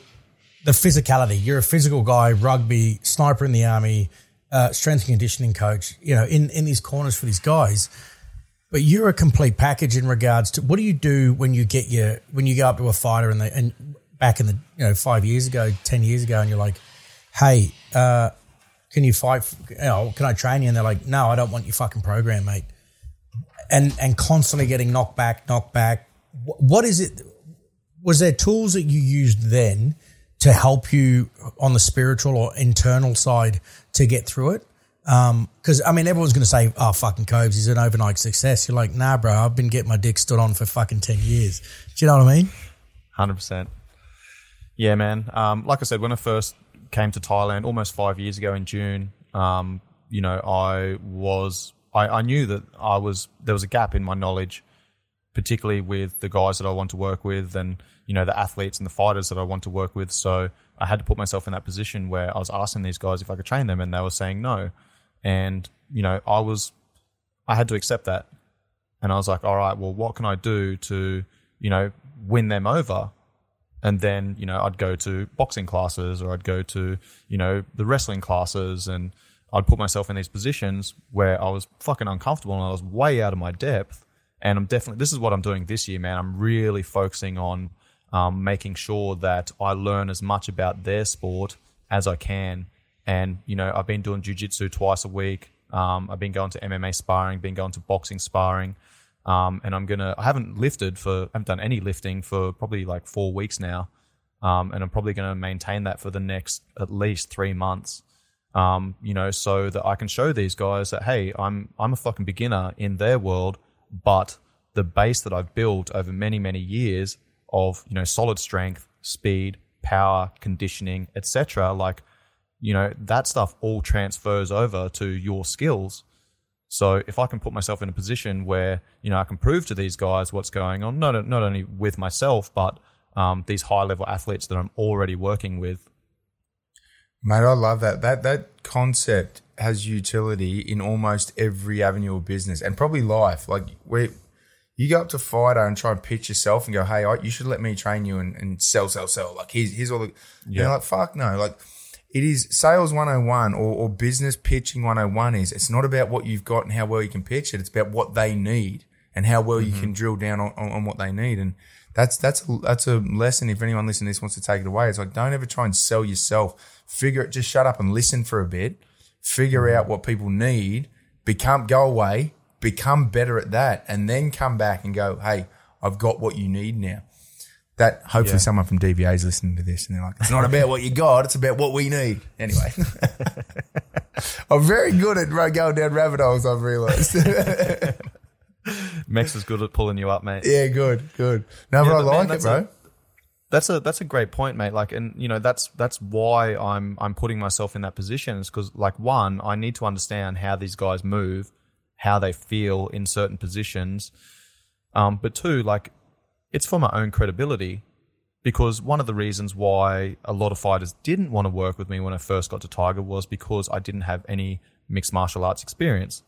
the 0.65 0.73
physicality. 0.73 1.39
You're 1.43 1.59
a 1.59 1.63
physical 1.63 2.03
guy, 2.03 2.33
rugby, 2.33 3.01
sniper 3.03 3.45
in 3.45 3.53
the 3.53 3.67
army, 3.67 4.11
uh, 4.53 4.71
strength 4.73 5.03
and 5.03 5.09
conditioning 5.15 5.55
coach. 5.55 5.95
You 6.01 6.15
know, 6.15 6.25
in 6.25 6.51
in 6.51 6.65
these 6.65 6.81
corners 6.81 7.17
for 7.19 7.27
these 7.27 7.41
guys. 7.41 7.89
But 8.71 8.81
you're 8.81 9.11
a 9.11 9.13
complete 9.13 9.59
package 9.59 9.99
in 9.99 10.07
regards 10.07 10.53
to 10.53 10.63
what 10.63 10.77
do 10.79 10.83
you 10.83 10.95
do 10.95 11.35
when 11.35 11.53
you 11.53 11.67
get 11.67 11.89
your 11.89 12.21
when 12.33 12.47
you 12.47 12.57
go 12.57 12.69
up 12.69 12.79
to 12.79 12.89
a 12.89 12.93
fighter 12.95 13.29
and 13.29 13.39
they 13.41 13.51
and 13.51 13.75
back 14.19 14.41
in 14.41 14.47
the 14.47 14.55
you 14.79 14.85
know 14.87 14.95
five 14.95 15.25
years 15.27 15.47
ago, 15.47 15.73
ten 15.85 16.03
years 16.03 16.23
ago, 16.23 16.41
and 16.41 16.49
you're 16.49 16.59
like, 16.59 16.77
hey, 17.35 17.71
uh, 17.95 18.31
can 18.91 19.05
you 19.05 19.13
fight? 19.13 19.43
You 19.69 19.77
know, 19.77 20.13
can 20.17 20.25
I 20.25 20.33
train 20.33 20.63
you? 20.63 20.69
And 20.69 20.77
they're 20.77 20.83
like, 20.85 21.05
no, 21.07 21.27
I 21.29 21.37
don't 21.37 21.51
want 21.51 21.67
your 21.67 21.75
fucking 21.75 22.01
program, 22.01 22.47
mate. 22.47 22.65
And 23.71 23.95
and 24.01 24.17
constantly 24.17 24.67
getting 24.67 24.91
knocked 24.91 25.17
back, 25.17 25.49
knocked 25.49 25.75
back. 25.75 26.09
Wh- 26.47 26.61
What 26.63 26.85
is 26.87 27.01
it? 27.01 27.21
Was 28.03 28.21
there 28.21 28.33
tools 28.33 28.73
that 28.73 28.83
you 28.85 29.01
used 29.01 29.51
then 29.51 29.97
to 30.43 30.53
help 30.53 30.93
you 30.93 31.31
on 31.61 31.73
the 31.73 31.79
spiritual 31.79 32.37
or 32.37 32.55
internal 32.57 33.15
side 33.15 33.61
to 33.93 34.07
get 34.07 34.27
through 34.27 34.51
it? 34.51 34.67
Because 35.05 35.83
I 35.87 35.93
mean, 35.93 36.07
everyone's 36.07 36.33
going 36.33 36.43
to 36.43 36.49
say, 36.49 36.73
"Oh, 36.77 36.93
fucking 36.93 37.27
Kobes, 37.27 37.55
he's 37.55 37.69
an 37.69 37.79
overnight 37.79 38.19
success." 38.19 38.69
You're 38.69 38.77
like, 38.77 38.93
"Nah, 38.93 39.17
bro, 39.17 39.33
I've 39.33 39.57
been 39.57 39.69
getting 39.69 39.89
my 39.89 39.97
dick 39.97 40.19
stood 40.19 40.39
on 40.39 40.55
for 40.55 40.67
fucking 40.67 41.01
ten 41.01 41.19
years." 41.21 41.61
Do 41.97 42.05
you 42.05 42.07
know 42.07 42.19
what 42.19 42.29
I 42.29 42.35
mean? 42.37 42.49
Hundred 43.13 43.35
percent. 43.35 43.69
Yeah, 44.77 44.97
man. 44.97 45.31
Um, 45.33 45.65
like 45.65 45.79
I 45.81 45.85
said, 45.85 46.01
when 46.01 46.13
I 46.13 46.17
first 46.17 46.57
came 46.91 47.11
to 47.13 47.21
Thailand 47.21 47.65
almost 47.65 47.95
five 47.95 48.19
years 48.19 48.39
ago 48.39 48.55
in 48.55 48.65
June, 48.65 49.13
um, 49.35 49.81
you 50.09 50.21
know, 50.21 50.41
I 50.45 50.99
was 51.03 51.73
I, 51.95 52.09
I 52.09 52.23
knew 52.23 52.47
that 52.47 52.63
I 52.81 52.97
was 52.97 53.29
there 53.45 53.55
was 53.55 53.63
a 53.63 53.69
gap 53.69 53.95
in 53.95 54.03
my 54.03 54.15
knowledge, 54.15 54.65
particularly 55.35 55.81
with 55.81 56.19
the 56.21 56.29
guys 56.29 56.59
that 56.59 56.67
I 56.67 56.73
want 56.73 56.91
to 56.91 56.97
work 56.97 57.25
with, 57.25 57.55
and 57.55 57.83
you 58.07 58.15
know 58.15 58.25
the 58.25 58.39
athletes 58.39 58.79
and 58.79 58.87
the 58.87 58.91
fighters 58.91 59.29
that 59.29 59.39
I 59.39 59.43
want 59.43 59.63
to 59.65 59.71
work 59.71 59.95
with. 59.95 60.11
So 60.11 60.51
I 60.79 60.87
had 60.87 60.99
to 60.99 61.05
put 61.05 61.19
myself 61.19 61.47
in 61.47 61.53
that 61.53 61.65
position 61.65 62.09
where 62.09 62.35
I 62.35 62.39
was 62.39 62.51
asking 62.51 62.83
these 62.83 62.99
guys 62.99 63.23
if 63.23 63.31
I 63.31 63.37
could 63.37 63.47
train 63.47 63.67
them, 63.67 63.81
and 63.81 63.93
they 63.93 64.01
were 64.01 64.11
saying 64.11 64.41
no, 64.41 64.71
and 65.23 65.69
you 65.93 66.03
know 66.03 66.21
I 66.27 66.41
was 66.41 66.73
I 67.49 67.55
had 67.55 67.69
to 67.69 67.75
accept 67.75 68.05
that, 68.07 68.27
and 69.01 69.13
I 69.13 69.17
was 69.17 69.29
like, 69.29 69.45
all 69.45 69.57
right, 69.57 69.77
well, 69.77 69.95
what 69.95 70.15
can 70.15 70.25
I 70.25 70.35
do 70.35 70.77
to 70.77 71.25
you 71.61 71.71
know 71.71 71.93
win 72.27 72.49
them 72.49 72.67
over? 72.67 73.11
and 73.83 74.01
then 74.01 74.37
you 74.39 74.47
know 74.47 74.61
I'd 74.63 74.79
go 74.79 74.95
to 74.97 75.27
boxing 75.37 75.67
classes 75.67 76.23
or 76.23 76.33
I'd 76.33 76.45
go 76.45 76.63
to 76.63 76.99
you 77.29 77.39
know 77.39 77.65
the 77.75 77.85
wrestling 77.85 78.21
classes 78.21 78.89
and 78.89 79.13
I'd 79.53 79.67
put 79.67 79.79
myself 79.79 80.09
in 80.09 80.17
these 80.17 80.29
positions 80.29 80.95
where 81.11 81.41
I 81.43 81.51
was 81.51 81.67
fucking 81.81 82.09
uncomfortable 82.09 82.55
and 82.55 82.63
I 82.63 82.71
was 82.71 82.83
way 82.83 83.21
out 83.21 83.33
of 83.33 83.39
my 83.39 83.53
depth 83.53 84.05
and 84.41 84.57
I'm 84.57 84.67
definitely 84.67 84.99
this 84.99 85.13
is 85.13 85.19
what 85.19 85.33
I'm 85.33 85.43
doing 85.43 85.67
this 85.67 85.89
year 85.89 85.99
man 85.99 86.17
I'm 86.17 86.39
really 86.39 86.83
focusing 86.83 87.39
on 87.39 87.71
um, 88.13 88.45
making 88.45 88.75
sure 88.75 89.17
that 89.17 89.53
I 89.61 89.73
learn 89.73 90.11
as 90.11 90.23
much 90.23 90.49
about 90.49 90.85
their 90.85 91.05
sport 91.05 91.57
as 91.91 92.07
I 92.07 92.17
can 92.17 92.67
and 93.07 93.39
you 93.47 93.57
know 93.57 93.73
I've 93.75 93.87
been 93.87 94.03
doing 94.03 94.23
jiu-jitsu 94.23 94.69
twice 94.69 95.05
a 95.05 95.09
week 95.09 95.53
um, 95.73 96.11
I've 96.11 96.21
been 96.21 96.33
going 96.33 96.51
to 96.51 96.61
MMA 96.61 96.95
sparring 96.95 97.39
been 97.41 97.55
going 97.55 97.73
to 97.73 97.81
boxing 97.81 98.19
sparring 98.19 98.77
um, 99.25 99.61
and 99.65 99.75
I'm 99.75 99.87
gonna. 99.87 100.15
I 100.19 100.25
haven't 100.25 100.59
lifted 100.59 100.99
for. 100.99 101.25
I 101.25 101.29
haven't 101.35 101.47
done 101.47 101.61
any 101.61 101.81
lifting 101.81 102.23
for 102.23 102.53
probably 102.53 102.85
like 102.85 103.07
four 103.07 103.33
weeks 103.33 103.61
now, 103.61 103.89
um, 104.43 104.73
and 104.73 104.83
I'm 104.83 104.91
probably 104.91 105.15
gonna 105.15 105.35
maintain 105.35 105.85
that 105.85 106.01
for 106.01 106.11
the 106.11 106.21
next 106.21 106.63
at 106.81 106.93
least 106.93 107.31
three 107.31 107.53
months. 107.53 108.03
Um, 108.55 108.97
you 109.01 109.15
know, 109.15 109.31
so 109.31 109.71
that 109.71 109.87
I 109.87 109.95
can 109.95 110.09
show 110.09 110.33
these 110.33 110.55
guys 110.55 110.91
that 110.91 111.05
hey, 111.05 111.33
I'm 111.39 111.69
I'm 111.79 111.93
a 111.93 111.97
fucking 111.97 112.25
beginner 112.25 112.75
in 112.77 112.97
their 112.97 113.19
world, 113.19 113.59
but 114.05 114.39
the 114.75 114.83
base 114.83 115.21
that 115.21 115.33
I've 115.33 115.55
built 115.55 115.91
over 115.93 116.13
many 116.13 116.39
many 116.41 116.59
years 116.59 117.17
of 117.53 117.85
you 117.89 117.95
know 117.95 118.05
solid 118.05 118.39
strength, 118.39 118.89
speed, 119.03 119.59
power, 119.83 120.31
conditioning, 120.41 121.09
etc. 121.15 121.73
Like, 121.73 122.03
you 122.61 122.73
know, 122.73 122.93
that 122.99 123.27
stuff 123.27 123.55
all 123.61 123.83
transfers 123.83 124.51
over 124.51 124.89
to 124.91 125.09
your 125.09 125.45
skills. 125.45 126.05
So 126.69 127.03
if 127.07 127.19
I 127.19 127.27
can 127.27 127.39
put 127.39 127.53
myself 127.53 127.83
in 127.83 127.89
a 127.89 127.93
position 127.93 128.47
where 128.47 128.81
you 129.03 129.11
know 129.11 129.19
I 129.19 129.25
can 129.25 129.37
prove 129.37 129.67
to 129.67 129.75
these 129.75 129.97
guys 129.97 130.33
what's 130.33 130.51
going 130.51 130.83
on, 130.83 130.99
not 130.99 131.29
not 131.29 131.43
only 131.43 131.65
with 131.65 131.99
myself, 131.99 132.53
but 132.55 132.79
um, 133.15 133.45
these 133.47 133.63
high 133.63 133.83
level 133.83 134.07
athletes 134.09 134.47
that 134.47 134.57
I'm 134.57 134.71
already 134.79 135.15
working 135.15 135.61
with. 135.61 135.87
Mate, 137.23 137.45
I 137.45 137.53
love 137.53 137.81
that. 137.81 138.01
That 138.01 138.23
that 138.23 138.63
concept 138.63 139.43
has 139.59 139.87
utility 139.87 140.61
in 140.61 140.81
almost 140.81 141.33
every 141.37 141.83
avenue 141.83 142.17
of 142.17 142.25
business 142.25 142.63
and 142.63 142.77
probably 142.77 143.03
life. 143.03 143.49
Like 143.49 143.65
where 143.85 144.09
you 144.83 144.89
go 144.89 145.01
up 145.01 145.09
to 145.11 145.19
fighter 145.19 145.65
and 145.65 145.77
try 145.77 145.93
and 145.93 146.03
pitch 146.03 146.29
yourself 146.29 146.67
and 146.67 146.75
go, 146.75 146.85
"Hey, 146.85 147.05
I, 147.05 147.15
you 147.23 147.31
should 147.31 147.47
let 147.47 147.61
me 147.61 147.77
train 147.77 148.05
you 148.05 148.19
and, 148.19 148.35
and 148.35 148.61
sell, 148.61 148.89
sell, 148.89 149.07
sell." 149.07 149.33
Like 149.37 149.53
here's 149.53 149.73
here's 149.73 149.93
all 149.93 150.01
the. 150.01 150.13
Yeah. 150.49 150.73
like 150.73 150.83
fuck 150.83 151.15
no. 151.15 151.37
Like 151.37 151.57
it 152.11 152.25
is 152.25 152.49
sales 152.51 152.93
101 152.93 153.55
or, 153.55 153.61
or 153.61 153.89
business 153.89 154.35
pitching 154.35 154.83
101 154.83 155.37
is 155.37 155.53
it's 155.53 155.71
not 155.71 155.85
about 155.85 156.09
what 156.09 156.27
you've 156.27 156.45
got 156.45 156.65
and 156.65 156.73
how 156.73 156.85
well 156.85 157.01
you 157.01 157.09
can 157.09 157.23
pitch 157.23 157.55
it. 157.55 157.61
It's 157.61 157.69
about 157.69 157.93
what 157.93 158.15
they 158.15 158.35
need 158.35 158.85
and 159.15 159.25
how 159.25 159.41
well 159.41 159.61
you 159.61 159.71
mm-hmm. 159.71 159.81
can 159.81 159.93
drill 159.93 160.17
down 160.17 160.41
on, 160.41 160.53
on, 160.57 160.73
on 160.73 160.85
what 160.85 160.99
they 160.99 161.13
need. 161.13 161.39
And 161.39 161.55
that's 161.95 162.17
that's 162.17 162.49
a, 162.49 162.59
that's 162.59 162.89
a 162.89 162.97
lesson. 162.99 163.51
If 163.51 163.63
anyone 163.63 163.87
listening 163.87 164.07
to 164.07 164.11
this 164.11 164.23
wants 164.23 164.35
to 164.35 164.41
take 164.41 164.63
it 164.63 164.67
away, 164.67 164.89
it's 164.89 164.99
like 164.99 165.13
don't 165.13 165.33
ever 165.33 165.47
try 165.47 165.65
and 165.65 165.77
sell 165.77 166.05
yourself. 166.05 166.83
Figure 166.87 167.23
it. 167.23 167.29
Just 167.29 167.49
shut 167.49 167.69
up 167.69 167.79
and 167.79 167.93
listen 167.93 168.25
for 168.25 168.41
a 168.41 168.49
bit. 168.49 168.83
Figure 169.21 169.63
mm-hmm. 169.63 169.79
out 169.79 169.87
what 169.87 170.03
people 170.03 170.29
need. 170.29 170.89
Become 171.25 171.69
go 171.69 171.87
away. 171.87 172.35
Become 172.63 173.09
better 173.11 173.39
at 173.39 173.51
that, 173.51 173.85
and 173.89 174.09
then 174.09 174.31
come 174.31 174.57
back 174.57 174.85
and 174.87 174.95
go. 174.95 175.17
Hey, 175.17 175.47
I've 175.83 175.99
got 175.99 176.19
what 176.21 176.37
you 176.39 176.49
need 176.49 176.79
now. 176.79 177.03
That 177.77 178.03
hopefully 178.05 178.35
Yeah. 178.35 178.39
someone 178.39 178.65
from 178.67 178.79
DVA 178.79 179.13
is 179.15 179.25
listening 179.25 179.57
to 179.57 179.63
this 179.63 179.87
and 179.89 179.97
they're 179.97 180.05
like, 180.05 180.15
it's 180.21 180.31
not 180.31 180.45
about 180.45 180.69
what 180.69 180.83
you 180.83 180.91
got, 180.91 181.25
it's 181.25 181.35
about 181.35 181.57
what 181.59 181.73
we 181.73 181.89
need. 181.89 182.21
Anyway, 182.39 182.71
I'm 184.51 184.63
very 184.63 184.93
good 184.93 185.17
at 185.19 185.29
going 185.53 185.75
down 185.75 185.93
rabbit 185.93 186.21
holes. 186.21 186.47
I've 186.47 186.63
realised. 186.63 187.17
Max 189.09 189.35
is 189.35 189.43
good 189.45 189.61
at 189.63 189.73
pulling 189.73 189.99
you 189.99 190.11
up, 190.11 190.23
mate. 190.23 190.45
yeah, 190.47 190.69
good, 190.69 191.03
good. 191.17 191.45
No, 191.73 191.83
Yeah, 191.83 191.89
but 191.91 191.97
I 191.99 192.03
but 192.03 192.11
man, 192.11 192.29
like 192.29 192.39
it, 192.39 192.43
bro. 192.43 192.57
a- 192.59 192.69
That's 193.51 193.69
a 193.71 193.81
that's 193.81 194.01
a 194.01 194.05
great 194.05 194.31
point, 194.31 194.57
mate. 194.57 194.73
Like, 194.73 194.93
and 194.93 195.15
you 195.17 195.27
know, 195.29 195.39
that's 195.41 195.69
that's 195.77 196.01
why 196.01 196.55
I'm 196.55 196.97
I'm 197.01 197.15
putting 197.15 197.39
myself 197.39 197.75
in 197.75 197.83
that 197.83 197.95
position 197.97 198.37
is 198.39 198.49
because, 198.51 198.71
like, 198.75 198.99
one, 199.01 199.41
I 199.43 199.57
need 199.57 199.75
to 199.77 199.87
understand 199.87 200.39
how 200.39 200.55
these 200.57 200.77
guys 200.77 201.03
move, 201.03 201.51
how 202.03 202.19
they 202.19 202.33
feel 202.33 202.89
in 202.89 203.07
certain 203.07 203.39
positions. 203.39 204.11
Um, 204.93 205.21
but 205.23 205.37
two, 205.37 205.63
like, 205.63 205.93
it's 206.51 206.67
for 206.67 206.81
my 206.81 206.91
own 206.93 207.13
credibility. 207.13 207.83
Because 208.43 208.83
one 208.83 208.99
of 208.99 209.07
the 209.07 209.15
reasons 209.15 209.55
why 209.55 210.17
a 210.25 210.33
lot 210.33 210.51
of 210.51 210.59
fighters 210.59 210.97
didn't 211.05 211.31
want 211.31 211.45
to 211.45 211.49
work 211.49 211.79
with 211.79 211.89
me 211.89 212.01
when 212.01 212.13
I 212.13 212.19
first 212.19 212.51
got 212.51 212.61
to 212.63 212.69
Tiger 212.69 213.01
was 213.01 213.25
because 213.25 213.69
I 213.71 213.79
didn't 213.79 214.01
have 214.01 214.25
any 214.29 214.61
mixed 214.89 215.13
martial 215.13 215.45
arts 215.45 215.63
experience 215.63 216.25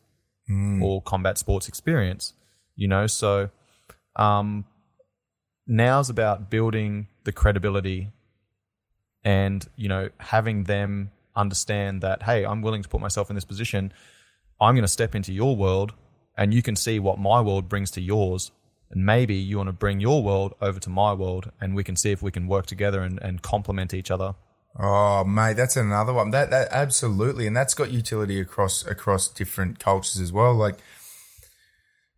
or 0.81 1.03
combat 1.03 1.39
sports 1.39 1.67
experience. 1.67 2.35
You 2.77 2.87
know, 2.87 3.09
so 3.09 3.51
um, 4.15 4.67
now's 5.67 6.09
about 6.09 6.51
building 6.51 7.09
the 7.25 7.33
credibility 7.33 8.13
and 9.25 9.67
you 9.75 9.89
know 9.89 10.09
having 10.19 10.65
them 10.65 11.11
understand 11.35 12.03
that 12.03 12.23
hey 12.23 12.45
i'm 12.45 12.61
willing 12.61 12.83
to 12.83 12.89
put 12.89 13.01
myself 13.01 13.31
in 13.31 13.35
this 13.35 13.45
position 13.45 13.91
i'm 14.61 14.75
going 14.75 14.83
to 14.83 14.89
step 14.89 15.15
into 15.15 15.33
your 15.33 15.57
world 15.57 15.93
and 16.37 16.53
you 16.53 16.63
can 16.63 16.77
see 16.77 16.99
what 16.99 17.19
my 17.19 17.41
world 17.41 17.69
brings 17.69 17.91
to 17.91 18.01
yours 18.01 18.51
and 18.91 19.05
maybe 19.05 19.35
you 19.35 19.57
want 19.57 19.69
to 19.69 19.73
bring 19.73 20.01
your 20.01 20.23
world 20.23 20.55
over 20.61 20.79
to 20.81 20.91
my 20.91 21.13
world 21.13 21.51
and 21.61 21.75
we 21.75 21.85
can 21.85 21.97
see 21.97 22.13
if 22.13 22.23
we 22.23 22.31
can 22.31 22.47
work 22.47 22.67
together 22.67 23.03
and, 23.03 23.21
and 23.23 23.43
complement 23.43 23.95
each 23.95 24.11
other 24.11 24.35
Oh, 24.77 25.23
mate, 25.23 25.55
that's 25.55 25.77
another 25.77 26.13
one. 26.13 26.31
That 26.31 26.51
that 26.51 26.69
absolutely, 26.73 27.47
and 27.47 27.57
that's 27.57 27.75
got 27.75 27.93
utility 27.93 28.41
across 28.41 28.85
across 28.85 29.29
different 29.29 29.79
cultures 29.79 30.21
as 30.21 30.33
well. 30.33 30.53
Like 30.53 30.79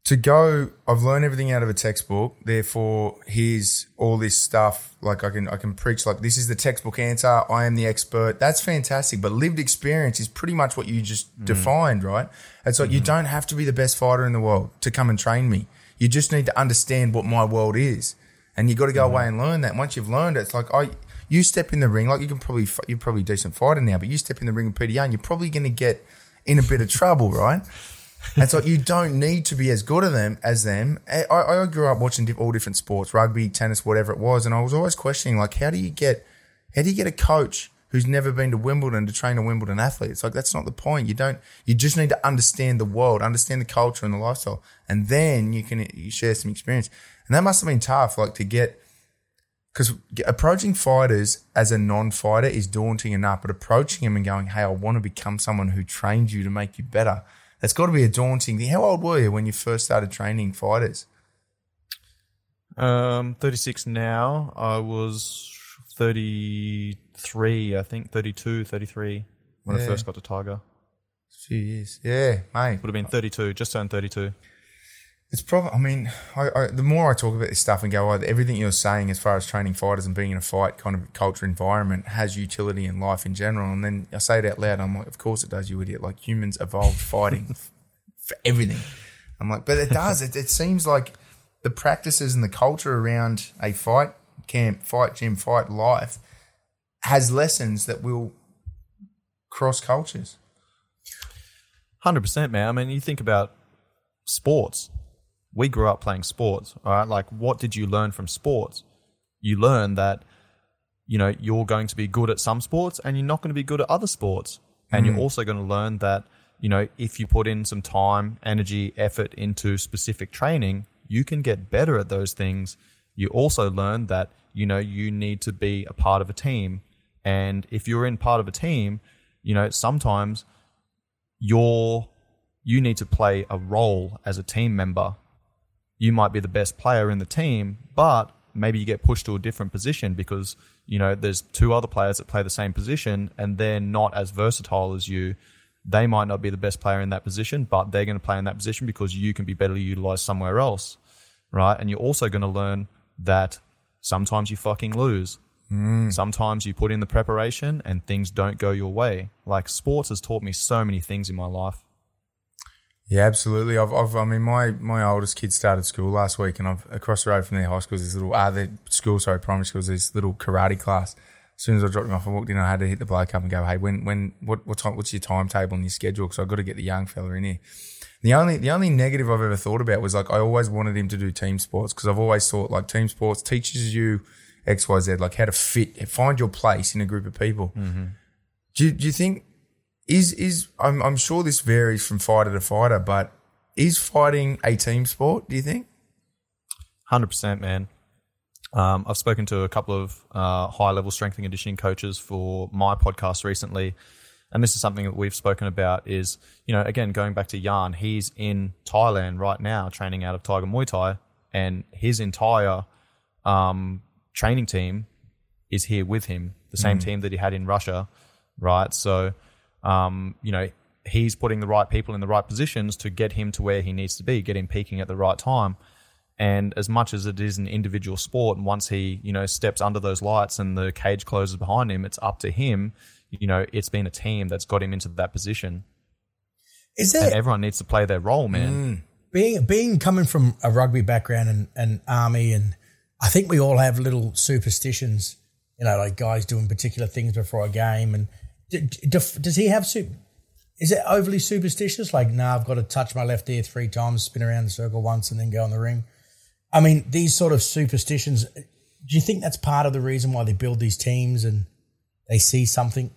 to 0.06 0.14
go, 0.14 0.70
I've 0.86 1.02
learned 1.02 1.24
everything 1.24 1.50
out 1.50 1.64
of 1.64 1.68
a 1.68 1.74
textbook. 1.74 2.36
Therefore, 2.44 3.18
here's 3.26 3.88
all 3.96 4.16
this 4.18 4.40
stuff. 4.40 4.94
Like 5.00 5.24
I 5.24 5.30
can 5.30 5.48
I 5.48 5.56
can 5.56 5.74
preach 5.74 6.06
like 6.06 6.20
this 6.20 6.38
is 6.38 6.46
the 6.46 6.54
textbook 6.54 7.00
answer. 7.00 7.42
I 7.50 7.64
am 7.64 7.74
the 7.74 7.86
expert. 7.86 8.38
That's 8.38 8.60
fantastic. 8.60 9.20
But 9.20 9.32
lived 9.32 9.58
experience 9.58 10.20
is 10.20 10.28
pretty 10.28 10.54
much 10.54 10.76
what 10.76 10.86
you 10.86 11.02
just 11.02 11.36
mm. 11.40 11.44
defined, 11.44 12.04
right? 12.04 12.28
It's 12.64 12.78
like 12.78 12.92
you 12.92 12.98
mm-hmm. 12.98 13.04
don't 13.04 13.24
have 13.24 13.48
to 13.48 13.56
be 13.56 13.64
the 13.64 13.72
best 13.72 13.96
fighter 13.96 14.24
in 14.24 14.32
the 14.32 14.38
world 14.38 14.70
to 14.82 14.92
come 14.92 15.10
and 15.10 15.18
train 15.18 15.50
me. 15.50 15.66
You 15.98 16.06
just 16.06 16.30
need 16.30 16.46
to 16.46 16.56
understand 16.56 17.12
what 17.12 17.24
my 17.24 17.44
world 17.44 17.74
is, 17.74 18.14
and 18.56 18.70
you 18.70 18.76
got 18.76 18.86
to 18.86 18.92
go 18.92 19.06
away 19.06 19.24
mm-hmm. 19.24 19.40
and 19.40 19.50
learn 19.50 19.60
that. 19.62 19.74
Once 19.74 19.96
you've 19.96 20.08
learned 20.08 20.36
it, 20.36 20.40
it's 20.40 20.54
like 20.54 20.72
I. 20.72 20.90
You 21.28 21.42
step 21.42 21.72
in 21.72 21.80
the 21.80 21.88
ring, 21.88 22.06
like 22.06 22.20
you 22.20 22.28
can 22.28 22.38
probably, 22.38 22.68
you're 22.86 22.98
probably 22.98 23.22
a 23.22 23.24
decent 23.24 23.56
fighter 23.56 23.80
now, 23.80 23.98
but 23.98 24.06
you 24.06 24.16
step 24.16 24.38
in 24.38 24.46
the 24.46 24.52
ring 24.52 24.66
with 24.66 24.76
Peter 24.76 24.92
Yan, 24.92 25.10
you're 25.10 25.18
probably 25.18 25.50
going 25.50 25.64
to 25.64 25.68
get 25.68 26.06
in 26.44 26.60
a 26.60 26.62
bit 26.62 26.80
of 26.80 26.88
trouble, 26.88 27.32
right? 27.32 27.62
And 28.34 28.50
so 28.50 28.60
you 28.60 28.78
don't 28.78 29.18
need 29.18 29.44
to 29.46 29.54
be 29.54 29.70
as 29.70 29.82
good 29.82 30.04
at 30.04 30.12
them 30.12 30.38
as 30.42 30.64
them. 30.64 30.98
I, 31.10 31.24
I 31.30 31.66
grew 31.66 31.88
up 31.88 31.98
watching 31.98 32.30
all 32.36 32.52
different 32.52 32.76
sports, 32.76 33.14
rugby, 33.14 33.48
tennis, 33.48 33.84
whatever 33.84 34.12
it 34.12 34.18
was, 34.18 34.46
and 34.46 34.54
I 34.54 34.60
was 34.60 34.74
always 34.74 34.94
questioning, 34.94 35.38
like, 35.38 35.54
how 35.54 35.70
do 35.70 35.78
you 35.78 35.90
get, 35.90 36.26
how 36.74 36.82
do 36.82 36.90
you 36.90 36.96
get 36.96 37.06
a 37.06 37.12
coach 37.12 37.70
who's 37.90 38.06
never 38.06 38.32
been 38.32 38.50
to 38.50 38.56
Wimbledon 38.56 39.06
to 39.06 39.12
train 39.12 39.38
a 39.38 39.42
Wimbledon 39.42 39.78
athlete? 39.78 40.10
It's 40.10 40.24
like 40.24 40.32
that's 40.32 40.54
not 40.54 40.64
the 40.64 40.72
point. 40.72 41.08
You 41.08 41.14
don't. 41.14 41.38
You 41.64 41.74
just 41.74 41.96
need 41.96 42.08
to 42.10 42.26
understand 42.26 42.80
the 42.80 42.84
world, 42.84 43.22
understand 43.22 43.60
the 43.60 43.66
culture 43.66 44.04
and 44.04 44.14
the 44.14 44.18
lifestyle, 44.18 44.62
and 44.88 45.08
then 45.08 45.52
you 45.52 45.62
can 45.62 45.86
you 45.94 46.10
share 46.10 46.34
some 46.34 46.50
experience. 46.50 46.90
And 47.26 47.34
that 47.34 47.42
must 47.42 47.60
have 47.60 47.68
been 47.68 47.80
tough, 47.80 48.18
like 48.18 48.34
to 48.34 48.44
get 48.44 48.80
because 49.72 49.92
approaching 50.26 50.72
fighters 50.72 51.44
as 51.54 51.70
a 51.70 51.76
non-fighter 51.76 52.46
is 52.46 52.66
daunting 52.66 53.12
enough, 53.12 53.42
but 53.42 53.50
approaching 53.50 54.06
them 54.06 54.16
and 54.16 54.24
going, 54.24 54.46
"Hey, 54.48 54.62
I 54.62 54.68
want 54.68 54.96
to 54.96 55.00
become 55.00 55.38
someone 55.38 55.68
who 55.68 55.84
trains 55.84 56.32
you 56.32 56.42
to 56.44 56.50
make 56.50 56.78
you 56.78 56.84
better," 56.84 57.22
That's 57.60 57.72
got 57.72 57.86
to 57.86 57.92
be 57.92 58.04
a 58.04 58.08
daunting 58.08 58.58
thing. 58.58 58.68
How 58.68 58.84
old 58.84 59.02
were 59.02 59.18
you 59.18 59.32
when 59.32 59.46
you 59.46 59.52
first 59.52 59.86
started 59.86 60.10
training 60.10 60.52
fighters? 60.52 61.06
Um, 62.76 63.36
36 63.40 63.86
now. 63.86 64.52
I 64.54 64.78
was 64.78 65.56
33, 65.94 67.76
I 67.76 67.82
think, 67.82 68.10
32, 68.12 68.64
33 68.64 69.24
when 69.64 69.76
I 69.76 69.86
first 69.86 70.04
got 70.04 70.14
to 70.16 70.20
Tiger. 70.20 70.52
A 70.52 70.60
few 71.30 71.58
years. 71.58 72.00
Yeah, 72.02 72.40
mate. 72.54 72.82
Would 72.82 72.88
have 72.88 72.92
been 72.92 73.06
32, 73.06 73.54
just 73.54 73.72
turned 73.72 73.90
32. 73.90 74.32
It's 75.32 75.42
probably. 75.42 75.70
I 75.70 75.78
mean, 75.78 76.12
I, 76.36 76.48
I, 76.54 76.66
the 76.68 76.84
more 76.84 77.10
I 77.10 77.14
talk 77.14 77.34
about 77.34 77.48
this 77.48 77.58
stuff 77.58 77.82
and 77.82 77.90
go, 77.90 78.10
oh, 78.10 78.14
everything 78.14 78.56
you're 78.56 78.70
saying 78.72 79.10
as 79.10 79.18
far 79.18 79.36
as 79.36 79.46
training 79.46 79.74
fighters 79.74 80.06
and 80.06 80.14
being 80.14 80.30
in 80.30 80.36
a 80.36 80.42
fight 80.42 80.78
kind 80.78 80.94
of 80.94 81.12
culture 81.12 81.44
environment 81.44 82.08
has 82.08 82.36
utility 82.36 82.84
in 82.84 83.00
life 83.00 83.26
in 83.26 83.34
general. 83.34 83.72
And 83.72 83.84
then 83.84 84.06
I 84.12 84.18
say 84.18 84.38
it 84.38 84.44
out 84.44 84.58
loud. 84.58 84.78
I'm 84.80 84.96
like, 84.96 85.08
of 85.08 85.18
course 85.18 85.42
it 85.42 85.50
does, 85.50 85.68
you 85.68 85.80
idiot. 85.80 86.00
Like 86.00 86.20
humans 86.20 86.58
evolved 86.60 87.00
fighting 87.00 87.56
for 88.18 88.36
everything. 88.44 88.78
I'm 89.40 89.50
like, 89.50 89.64
but 89.64 89.78
it 89.78 89.90
does. 89.90 90.22
It, 90.22 90.36
it 90.36 90.48
seems 90.48 90.86
like 90.86 91.14
the 91.62 91.70
practices 91.70 92.34
and 92.34 92.44
the 92.44 92.48
culture 92.48 92.96
around 92.96 93.50
a 93.60 93.72
fight 93.72 94.10
camp, 94.46 94.84
fight 94.84 95.16
gym, 95.16 95.34
fight 95.34 95.70
life 95.70 96.18
has 97.02 97.32
lessons 97.32 97.86
that 97.86 98.02
will 98.02 98.32
cross 99.50 99.80
cultures. 99.80 100.36
Hundred 102.00 102.20
percent, 102.20 102.52
man. 102.52 102.68
I 102.68 102.72
mean, 102.72 102.90
you 102.90 103.00
think 103.00 103.20
about 103.20 103.52
sports. 104.24 104.90
We 105.56 105.68
grew 105.68 105.88
up 105.88 106.02
playing 106.02 106.22
sports, 106.22 106.74
all 106.84 106.92
right? 106.92 107.08
Like, 107.08 107.26
what 107.30 107.58
did 107.58 107.74
you 107.74 107.86
learn 107.86 108.12
from 108.12 108.28
sports? 108.28 108.84
You 109.40 109.58
learn 109.58 109.94
that, 109.94 110.22
you 111.06 111.16
know, 111.16 111.34
you're 111.40 111.64
going 111.64 111.86
to 111.86 111.96
be 111.96 112.06
good 112.06 112.28
at 112.28 112.38
some 112.38 112.60
sports 112.60 113.00
and 113.02 113.16
you're 113.16 113.26
not 113.26 113.40
going 113.40 113.50
to 113.50 113.54
be 113.54 113.62
good 113.64 113.80
at 113.80 113.90
other 113.90 114.06
sports. 114.06 114.60
And 114.92 115.06
you're 115.06 115.14
mm. 115.14 115.20
also 115.20 115.44
going 115.44 115.56
to 115.56 115.64
learn 115.64 115.98
that, 115.98 116.24
you 116.60 116.68
know, 116.68 116.86
if 116.98 117.18
you 117.18 117.26
put 117.26 117.48
in 117.48 117.64
some 117.64 117.80
time, 117.80 118.38
energy, 118.42 118.92
effort 118.98 119.32
into 119.34 119.78
specific 119.78 120.30
training, 120.30 120.86
you 121.08 121.24
can 121.24 121.40
get 121.40 121.70
better 121.70 121.98
at 121.98 122.10
those 122.10 122.34
things. 122.34 122.76
You 123.14 123.28
also 123.28 123.70
learn 123.70 124.08
that, 124.08 124.30
you 124.52 124.66
know, 124.66 124.78
you 124.78 125.10
need 125.10 125.40
to 125.42 125.52
be 125.52 125.86
a 125.88 125.94
part 125.94 126.20
of 126.20 126.28
a 126.28 126.34
team. 126.34 126.82
And 127.24 127.66
if 127.70 127.88
you're 127.88 128.06
in 128.06 128.18
part 128.18 128.40
of 128.40 128.46
a 128.46 128.52
team, 128.52 129.00
you 129.42 129.54
know, 129.54 129.70
sometimes 129.70 130.44
you're 131.38 132.08
you 132.62 132.80
need 132.80 132.96
to 132.96 133.06
play 133.06 133.46
a 133.48 133.56
role 133.56 134.18
as 134.26 134.38
a 134.38 134.42
team 134.42 134.74
member. 134.74 135.14
You 135.98 136.12
might 136.12 136.32
be 136.32 136.40
the 136.40 136.48
best 136.48 136.76
player 136.76 137.10
in 137.10 137.18
the 137.18 137.26
team, 137.26 137.78
but 137.94 138.30
maybe 138.54 138.78
you 138.78 138.84
get 138.84 139.02
pushed 139.02 139.26
to 139.26 139.34
a 139.34 139.38
different 139.38 139.72
position 139.72 140.14
because 140.14 140.56
you 140.86 140.98
know 140.98 141.14
there's 141.14 141.42
two 141.42 141.72
other 141.72 141.86
players 141.86 142.18
that 142.18 142.26
play 142.26 142.42
the 142.42 142.50
same 142.50 142.72
position 142.72 143.30
and 143.38 143.58
they're 143.58 143.80
not 143.80 144.14
as 144.14 144.30
versatile 144.30 144.94
as 144.94 145.08
you. 145.08 145.34
They 145.88 146.06
might 146.06 146.26
not 146.26 146.42
be 146.42 146.50
the 146.50 146.56
best 146.56 146.80
player 146.80 147.00
in 147.00 147.10
that 147.10 147.22
position, 147.22 147.64
but 147.64 147.92
they're 147.92 148.04
going 148.04 148.18
to 148.18 148.24
play 148.24 148.38
in 148.38 148.44
that 148.44 148.56
position 148.56 148.86
because 148.86 149.16
you 149.16 149.32
can 149.32 149.44
be 149.44 149.54
better 149.54 149.76
utilized 149.76 150.24
somewhere 150.24 150.58
else, 150.58 150.96
right? 151.52 151.76
And 151.78 151.88
you're 151.88 152.00
also 152.00 152.28
going 152.28 152.42
to 152.42 152.48
learn 152.48 152.88
that 153.20 153.60
sometimes 154.00 154.50
you 154.50 154.56
fucking 154.56 154.96
lose. 154.96 155.38
Mm. 155.70 156.12
Sometimes 156.12 156.66
you 156.66 156.74
put 156.74 156.92
in 156.92 157.00
the 157.00 157.06
preparation 157.06 157.82
and 157.84 158.04
things 158.06 158.30
don't 158.30 158.58
go 158.58 158.70
your 158.70 158.92
way. 158.92 159.30
Like 159.44 159.68
sports 159.68 160.08
has 160.08 160.20
taught 160.20 160.42
me 160.42 160.52
so 160.52 160.84
many 160.84 161.00
things 161.00 161.30
in 161.30 161.36
my 161.36 161.46
life. 161.46 161.84
Yeah, 163.08 163.24
absolutely. 163.26 163.78
I've, 163.78 163.92
I've, 163.92 164.16
I 164.16 164.24
mean, 164.24 164.42
my, 164.42 164.72
my 164.72 165.04
oldest 165.04 165.36
kid 165.36 165.52
started 165.52 165.84
school 165.84 166.10
last 166.10 166.38
week, 166.38 166.58
and 166.58 166.66
I've 166.66 166.86
across 166.90 167.24
the 167.24 167.30
road 167.30 167.46
from 167.46 167.58
their 167.58 167.68
high 167.68 167.78
school, 167.78 167.98
there's 167.98 168.12
this 168.12 168.20
little, 168.20 168.34
ah, 168.34 168.50
their 168.50 168.68
school, 168.88 169.20
sorry, 169.20 169.38
primary 169.38 169.66
school, 169.66 169.80
there's 169.80 169.86
this 170.08 170.14
little 170.14 170.34
karate 170.34 170.78
class. 170.78 171.14
As 171.56 171.62
soon 171.62 171.76
as 171.76 171.84
I 171.84 171.88
dropped 171.88 172.08
him 172.08 172.14
off, 172.14 172.26
I 172.26 172.30
walked 172.30 172.50
in, 172.50 172.58
I 172.58 172.68
had 172.68 172.80
to 172.80 172.88
hit 172.88 172.98
the 172.98 173.06
bloke 173.06 173.34
up 173.34 173.42
and 173.42 173.50
go, 173.50 173.64
hey, 173.64 173.76
when, 173.76 174.04
when, 174.04 174.32
what, 174.40 174.66
what 174.66 174.78
time, 174.78 174.96
what's 174.96 175.12
your 175.12 175.20
timetable 175.20 175.74
and 175.74 175.84
your 175.84 175.90
schedule? 175.90 176.26
Because 176.26 176.40
I've 176.40 176.48
got 176.48 176.56
to 176.56 176.64
get 176.64 176.76
the 176.76 176.82
young 176.82 177.06
fella 177.06 177.30
in 177.34 177.44
here. 177.44 177.60
The 178.22 178.34
only, 178.34 178.56
the 178.56 178.72
only 178.72 178.90
negative 178.90 179.30
I've 179.30 179.40
ever 179.40 179.56
thought 179.56 179.80
about 179.80 180.00
was 180.00 180.14
like, 180.14 180.28
I 180.30 180.38
always 180.38 180.68
wanted 180.68 180.96
him 180.96 181.06
to 181.08 181.16
do 181.16 181.30
team 181.30 181.60
sports 181.60 181.92
because 181.92 182.08
I've 182.08 182.18
always 182.18 182.50
thought 182.50 182.70
like 182.72 182.88
team 182.88 183.08
sports 183.08 183.40
teaches 183.40 183.94
you 183.94 184.20
X, 184.66 184.88
Y, 184.88 184.98
Z, 184.98 185.16
like 185.16 185.34
how 185.36 185.44
to 185.44 185.52
fit, 185.52 186.08
find 186.08 186.40
your 186.40 186.48
place 186.48 186.94
in 186.94 187.00
a 187.00 187.06
group 187.06 187.24
of 187.24 187.38
people. 187.38 187.72
Do 188.74 188.84
you, 188.84 188.90
do 188.90 189.06
you 189.06 189.12
think 189.12 189.44
is 190.06 190.32
is 190.32 190.68
I'm 190.78 191.02
I'm 191.02 191.16
sure 191.16 191.42
this 191.42 191.60
varies 191.60 192.06
from 192.06 192.18
fighter 192.18 192.52
to 192.52 192.60
fighter, 192.60 192.98
but 192.98 193.32
is 193.76 193.98
fighting 193.98 194.58
a 194.64 194.76
team 194.76 195.06
sport? 195.06 195.48
Do 195.48 195.56
you 195.56 195.62
think? 195.62 195.86
Hundred 197.04 197.28
percent, 197.28 197.60
man. 197.60 197.88
Um, 198.72 199.04
I've 199.08 199.16
spoken 199.16 199.46
to 199.46 199.62
a 199.62 199.68
couple 199.68 199.94
of 199.94 200.24
uh, 200.32 200.68
high 200.68 200.90
level 200.90 201.10
strength 201.10 201.38
and 201.38 201.44
conditioning 201.44 201.76
coaches 201.76 202.18
for 202.18 202.68
my 202.72 202.94
podcast 202.94 203.44
recently, 203.44 203.94
and 204.52 204.62
this 204.62 204.74
is 204.74 204.80
something 204.80 205.04
that 205.04 205.16
we've 205.16 205.34
spoken 205.34 205.66
about. 205.66 206.06
Is 206.06 206.38
you 206.66 206.74
know 206.74 206.82
again 206.82 207.12
going 207.12 207.32
back 207.32 207.48
to 207.48 207.58
Yan, 207.58 207.92
he's 207.92 208.32
in 208.36 208.74
Thailand 208.84 209.38
right 209.38 209.60
now 209.60 209.88
training 209.88 210.24
out 210.24 210.34
of 210.34 210.42
Tiger 210.42 210.66
Muay 210.66 210.86
Thai, 210.86 211.18
and 211.52 211.84
his 211.92 212.20
entire 212.20 212.84
um, 213.44 214.02
training 214.34 214.66
team 214.66 215.06
is 215.70 215.84
here 215.84 216.04
with 216.04 216.26
him, 216.26 216.54
the 216.70 216.76
same 216.76 216.98
team 216.98 217.20
that 217.22 217.32
he 217.32 217.38
had 217.38 217.52
in 217.52 217.66
Russia, 217.66 218.08
right? 218.60 218.92
So, 218.94 219.32
um, 219.86 220.34
you 220.42 220.52
know, 220.52 220.68
he's 221.06 221.36
putting 221.36 221.60
the 221.60 221.66
right 221.66 221.88
people 221.88 222.14
in 222.14 222.20
the 222.20 222.26
right 222.26 222.46
positions 222.46 222.96
to 222.96 223.10
get 223.10 223.32
him 223.32 223.52
to 223.52 223.62
where 223.62 223.80
he 223.82 223.92
needs 223.92 224.16
to 224.16 224.24
be, 224.24 224.42
get 224.42 224.56
him 224.56 224.66
peaking 224.66 225.00
at 225.00 225.08
the 225.08 225.16
right 225.16 225.38
time. 225.38 225.76
And 226.38 226.74
as 226.76 226.88
much 226.88 227.14
as 227.14 227.24
it 227.24 227.40
is 227.40 227.56
an 227.56 227.66
individual 227.66 228.16
sport, 228.16 228.58
and 228.58 228.66
once 228.66 228.88
he, 228.88 229.20
you 229.22 229.32
know, 229.32 229.46
steps 229.46 229.80
under 229.80 230.00
those 230.00 230.20
lights 230.20 230.58
and 230.58 230.76
the 230.76 230.92
cage 230.92 231.24
closes 231.24 231.56
behind 231.56 231.90
him, 231.90 232.04
it's 232.04 232.18
up 232.20 232.40
to 232.40 232.50
him. 232.50 232.92
You 233.30 233.46
know, 233.46 233.64
it's 233.72 233.88
been 233.88 234.06
a 234.06 234.10
team 234.10 234.48
that's 234.48 234.64
got 234.64 234.82
him 234.82 234.92
into 234.92 235.08
that 235.08 235.32
position. 235.32 235.84
Is 236.96 237.12
there 237.12 237.32
everyone 237.34 237.60
needs 237.60 237.78
to 237.78 237.84
play 237.84 238.04
their 238.04 238.20
role, 238.20 238.48
man. 238.48 239.02
being 239.32 239.64
being 239.64 239.98
coming 239.98 240.24
from 240.24 240.56
a 240.62 240.70
rugby 240.70 241.02
background 241.02 241.48
and, 241.48 241.68
and 241.76 242.00
army 242.08 242.52
and 242.52 242.74
I 243.20 243.28
think 243.28 243.50
we 243.50 243.60
all 243.60 243.78
have 243.78 243.98
little 243.98 244.34
superstitions, 244.34 245.36
you 245.78 245.84
know, 245.84 245.96
like 245.96 246.16
guys 246.16 246.44
doing 246.44 246.68
particular 246.68 247.06
things 247.06 247.32
before 247.32 247.64
a 247.64 247.68
game. 247.68 248.14
And 248.14 248.28
does 248.70 249.56
he 249.56 249.68
have 249.68 249.86
super? 249.86 250.14
Is 250.78 250.92
it 250.92 250.98
overly 251.06 251.38
superstitious? 251.38 252.12
Like, 252.12 252.30
nah, 252.30 252.54
I've 252.54 252.66
got 252.66 252.74
to 252.74 252.82
touch 252.82 253.14
my 253.14 253.24
left 253.24 253.48
ear 253.48 253.62
three 253.62 253.88
times, 253.88 254.24
spin 254.24 254.42
around 254.42 254.64
the 254.64 254.70
circle 254.70 255.00
once, 255.02 255.30
and 255.30 255.40
then 255.40 255.50
go 255.50 255.64
in 255.64 255.70
the 255.70 255.78
ring. 255.78 256.04
I 256.72 256.80
mean, 256.80 257.06
these 257.08 257.34
sort 257.34 257.52
of 257.52 257.62
superstitions. 257.62 258.44
Do 258.44 259.14
you 259.14 259.20
think 259.20 259.40
that's 259.40 259.56
part 259.56 259.86
of 259.86 259.92
the 259.92 260.00
reason 260.00 260.32
why 260.32 260.44
they 260.44 260.52
build 260.52 260.80
these 260.80 260.96
teams 260.96 261.44
and 261.44 261.66
they 262.28 262.38
see 262.38 262.66
something? 262.66 263.10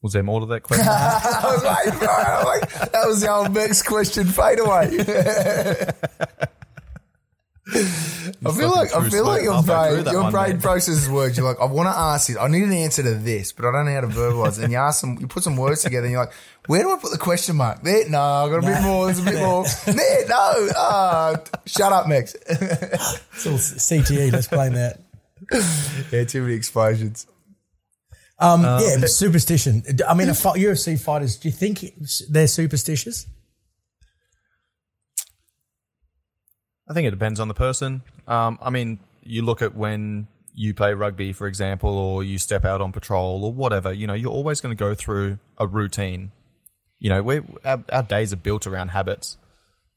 Was 0.00 0.12
there 0.12 0.22
more 0.22 0.40
to 0.40 0.46
that 0.46 0.62
question? 0.62 0.86
I 0.88 1.40
was 1.44 1.64
waiting 1.64 1.98
for 1.98 2.04
it. 2.04 2.10
I'm 2.10 2.44
like, 2.44 2.92
that 2.92 3.06
was 3.06 3.20
the 3.20 3.30
old 3.30 3.52
next 3.52 3.82
question 3.82 4.26
fade 4.26 4.60
away. 4.60 5.04
I 7.70 8.52
feel 8.52 8.70
like 8.70 8.94
I 8.94 9.08
feel 9.10 9.26
like 9.26 9.42
your 9.42 9.62
brain 9.62 10.06
your 10.06 10.30
brain 10.30 10.60
processes 10.60 11.08
words. 11.08 11.36
You're 11.36 11.46
like, 11.46 11.60
I 11.60 11.66
want 11.66 11.86
to 11.88 11.98
ask 11.98 12.28
this. 12.28 12.36
I 12.36 12.48
need 12.48 12.62
an 12.62 12.72
answer 12.72 13.02
to 13.02 13.14
this, 13.14 13.52
but 13.52 13.66
I 13.66 13.72
don't 13.72 13.84
know 13.86 13.92
how 13.92 14.00
to 14.00 14.06
verbalize. 14.06 14.58
it. 14.58 14.64
And 14.64 14.72
you 14.72 14.78
ask 14.78 15.00
some, 15.00 15.18
you 15.20 15.26
put 15.26 15.42
some 15.42 15.56
words 15.56 15.82
together, 15.82 16.06
and 16.06 16.12
you're 16.12 16.24
like, 16.24 16.32
where 16.66 16.82
do 16.82 16.92
I 16.92 16.98
put 16.98 17.10
the 17.12 17.18
question 17.18 17.56
mark? 17.56 17.82
There, 17.82 18.08
no, 18.08 18.20
I 18.20 18.48
got 18.48 18.64
a 18.64 18.66
bit 18.66 18.82
more. 18.82 19.06
There's 19.06 19.18
a 19.20 19.24
bit 19.24 19.34
more. 19.34 19.64
There, 19.86 20.28
no. 20.28 20.68
Uh, 20.76 21.36
shut 21.66 21.92
up, 21.92 22.06
Max. 22.06 22.34
It's 22.34 23.46
all 23.46 23.54
CTE. 23.54 24.32
Let's 24.32 24.48
blame 24.48 24.74
that. 24.74 25.00
yeah, 26.10 26.24
too 26.24 26.42
many 26.42 26.54
explosions. 26.54 27.26
Um, 28.38 28.62
yeah, 28.62 28.96
superstition. 29.06 29.82
I 30.06 30.14
mean, 30.14 30.28
UFC 30.28 31.00
fighters. 31.00 31.36
Do 31.36 31.48
you 31.48 31.52
think 31.54 31.84
they're 32.30 32.46
superstitious? 32.46 33.26
I 36.88 36.94
think 36.94 37.06
it 37.06 37.10
depends 37.10 37.38
on 37.40 37.48
the 37.48 37.54
person. 37.54 38.02
Um, 38.26 38.58
I 38.62 38.70
mean, 38.70 38.98
you 39.22 39.42
look 39.42 39.62
at 39.62 39.74
when 39.74 40.26
you 40.54 40.74
play 40.74 40.94
rugby, 40.94 41.32
for 41.32 41.46
example, 41.46 41.90
or 41.90 42.24
you 42.24 42.38
step 42.38 42.64
out 42.64 42.80
on 42.80 42.92
patrol 42.92 43.44
or 43.44 43.52
whatever, 43.52 43.92
you 43.92 44.06
know, 44.06 44.14
you're 44.14 44.32
always 44.32 44.60
going 44.60 44.76
to 44.76 44.78
go 44.78 44.94
through 44.94 45.38
a 45.58 45.66
routine. 45.66 46.32
You 46.98 47.10
know, 47.10 47.22
we 47.22 47.40
our, 47.64 47.84
our 47.92 48.02
days 48.02 48.32
are 48.32 48.36
built 48.36 48.66
around 48.66 48.88
habits. 48.88 49.36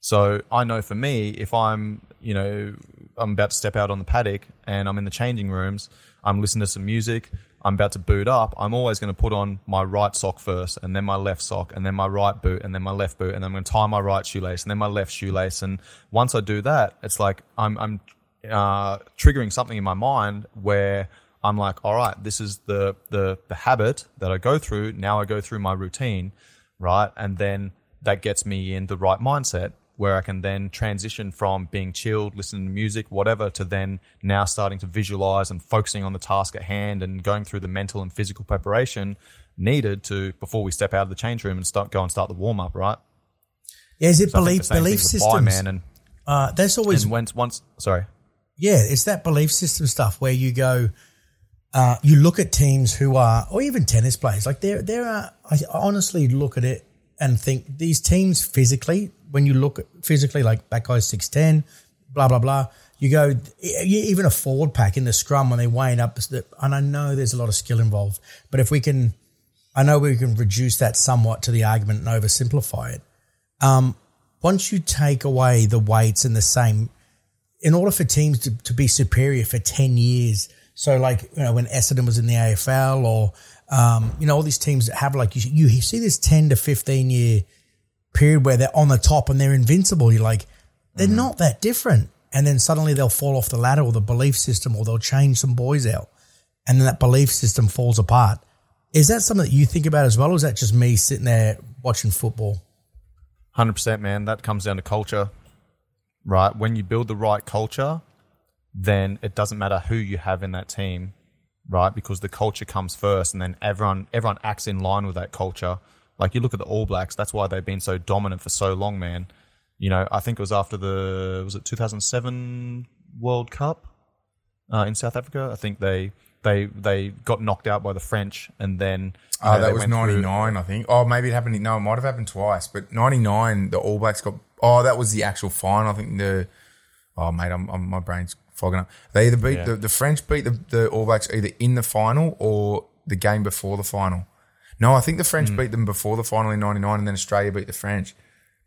So 0.02 0.42
I 0.52 0.64
know 0.64 0.82
for 0.82 0.96
me, 0.96 1.30
if 1.30 1.54
I'm, 1.54 2.02
you 2.20 2.34
know, 2.34 2.76
I'm 3.18 3.32
about 3.32 3.52
to 3.52 3.56
step 3.56 3.76
out 3.76 3.90
on 3.90 4.00
the 4.00 4.06
paddock 4.06 4.48
and 4.68 4.90
I'm 4.90 4.98
in 4.98 5.06
the 5.06 5.12
changing 5.12 5.50
rooms, 5.50 5.90
I'm 6.24 6.42
listening 6.42 6.62
to 6.62 6.68
some 6.68 6.86
music, 6.86 7.32
I'm 7.64 7.76
about 7.76 7.92
to 7.94 8.00
boot 8.00 8.28
up, 8.28 8.54
I'm 8.58 8.74
always 8.74 9.00
going 9.00 9.14
to 9.14 9.20
put 9.20 9.34
on 9.34 9.60
my 9.68 9.84
right 9.84 10.16
sock 10.16 10.40
first 10.40 10.80
and 10.82 10.96
then 10.96 11.06
my 11.06 11.16
left 11.16 11.42
sock 11.42 11.74
and 11.76 11.86
then 11.86 11.96
my 11.96 12.08
right 12.08 12.40
boot 12.42 12.64
and 12.64 12.74
then 12.74 12.82
my 12.82 12.92
left 12.92 13.18
boot 13.18 13.36
and 13.36 13.46
I'm 13.46 13.52
going 13.52 13.64
to 13.64 13.72
tie 13.72 13.86
my 13.88 14.00
right 14.00 14.26
shoelace 14.26 14.64
and 14.64 14.72
then 14.72 14.78
my 14.78 14.88
left 14.88 15.12
shoelace. 15.12 15.62
And 15.62 15.80
once 16.10 16.34
I 16.34 16.42
do 16.42 16.62
that, 16.64 16.96
it's 17.04 17.20
like 17.20 17.44
I'm, 17.58 17.78
I'm 17.78 18.00
uh, 18.50 18.98
triggering 19.18 19.52
something 19.52 19.78
in 19.78 19.84
my 19.84 19.94
mind 19.94 20.48
where 20.60 21.10
I'm 21.44 21.58
like, 21.58 21.84
all 21.84 21.96
right, 21.96 22.16
this 22.24 22.42
is 22.42 22.60
the, 22.66 22.96
the, 23.10 23.38
the 23.48 23.56
habit 23.56 24.06
that 24.18 24.32
I 24.32 24.38
go 24.38 24.58
through. 24.58 24.94
Now 24.94 25.20
I 25.20 25.26
go 25.26 25.42
through 25.42 25.60
my 25.60 25.74
routine, 25.74 26.32
right? 26.80 27.12
And 27.16 27.38
then 27.38 27.72
that 28.02 28.22
gets 28.22 28.46
me 28.46 28.74
in 28.74 28.88
the 28.88 28.98
right 28.98 29.20
mindset 29.20 29.74
where 30.02 30.18
I 30.18 30.22
can 30.22 30.42
then 30.42 30.72
transition 30.72 31.32
from 31.32 31.68
being 31.70 31.94
chilled, 31.94 32.36
listening 32.36 32.66
to 32.66 32.72
music, 32.72 33.06
whatever, 33.10 33.52
to 33.52 33.64
then 33.64 34.00
now 34.24 34.46
starting 34.46 34.80
to 34.80 34.88
visualize 34.88 35.52
and 35.52 35.62
focusing 35.62 36.04
on 36.04 36.12
the 36.12 36.18
task 36.20 36.56
at 36.56 36.64
hand 36.64 37.04
and 37.04 37.22
going 37.22 37.44
through 37.44 37.60
the 37.60 37.68
mental 37.68 38.02
and 38.02 38.12
physical 38.12 38.44
preparation. 38.44 39.16
needed 39.58 40.02
to 40.06 40.34
before 40.40 40.64
we 40.64 40.72
step 40.72 40.96
out 40.96 41.04
of 41.04 41.10
the 41.10 41.16
change 41.16 41.44
room 41.44 41.58
and 41.58 41.68
start 41.68 41.92
go 41.92 42.02
and 42.02 42.12
start 42.12 42.30
the 42.30 42.34
warm 42.34 42.60
up, 42.60 42.74
right? 42.74 42.98
Yeah, 44.00 44.10
is 44.10 44.20
it 44.22 44.32
So 44.32 44.40
belief 44.40 44.68
belief 44.70 45.00
systems? 45.00 45.46
man, 45.46 45.68
and, 45.68 45.82
uh, 46.26 46.52
that's 46.54 46.80
always 46.80 47.04
and 47.04 47.12
once 47.12 47.36
once 47.36 47.62
sorry, 47.78 48.06
Yeah, 48.58 48.80
it's 48.94 49.04
that 49.04 49.24
belief 49.24 49.52
system 49.52 49.86
stuff 49.86 50.20
where 50.20 50.32
you 50.32 50.52
go, 50.52 50.90
uh, 51.76 51.98
you 52.02 52.16
look 52.16 52.40
at 52.40 52.52
teams 52.52 52.96
who 52.96 53.18
are, 53.18 53.46
or 53.52 53.62
even 53.62 53.86
tennis 53.86 54.18
players, 54.18 54.48
like 54.48 54.62
there, 54.62 54.82
there 54.82 55.06
are. 55.06 55.32
I 55.50 55.60
honestly 55.72 56.28
look 56.28 56.58
at 56.58 56.66
it 56.66 56.88
and 57.20 57.40
think 57.40 57.78
these 57.78 58.02
teams 58.02 58.44
physically, 58.44 59.12
when 59.32 59.46
you 59.46 59.54
look 59.54 59.80
physically, 60.04 60.44
like 60.44 60.70
that 60.70 60.84
guy's 60.84 61.08
six 61.08 61.30
ten, 61.30 61.64
blah 62.14 62.28
blah 62.28 62.40
blah. 62.40 62.68
You 63.00 63.10
go, 63.10 63.34
even 63.84 64.26
a 64.26 64.30
forward 64.30 64.76
pack 64.76 64.96
in 64.96 65.06
the 65.06 65.14
scrum 65.14 65.50
when 65.50 65.58
they 65.58 65.66
weighing 65.66 66.00
up, 66.00 66.20
and 66.62 66.76
I 66.76 66.82
know 66.82 67.16
there's 67.16 67.34
a 67.34 67.38
lot 67.38 67.50
of 67.50 67.56
skill 67.56 67.80
involved, 67.80 68.20
but 68.52 68.60
if 68.60 68.70
we 68.70 68.80
can, 68.80 69.16
I 69.76 69.82
know 69.82 69.98
we 69.98 70.16
can 70.16 70.36
reduce 70.36 70.78
that 70.78 70.96
somewhat 70.96 71.42
to 71.44 71.52
the 71.52 71.64
argument 71.64 72.06
and 72.06 72.08
oversimplify 72.08 72.94
it. 72.96 73.02
Um, 73.60 73.96
once 74.42 74.72
you 74.72 74.80
take 74.80 75.24
away 75.24 75.66
the 75.66 75.80
weights 75.80 76.26
and 76.26 76.36
the 76.36 76.42
same 76.42 76.90
in 77.62 77.74
order 77.74 77.92
for 77.92 78.04
teams 78.04 78.40
to, 78.40 78.58
to 78.64 78.74
be 78.74 78.88
superior 78.88 79.46
for 79.46 79.60
10 79.60 79.98
years, 79.98 80.50
so 80.74 80.98
like, 80.98 81.22
you 81.36 81.44
know, 81.44 81.54
when 81.54 81.66
Essendon 81.66 82.06
was 82.06 82.18
in 82.18 82.26
the 82.26 82.34
AFL 82.34 83.04
or, 83.04 83.34
um, 83.72 84.12
you 84.20 84.26
know, 84.26 84.36
all 84.36 84.44
these 84.44 84.58
teams 84.58 84.88
that 84.88 84.96
have 84.96 85.16
like, 85.16 85.36
you, 85.36 85.68
you 85.68 85.82
see 85.82 86.00
this 86.00 86.18
10 86.18 86.50
to 86.50 86.56
15 86.56 87.10
year 87.10 87.42
period 88.14 88.46
where 88.46 88.58
they're 88.58 88.76
on 88.76 88.88
the 88.88 88.98
top 88.98 89.30
and 89.30 89.40
they're 89.40 89.54
invincible. 89.54 90.12
You're 90.12 90.22
like, 90.22 90.46
they're 90.96 91.08
mm-hmm. 91.08 91.16
not 91.16 91.38
that 91.40 91.62
different. 91.62 92.10
And 92.34 92.48
then 92.48 92.60
suddenly 92.60 92.94
they'll 92.94 93.10
fall 93.10 93.38
off 93.38 93.50
the 93.50 93.58
ladder 93.58 93.82
or 93.82 93.92
the 93.92 94.02
belief 94.02 94.38
system 94.38 94.76
or 94.76 94.86
they'll 94.86 94.98
change 94.98 95.38
some 95.40 95.54
boys 95.54 95.86
out. 95.86 96.10
And 96.68 96.80
then 96.80 96.86
that 96.86 97.00
belief 97.00 97.30
system 97.30 97.68
falls 97.68 98.00
apart. 98.00 98.40
Is 98.94 99.08
that 99.08 99.22
something 99.22 99.46
that 99.46 99.54
you 99.54 99.66
think 99.66 99.86
about 99.86 100.06
as 100.06 100.18
well? 100.18 100.32
Or 100.32 100.36
is 100.36 100.42
that 100.42 100.56
just 100.56 100.74
me 100.74 100.96
sitting 100.96 101.26
there 101.26 101.58
watching 101.82 102.12
football? 102.12 102.62
hundred 103.52 103.74
percent, 103.74 104.02
man. 104.02 104.26
That 104.26 104.44
comes 104.44 104.64
down 104.64 104.78
to 104.78 104.82
culture, 104.82 105.30
right? 106.26 106.56
When 106.56 106.76
you 106.76 106.84
build 106.84 107.08
the 107.08 107.16
right 107.16 107.46
culture, 107.46 108.02
then 108.74 109.20
it 109.22 109.36
doesn't 109.36 109.58
matter 109.58 109.80
who 109.80 109.96
you 109.96 110.18
have 110.18 110.44
in 110.44 110.52
that 110.54 110.70
team, 110.70 111.14
right? 111.70 111.94
Because 111.94 112.22
the 112.22 112.30
culture 112.30 112.66
comes 112.66 112.96
first, 112.96 113.34
and 113.34 113.42
then 113.42 113.56
everyone 113.62 114.08
everyone 114.14 114.38
acts 114.44 114.68
in 114.68 114.80
line 114.80 115.06
with 115.06 115.16
that 115.16 115.32
culture. 115.32 115.80
Like 116.22 116.34
you 116.36 116.40
look 116.40 116.54
at 116.54 116.60
the 116.60 116.66
All 116.66 116.86
Blacks, 116.86 117.16
that's 117.16 117.34
why 117.34 117.48
they've 117.48 117.66
been 117.66 117.80
so 117.82 117.98
dominant 117.98 118.42
for 118.42 118.50
so 118.50 118.74
long, 118.74 118.98
man. 119.00 119.28
You 119.80 119.90
know, 119.90 120.08
I 120.12 120.20
think 120.22 120.40
it 120.40 120.42
was 120.42 120.52
after 120.54 120.78
the 120.78 121.42
was 121.44 121.56
it 121.56 121.66
2007 121.66 122.88
World 123.20 123.52
Cup 123.52 123.88
uh, 124.72 124.86
in 124.88 124.96
South 124.96 125.16
Africa. 125.16 125.50
I 125.52 125.56
think 125.56 125.80
they 125.80 126.12
they 126.44 126.66
they 126.68 127.10
got 127.26 127.42
knocked 127.42 127.68
out 127.68 127.82
by 127.84 127.92
the 127.94 128.00
French, 128.00 128.50
and 128.60 128.78
then 128.80 129.16
Oh, 129.44 129.60
that 129.60 129.74
was 129.74 129.80
went 129.82 129.92
through- 129.92 130.22
99, 130.22 130.56
I 130.58 130.62
think. 130.62 130.86
Oh, 130.88 131.04
maybe 131.04 131.30
it 131.30 131.34
happened. 131.34 131.60
No, 131.62 131.78
it 131.78 131.80
might 131.80 131.96
have 131.96 132.04
happened 132.04 132.28
twice. 132.28 132.68
But 132.68 132.92
99, 132.94 133.72
the 133.72 133.80
All 133.80 133.98
Blacks 133.98 134.22
got. 134.22 134.36
Oh, 134.62 134.84
that 134.84 134.98
was 135.00 135.12
the 135.14 135.24
actual 135.24 135.50
final. 135.50 135.92
I 135.92 135.96
think 135.96 136.18
the. 136.20 136.48
Oh, 137.18 137.32
mate, 137.32 137.52
I'm, 137.52 137.68
I'm, 137.70 137.90
my 137.90 138.00
brain's 138.00 138.36
fogging 138.54 138.80
up. 138.82 138.90
They 139.14 139.28
either 139.28 139.38
beat 139.38 139.58
Yeah. 139.58 139.66
the, 139.66 139.76
the 139.76 139.90
French 139.90 140.28
beat 140.28 140.42
the, 140.42 140.60
the 140.70 140.88
All 140.90 141.06
Blacks 141.06 141.28
either 141.34 141.50
in 141.60 141.74
the 141.74 141.82
final 141.84 142.36
or 142.40 142.86
the 143.08 143.16
game 143.16 143.42
before 143.42 143.76
the 143.78 143.84
final. 143.84 144.28
No, 144.82 144.94
I 144.96 145.00
think 145.00 145.18
the. 145.18 145.24
French 145.24 145.56
beat 145.56 145.72
them 145.72 145.86
before 145.86 146.18
the 146.18 146.24
final 146.24 146.52
in 146.52 146.60
99 146.60 147.00
and 147.00 147.08
then 147.08 147.14
Australia 147.14 147.52
beat 147.52 147.68
the 147.68 147.74
French. 147.74 148.16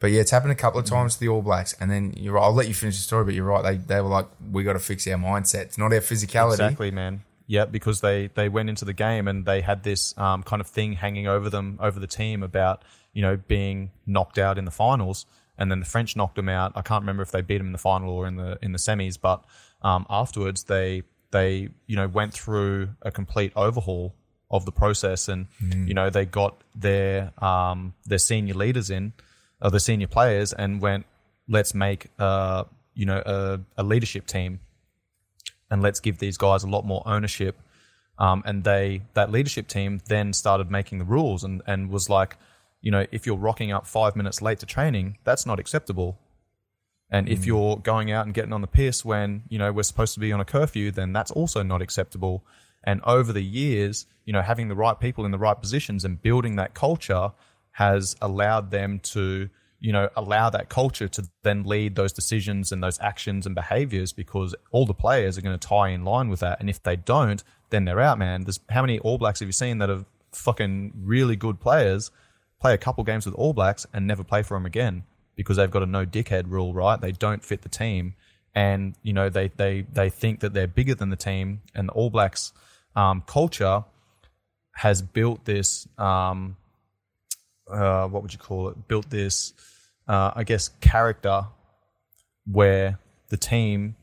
But 0.01 0.11
yeah, 0.12 0.21
it's 0.21 0.31
happened 0.31 0.53
a 0.53 0.55
couple 0.55 0.79
of 0.81 0.87
Hmm. 0.89 0.95
times 0.95 1.15
to 1.15 1.21
the 1.21 1.29
All 1.29 1.43
Blacks. 1.43 1.75
And 1.81 1.91
then 1.91 2.15
you're 2.17 2.35
right. 2.35 2.43
I'll 2.45 2.55
let 2.55 2.69
you 2.69 2.75
finish 2.75 2.97
the 2.97 3.03
story, 3.03 3.25
but 3.25 3.35
you're 3.35 3.45
right. 3.45 3.62
They, 3.62 3.77
they 3.77 4.01
were 4.01 4.09
like, 4.09 4.29
we 4.53 4.62
got 4.65 4.75
to 4.75 4.79
fix 4.79 5.07
our 5.09 5.17
mindset. 5.19 5.62
It's 5.62 5.79
not 5.79 5.93
our 5.93 6.01
physicality. 6.01 6.53
Exactly, 6.53 6.91
man. 6.91 7.23
Yeah, 7.47 7.67
because 7.67 8.01
they 8.01 8.29
they 8.35 8.49
went 8.49 8.71
into 8.71 8.85
the 8.87 8.95
game 8.95 9.29
and 9.29 9.45
they 9.45 9.61
had 9.61 9.83
this 9.83 10.17
um, 10.17 10.43
kind 10.45 10.61
of 10.61 10.67
thing 10.67 10.95
hanging 10.95 11.27
over 11.27 11.51
them, 11.51 11.79
over 11.83 12.01
the 12.01 12.07
team 12.07 12.43
about 12.43 12.83
you 13.12 13.21
know 13.21 13.37
being 13.37 13.91
knocked 14.07 14.39
out 14.39 14.57
in 14.57 14.65
the 14.65 14.71
finals, 14.71 15.27
and 15.59 15.71
then 15.71 15.79
the 15.81 15.85
French 15.87 16.17
knocked 16.17 16.37
them 16.37 16.49
out. 16.49 16.73
I 16.75 16.81
can't 16.81 17.03
remember 17.03 17.23
if 17.23 17.31
they 17.33 17.43
beat 17.43 17.59
them 17.59 17.67
in 17.67 17.73
the 17.73 17.79
final 17.79 18.11
or 18.15 18.27
in 18.27 18.37
the 18.37 18.59
in 18.62 18.73
the 18.73 18.79
semis, 18.79 19.21
but 19.21 19.45
um, 19.83 20.07
afterwards 20.09 20.65
they 20.65 21.03
they 21.33 21.69
you 21.87 21.97
know 21.97 22.09
went 22.09 22.33
through 22.33 22.91
a 23.03 23.11
complete 23.11 23.53
overhaul 23.57 24.15
of 24.55 24.65
the 24.65 24.73
process, 24.73 25.29
and 25.29 25.47
you 25.89 25.95
know 25.95 26.09
they 26.11 26.25
got 26.25 26.61
their 26.75 27.33
um, 27.45 27.95
their 28.07 28.19
senior 28.19 28.55
leaders 28.55 28.89
in, 28.91 29.13
or 29.61 29.71
the 29.71 29.81
senior 29.81 30.07
players, 30.07 30.53
and 30.53 30.81
went 30.81 31.05
let's 31.49 31.75
make 31.75 32.09
uh, 32.19 32.65
you 32.95 33.07
know 33.07 33.23
a, 33.27 33.61
a 33.77 33.83
leadership 33.83 34.27
team 34.27 34.61
and 35.71 35.83
let's 35.83 36.01
give 36.01 36.19
these 36.19 36.37
guys 36.37 36.63
a 36.63 36.69
lot 36.69 36.85
more 36.87 37.03
ownership. 37.05 37.59
Um, 38.17 38.45
and 38.47 38.63
they 38.63 39.03
that 39.15 39.33
leadership 39.33 39.67
team 39.67 40.01
then 40.07 40.33
started 40.33 40.71
making 40.71 40.99
the 40.99 41.05
rules 41.05 41.43
and, 41.43 41.63
and 41.67 41.91
was 41.91 42.09
like, 42.09 42.37
you 42.81 42.93
know, 42.93 43.07
if 43.11 43.27
you're 43.27 43.37
rocking 43.37 43.73
up 43.73 43.87
five 43.87 44.15
minutes 44.15 44.41
late 44.41 44.61
to 44.61 44.67
training, 44.67 45.19
that's 45.25 45.45
not 45.47 45.59
acceptable. 45.59 46.17
And 47.11 47.29
if 47.29 47.45
you're 47.45 47.77
going 47.77 48.11
out 48.11 48.25
and 48.25 48.35
getting 48.35 48.53
on 48.53 48.61
the 48.61 48.67
piss 48.67 49.05
when, 49.05 49.43
you 49.49 49.59
know, 49.59 49.73
we're 49.73 49.85
supposed 49.85 50.15
to 50.15 50.21
be 50.21 50.33
on 50.33 50.41
a 50.41 50.45
curfew, 50.45 50.91
then 50.91 51.13
that's 51.13 51.31
also 51.31 51.63
not 51.63 51.83
acceptable. 51.83 52.45
And 52.85 53.01
over 53.05 53.32
the 53.32 53.43
years, 53.43 54.07
you 54.24 54.32
know, 54.32 54.43
having 54.43 54.68
the 54.68 54.74
right 54.74 54.99
people 54.99 55.24
in 55.24 55.30
the 55.30 55.39
right 55.39 55.59
positions 55.61 56.05
and 56.05 56.20
building 56.20 56.57
that 56.57 56.74
culture 56.74 57.32
has 57.72 58.14
allowed 58.22 58.70
them 58.70 59.01
to, 59.01 59.49
you 59.80 59.93
know, 59.93 60.09
allow 60.16 60.49
that 60.51 60.68
culture 60.68 61.09
to 61.09 61.24
then 61.43 61.64
lead 61.64 61.97
those 61.97 62.12
decisions 62.12 62.70
and 62.70 62.82
those 62.82 63.01
actions 63.01 63.47
and 63.47 63.55
behaviors 63.55 64.12
because 64.12 64.55
all 64.70 64.87
the 64.87 64.95
players 64.95 65.37
are 65.37 65.43
going 65.43 65.59
to 65.59 65.68
tie 65.68 65.89
in 65.89 66.05
line 66.05 66.28
with 66.28 66.41
that. 66.41 66.61
And 66.61 66.70
if 66.70 66.82
they 66.82 66.97
don't, 66.97 67.43
then 67.70 67.85
they're 67.85 68.01
out, 68.01 68.18
man. 68.18 68.45
There's 68.45 68.61
how 68.70 68.82
many 68.82 68.99
All 69.01 69.18
Blacks 69.18 69.41
have 69.41 69.49
you 69.49 69.53
seen 69.53 69.78
that 69.78 69.91
are 69.91 70.05
fucking 70.32 70.93
really 70.97 71.37
good 71.37 71.61
players, 71.61 72.11
play 72.61 72.74
a 72.74 72.78
couple 72.78 73.03
games 73.05 73.26
with 73.26 73.35
All 73.35 73.53
Blacks 73.53 73.87
and 73.93 74.07
never 74.07 74.24
play 74.24 74.43
for 74.43 74.57
them 74.57 74.66
again 74.66 75.05
because 75.37 75.57
they've 75.57 75.70
got 75.70 75.82
a 75.82 75.87
no 75.87 76.07
dickhead 76.07 76.45
rule, 76.49 76.72
right? 76.72 77.01
They 77.01 77.12
don't 77.12 77.45
fit 77.45 77.62
the 77.62 77.68
team. 77.68 78.14
And, 78.55 78.95
you 79.03 79.12
know, 79.12 79.28
they, 79.28 79.49
they, 79.49 79.85
they 79.93 80.11
think 80.11 80.41
that 80.41 80.55
they're 80.55 80.68
bigger 80.68 80.95
than 80.95 81.11
the 81.11 81.16
team 81.16 81.62
and 81.74 81.89
the 81.89 81.93
All 81.93 82.11
Blacks 82.11 82.53
um, 82.97 83.22
culture 83.26 83.84
has 84.76 85.03
built 85.03 85.45
this, 85.45 85.86
um, 85.99 86.57
uh, 87.70 88.07
what 88.09 88.22
would 88.22 88.32
you 88.32 88.38
call 88.38 88.68
it? 88.68 88.88
Built 88.88 89.09
this, 89.11 89.53
uh, 90.09 90.32
I 90.34 90.45
guess, 90.45 90.68
character 90.80 91.47
where 92.47 92.99
the 93.28 93.36
team 93.36 93.97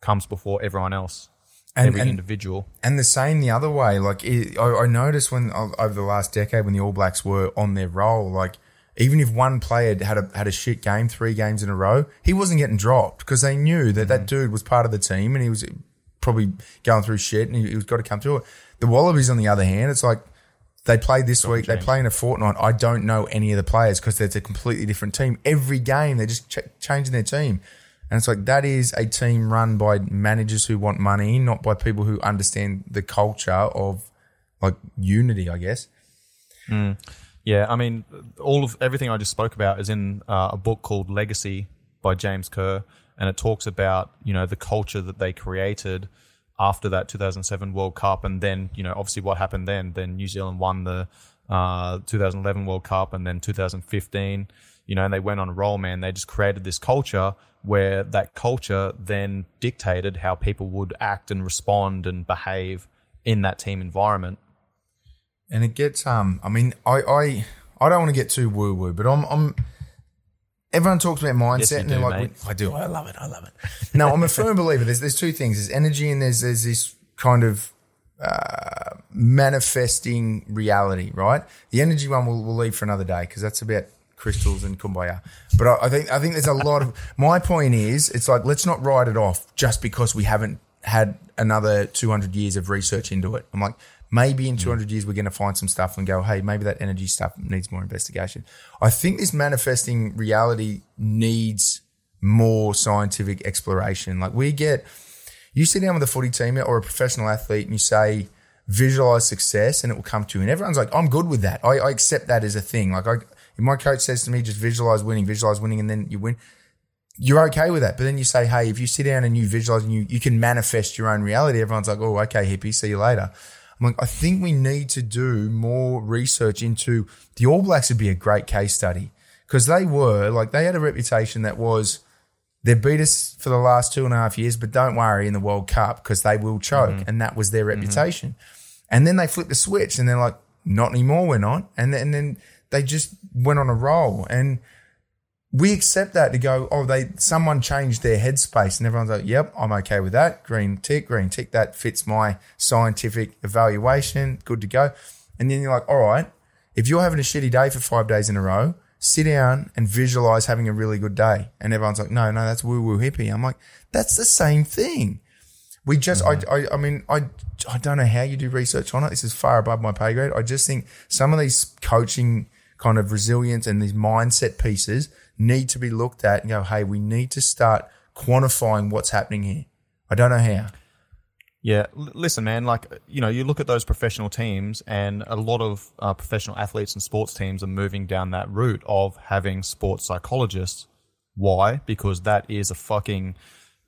comes 0.00 0.26
before 0.26 0.62
everyone 0.62 0.92
else, 0.92 1.28
And- 1.74 1.88
every 1.88 2.00
and- 2.00 2.10
individual. 2.10 2.66
And 2.82 2.98
the 2.98 3.04
same 3.04 3.40
the 3.40 3.50
other 3.50 3.70
way. 3.70 3.98
Like 3.98 4.24
it, 4.24 4.58
I, 4.58 4.84
I 4.84 4.86
noticed 4.86 5.30
when 5.32 5.52
over 5.52 5.92
the 5.94 6.02
last 6.02 6.32
decade 6.32 6.64
when 6.64 6.74
the 6.74 6.80
All 6.80 6.92
Blacks 6.92 7.24
were 7.24 7.52
on 7.56 7.74
their 7.74 7.88
roll, 7.88 8.30
like 8.30 8.56
even 8.96 9.20
if 9.20 9.30
one 9.30 9.60
player 9.60 9.94
had 10.02 10.16
a 10.16 10.30
had 10.34 10.46
a 10.46 10.52
shit 10.52 10.80
game 10.80 11.08
three 11.08 11.34
games 11.34 11.62
in 11.62 11.68
a 11.68 11.76
row, 11.76 12.06
he 12.22 12.32
wasn't 12.32 12.58
getting 12.58 12.78
dropped 12.78 13.18
because 13.18 13.42
they 13.42 13.56
knew 13.56 13.92
that 13.92 14.02
Mm-hmm. 14.02 14.08
that 14.08 14.26
dude 14.26 14.50
was 14.52 14.62
part 14.62 14.86
of 14.86 14.92
the 14.92 14.98
team 14.98 15.34
and 15.34 15.42
he 15.42 15.50
was 15.50 15.64
probably 16.26 16.50
going 16.82 17.04
through 17.04 17.18
shit 17.18 17.46
and 17.46 17.56
he, 17.56 17.76
was 17.76 17.84
got 17.84 17.98
to 17.98 18.02
come 18.02 18.18
through 18.18 18.38
it. 18.38 18.44
The 18.80 18.88
Wallabies, 18.88 19.30
on 19.30 19.36
the 19.36 19.46
other 19.46 19.62
hand, 19.62 19.92
it's 19.92 20.02
like 20.02 20.18
they 20.84 20.98
play 20.98 21.22
this 21.22 21.46
week. 21.46 21.66
They 21.66 21.76
play 21.76 22.00
in 22.00 22.06
a 22.06 22.10
fortnight. 22.10 22.56
I 22.60 22.72
don't 22.72 23.04
know 23.04 23.26
any 23.26 23.52
of 23.52 23.56
the 23.56 23.62
players 23.62 24.00
because 24.00 24.20
it's 24.20 24.34
a 24.34 24.40
completely 24.40 24.86
different 24.86 25.14
team. 25.14 25.38
Every 25.44 25.78
game, 25.78 26.16
they're 26.16 26.26
just 26.26 26.50
ch- 26.50 26.58
changing 26.80 27.12
their 27.12 27.22
team. 27.22 27.60
And 28.10 28.18
it's 28.18 28.26
like 28.26 28.44
that 28.46 28.64
is 28.64 28.92
a 28.94 29.06
team 29.06 29.52
run 29.52 29.78
by 29.78 30.00
managers 30.00 30.66
who 30.66 30.78
want 30.78 30.98
money, 30.98 31.38
not 31.38 31.62
by 31.62 31.74
people 31.74 32.02
who 32.02 32.20
understand 32.22 32.82
the 32.90 33.02
culture 33.02 33.52
of 33.52 34.10
like 34.60 34.74
unity, 34.98 35.48
I 35.48 35.58
guess. 35.58 35.86
Yeah, 37.44 37.66
I 37.68 37.76
mean, 37.76 38.04
all 38.40 38.64
of 38.64 38.76
everything 38.80 39.10
I 39.10 39.16
just 39.16 39.30
spoke 39.30 39.54
about 39.54 39.78
is 39.78 39.88
in 39.88 40.22
uh, 40.26 40.50
a 40.54 40.56
book 40.56 40.82
called 40.82 41.08
Legacy 41.08 41.68
by 42.02 42.16
James 42.16 42.48
Kerr, 42.48 42.82
and 43.18 43.28
it 43.28 43.36
talks 43.36 43.66
about 43.66 44.12
you 44.24 44.32
know 44.32 44.46
the 44.46 44.56
culture 44.56 45.00
that 45.00 45.18
they 45.18 45.32
created 45.32 46.08
after 46.58 46.88
that 46.88 47.08
2007 47.08 47.72
World 47.72 47.94
Cup, 47.94 48.24
and 48.24 48.40
then 48.40 48.70
you 48.74 48.82
know 48.82 48.92
obviously 48.96 49.22
what 49.22 49.38
happened 49.38 49.68
then. 49.68 49.92
Then 49.92 50.16
New 50.16 50.28
Zealand 50.28 50.58
won 50.58 50.84
the 50.84 51.08
uh, 51.48 52.00
2011 52.06 52.66
World 52.66 52.84
Cup, 52.84 53.12
and 53.12 53.26
then 53.26 53.40
2015. 53.40 54.48
You 54.86 54.94
know, 54.94 55.04
and 55.04 55.12
they 55.12 55.20
went 55.20 55.40
on 55.40 55.48
a 55.48 55.52
roll, 55.52 55.78
man. 55.78 56.00
They 56.00 56.12
just 56.12 56.28
created 56.28 56.62
this 56.62 56.78
culture 56.78 57.34
where 57.62 58.04
that 58.04 58.34
culture 58.34 58.92
then 58.96 59.44
dictated 59.58 60.18
how 60.18 60.36
people 60.36 60.68
would 60.68 60.94
act 61.00 61.32
and 61.32 61.42
respond 61.42 62.06
and 62.06 62.24
behave 62.24 62.86
in 63.24 63.42
that 63.42 63.58
team 63.58 63.80
environment. 63.80 64.38
And 65.50 65.64
it 65.64 65.74
gets 65.74 66.06
um 66.06 66.40
I 66.42 66.48
mean, 66.48 66.74
I 66.84 67.02
I, 67.02 67.46
I 67.80 67.88
don't 67.88 67.98
want 67.98 68.08
to 68.08 68.20
get 68.20 68.30
too 68.30 68.48
woo 68.48 68.74
woo, 68.74 68.92
but 68.92 69.06
I'm 69.06 69.24
I'm 69.24 69.56
everyone 70.76 70.98
talks 70.98 71.22
about 71.22 71.34
mindset 71.34 71.58
Yes, 71.58 71.70
you 71.72 71.78
and 71.78 71.90
they're 71.90 71.98
do, 71.98 72.04
like 72.04 72.20
mate. 72.20 72.32
I 72.46 72.52
do, 72.52 72.72
I 72.72 72.86
love 72.86 73.06
it, 73.08 73.16
I 73.18 73.26
love 73.26 73.44
it. 73.44 73.52
no, 73.94 74.08
I'm 74.08 74.22
a 74.22 74.28
firm 74.28 74.56
believer. 74.56 74.84
There's 74.84 75.00
there's 75.00 75.16
two 75.16 75.32
things. 75.32 75.56
There's 75.56 75.70
energy 75.70 76.10
and 76.10 76.22
there's 76.22 76.40
there's 76.42 76.64
this 76.64 76.94
kind 77.16 77.42
of 77.44 77.72
uh, 78.20 78.96
manifesting 79.12 80.44
reality, 80.48 81.10
right? 81.14 81.42
The 81.70 81.82
energy 81.82 82.08
one 82.08 82.26
we'll, 82.26 82.42
we'll 82.42 82.56
leave 82.56 82.74
for 82.74 82.84
another 82.84 83.04
day 83.04 83.22
because 83.22 83.42
that's 83.42 83.62
about 83.62 83.84
crystals 84.16 84.64
and 84.64 84.78
kumbaya. 84.78 85.22
But 85.58 85.66
I, 85.66 85.86
I 85.86 85.88
think 85.88 86.10
I 86.10 86.18
think 86.18 86.32
there's 86.34 86.46
a 86.46 86.54
lot 86.54 86.82
of 86.82 86.96
my 87.16 87.38
point 87.38 87.74
is 87.74 88.10
it's 88.10 88.28
like 88.28 88.44
let's 88.44 88.66
not 88.66 88.84
write 88.84 89.08
it 89.08 89.16
off 89.16 89.54
just 89.56 89.82
because 89.82 90.14
we 90.14 90.24
haven't 90.24 90.60
had 90.82 91.18
another 91.36 91.84
200 91.86 92.34
years 92.34 92.56
of 92.56 92.70
research 92.70 93.10
into 93.10 93.34
it. 93.34 93.44
I'm 93.52 93.60
like, 93.60 93.74
maybe 94.10 94.48
in 94.48 94.56
200 94.56 94.86
mm. 94.86 94.90
years 94.90 95.06
we're 95.06 95.12
going 95.12 95.24
to 95.24 95.30
find 95.30 95.56
some 95.56 95.68
stuff 95.68 95.98
and 95.98 96.06
go, 96.06 96.22
hey, 96.22 96.40
maybe 96.40 96.64
that 96.64 96.80
energy 96.80 97.06
stuff 97.06 97.32
needs 97.38 97.70
more 97.72 97.82
investigation. 97.82 98.44
I 98.80 98.90
think 98.90 99.18
this 99.18 99.32
manifesting 99.32 100.16
reality 100.16 100.82
needs 100.96 101.80
more 102.20 102.74
scientific 102.74 103.46
exploration. 103.46 104.20
Like 104.20 104.34
we 104.34 104.52
get, 104.52 104.84
you 105.54 105.64
sit 105.64 105.80
down 105.80 105.94
with 105.94 106.02
a 106.02 106.06
footy 106.06 106.30
team 106.30 106.58
or 106.58 106.76
a 106.76 106.82
professional 106.82 107.28
athlete 107.28 107.66
and 107.66 107.74
you 107.74 107.78
say, 107.78 108.28
visualize 108.68 109.26
success 109.26 109.84
and 109.84 109.92
it 109.92 109.96
will 109.96 110.02
come 110.02 110.24
to 110.24 110.38
you. 110.38 110.42
And 110.42 110.50
everyone's 110.50 110.76
like, 110.76 110.94
I'm 110.94 111.08
good 111.08 111.28
with 111.28 111.42
that. 111.42 111.60
I, 111.64 111.78
I 111.78 111.90
accept 111.90 112.26
that 112.28 112.44
as 112.44 112.56
a 112.56 112.60
thing. 112.60 112.92
Like 112.92 113.06
I, 113.06 113.14
if 113.14 113.58
my 113.58 113.76
coach 113.76 114.00
says 114.00 114.24
to 114.24 114.30
me, 114.30 114.42
just 114.42 114.58
visualize 114.58 115.02
winning, 115.02 115.24
visualize 115.24 115.60
winning, 115.60 115.80
and 115.80 115.88
then 115.88 116.06
you 116.10 116.18
win. 116.18 116.36
You're 117.18 117.46
okay 117.48 117.70
with 117.70 117.80
that. 117.80 117.96
But 117.96 118.04
then 118.04 118.18
you 118.18 118.24
say, 118.24 118.44
hey, 118.46 118.68
if 118.68 118.78
you 118.78 118.86
sit 118.86 119.04
down 119.04 119.24
and 119.24 119.36
you 119.36 119.46
visualize 119.46 119.84
and 119.84 119.92
you, 119.92 120.04
you 120.08 120.20
can 120.20 120.38
manifest 120.38 120.98
your 120.98 121.08
own 121.08 121.22
reality, 121.22 121.62
everyone's 121.62 121.88
like, 121.88 122.00
oh, 122.00 122.18
okay, 122.20 122.44
hippie, 122.44 122.74
see 122.74 122.88
you 122.88 122.98
later. 122.98 123.32
I'm 123.78 123.86
like, 123.86 124.02
I 124.02 124.06
think 124.06 124.42
we 124.42 124.52
need 124.52 124.88
to 124.90 125.02
do 125.02 125.50
more 125.50 126.00
research 126.00 126.62
into 126.62 127.06
the 127.36 127.46
All 127.46 127.62
Blacks 127.62 127.90
would 127.90 127.98
be 127.98 128.08
a 128.08 128.14
great 128.14 128.46
case 128.46 128.74
study 128.74 129.10
because 129.46 129.66
they 129.66 129.84
were 129.84 130.30
like, 130.30 130.50
they 130.50 130.64
had 130.64 130.74
a 130.74 130.80
reputation 130.80 131.42
that 131.42 131.58
was, 131.58 132.00
they 132.64 132.74
beat 132.74 133.00
us 133.00 133.36
for 133.38 133.50
the 133.50 133.58
last 133.58 133.92
two 133.92 134.04
and 134.04 134.14
a 134.14 134.16
half 134.16 134.38
years, 134.38 134.56
but 134.56 134.70
don't 134.70 134.96
worry 134.96 135.26
in 135.26 135.34
the 135.34 135.40
World 135.40 135.68
Cup 135.68 136.02
because 136.02 136.22
they 136.22 136.36
will 136.36 136.58
choke. 136.58 136.90
Mm-hmm. 136.90 137.08
And 137.08 137.20
that 137.20 137.36
was 137.36 137.50
their 137.50 137.66
reputation. 137.66 138.34
And 138.90 139.06
then 139.06 139.16
they 139.16 139.26
flipped 139.26 139.50
the 139.50 139.54
switch 139.54 139.98
and 139.98 140.08
they're 140.08 140.18
like, 140.18 140.36
not 140.64 140.90
anymore, 140.90 141.28
we're 141.28 141.38
not. 141.38 141.70
And 141.76 141.92
then, 141.92 142.00
and 142.02 142.14
then 142.14 142.36
they 142.70 142.82
just 142.82 143.14
went 143.34 143.58
on 143.58 143.68
a 143.68 143.74
roll. 143.74 144.26
And 144.30 144.58
we 145.58 145.72
accept 145.72 146.12
that 146.12 146.32
to 146.32 146.38
go, 146.38 146.68
oh, 146.70 146.84
they 146.84 147.08
someone 147.16 147.62
changed 147.62 148.02
their 148.02 148.18
headspace, 148.18 148.78
and 148.78 148.86
everyone's 148.86 149.08
like, 149.10 149.24
yep, 149.24 149.54
I'm 149.58 149.72
okay 149.72 150.00
with 150.00 150.12
that. 150.12 150.44
Green 150.44 150.76
tick, 150.76 151.08
green 151.08 151.30
tick, 151.30 151.50
that 151.52 151.74
fits 151.74 152.06
my 152.06 152.36
scientific 152.58 153.38
evaluation, 153.42 154.38
good 154.44 154.60
to 154.60 154.66
go. 154.66 154.92
And 155.38 155.50
then 155.50 155.62
you're 155.62 155.72
like, 155.72 155.88
all 155.88 155.98
right, 155.98 156.30
if 156.74 156.88
you're 156.88 157.00
having 157.00 157.18
a 157.18 157.22
shitty 157.22 157.50
day 157.50 157.70
for 157.70 157.80
five 157.80 158.06
days 158.06 158.28
in 158.28 158.36
a 158.36 158.42
row, 158.42 158.74
sit 158.98 159.24
down 159.24 159.70
and 159.76 159.88
visualize 159.88 160.44
having 160.44 160.68
a 160.68 160.72
really 160.72 160.98
good 160.98 161.14
day. 161.14 161.48
And 161.58 161.72
everyone's 161.72 161.98
like, 161.98 162.10
no, 162.10 162.30
no, 162.30 162.44
that's 162.44 162.62
woo 162.62 162.82
woo 162.82 162.98
hippie. 162.98 163.32
I'm 163.32 163.42
like, 163.42 163.56
that's 163.92 164.16
the 164.16 164.26
same 164.26 164.64
thing. 164.64 165.20
We 165.86 165.96
just, 165.96 166.22
I, 166.22 166.36
mm-hmm. 166.36 166.72
I, 166.72 166.74
I 166.74 166.76
mean, 166.76 167.04
I, 167.08 167.26
I 167.72 167.78
don't 167.78 167.96
know 167.96 168.06
how 168.06 168.22
you 168.22 168.36
do 168.36 168.50
research 168.50 168.92
on 168.92 169.04
it. 169.04 169.10
This 169.10 169.24
is 169.24 169.32
far 169.32 169.58
above 169.58 169.80
my 169.80 169.92
pay 169.92 170.12
grade. 170.12 170.32
I 170.34 170.42
just 170.42 170.66
think 170.66 170.86
some 171.08 171.32
of 171.32 171.38
these 171.38 171.76
coaching 171.80 172.50
kind 172.76 172.98
of 172.98 173.10
resilience 173.10 173.66
and 173.66 173.80
these 173.80 173.94
mindset 173.94 174.58
pieces 174.58 175.08
need 175.38 175.68
to 175.70 175.78
be 175.78 175.90
looked 175.90 176.24
at 176.24 176.42
and 176.42 176.50
go, 176.50 176.62
hey, 176.62 176.84
we 176.84 176.98
need 176.98 177.30
to 177.32 177.40
start 177.40 177.86
quantifying 178.14 178.90
what's 178.90 179.10
happening 179.10 179.42
here. 179.42 179.64
I 180.10 180.14
don't 180.14 180.30
know 180.30 180.38
how. 180.38 180.68
Yeah, 181.66 181.86
listen, 181.94 182.44
man. 182.44 182.64
Like 182.64 182.86
you 183.08 183.20
know, 183.20 183.28
you 183.28 183.42
look 183.42 183.58
at 183.58 183.66
those 183.66 183.84
professional 183.84 184.30
teams, 184.30 184.82
and 184.82 185.24
a 185.26 185.34
lot 185.34 185.60
of 185.60 185.90
uh, 185.98 186.14
professional 186.14 186.56
athletes 186.56 186.94
and 186.94 187.02
sports 187.02 187.34
teams 187.34 187.60
are 187.64 187.66
moving 187.66 188.06
down 188.06 188.30
that 188.30 188.48
route 188.48 188.84
of 188.86 189.16
having 189.16 189.64
sports 189.64 190.06
psychologists. 190.06 190.86
Why? 191.34 191.80
Because 191.84 192.20
that 192.20 192.44
is 192.48 192.70
a 192.70 192.76
fucking, 192.76 193.34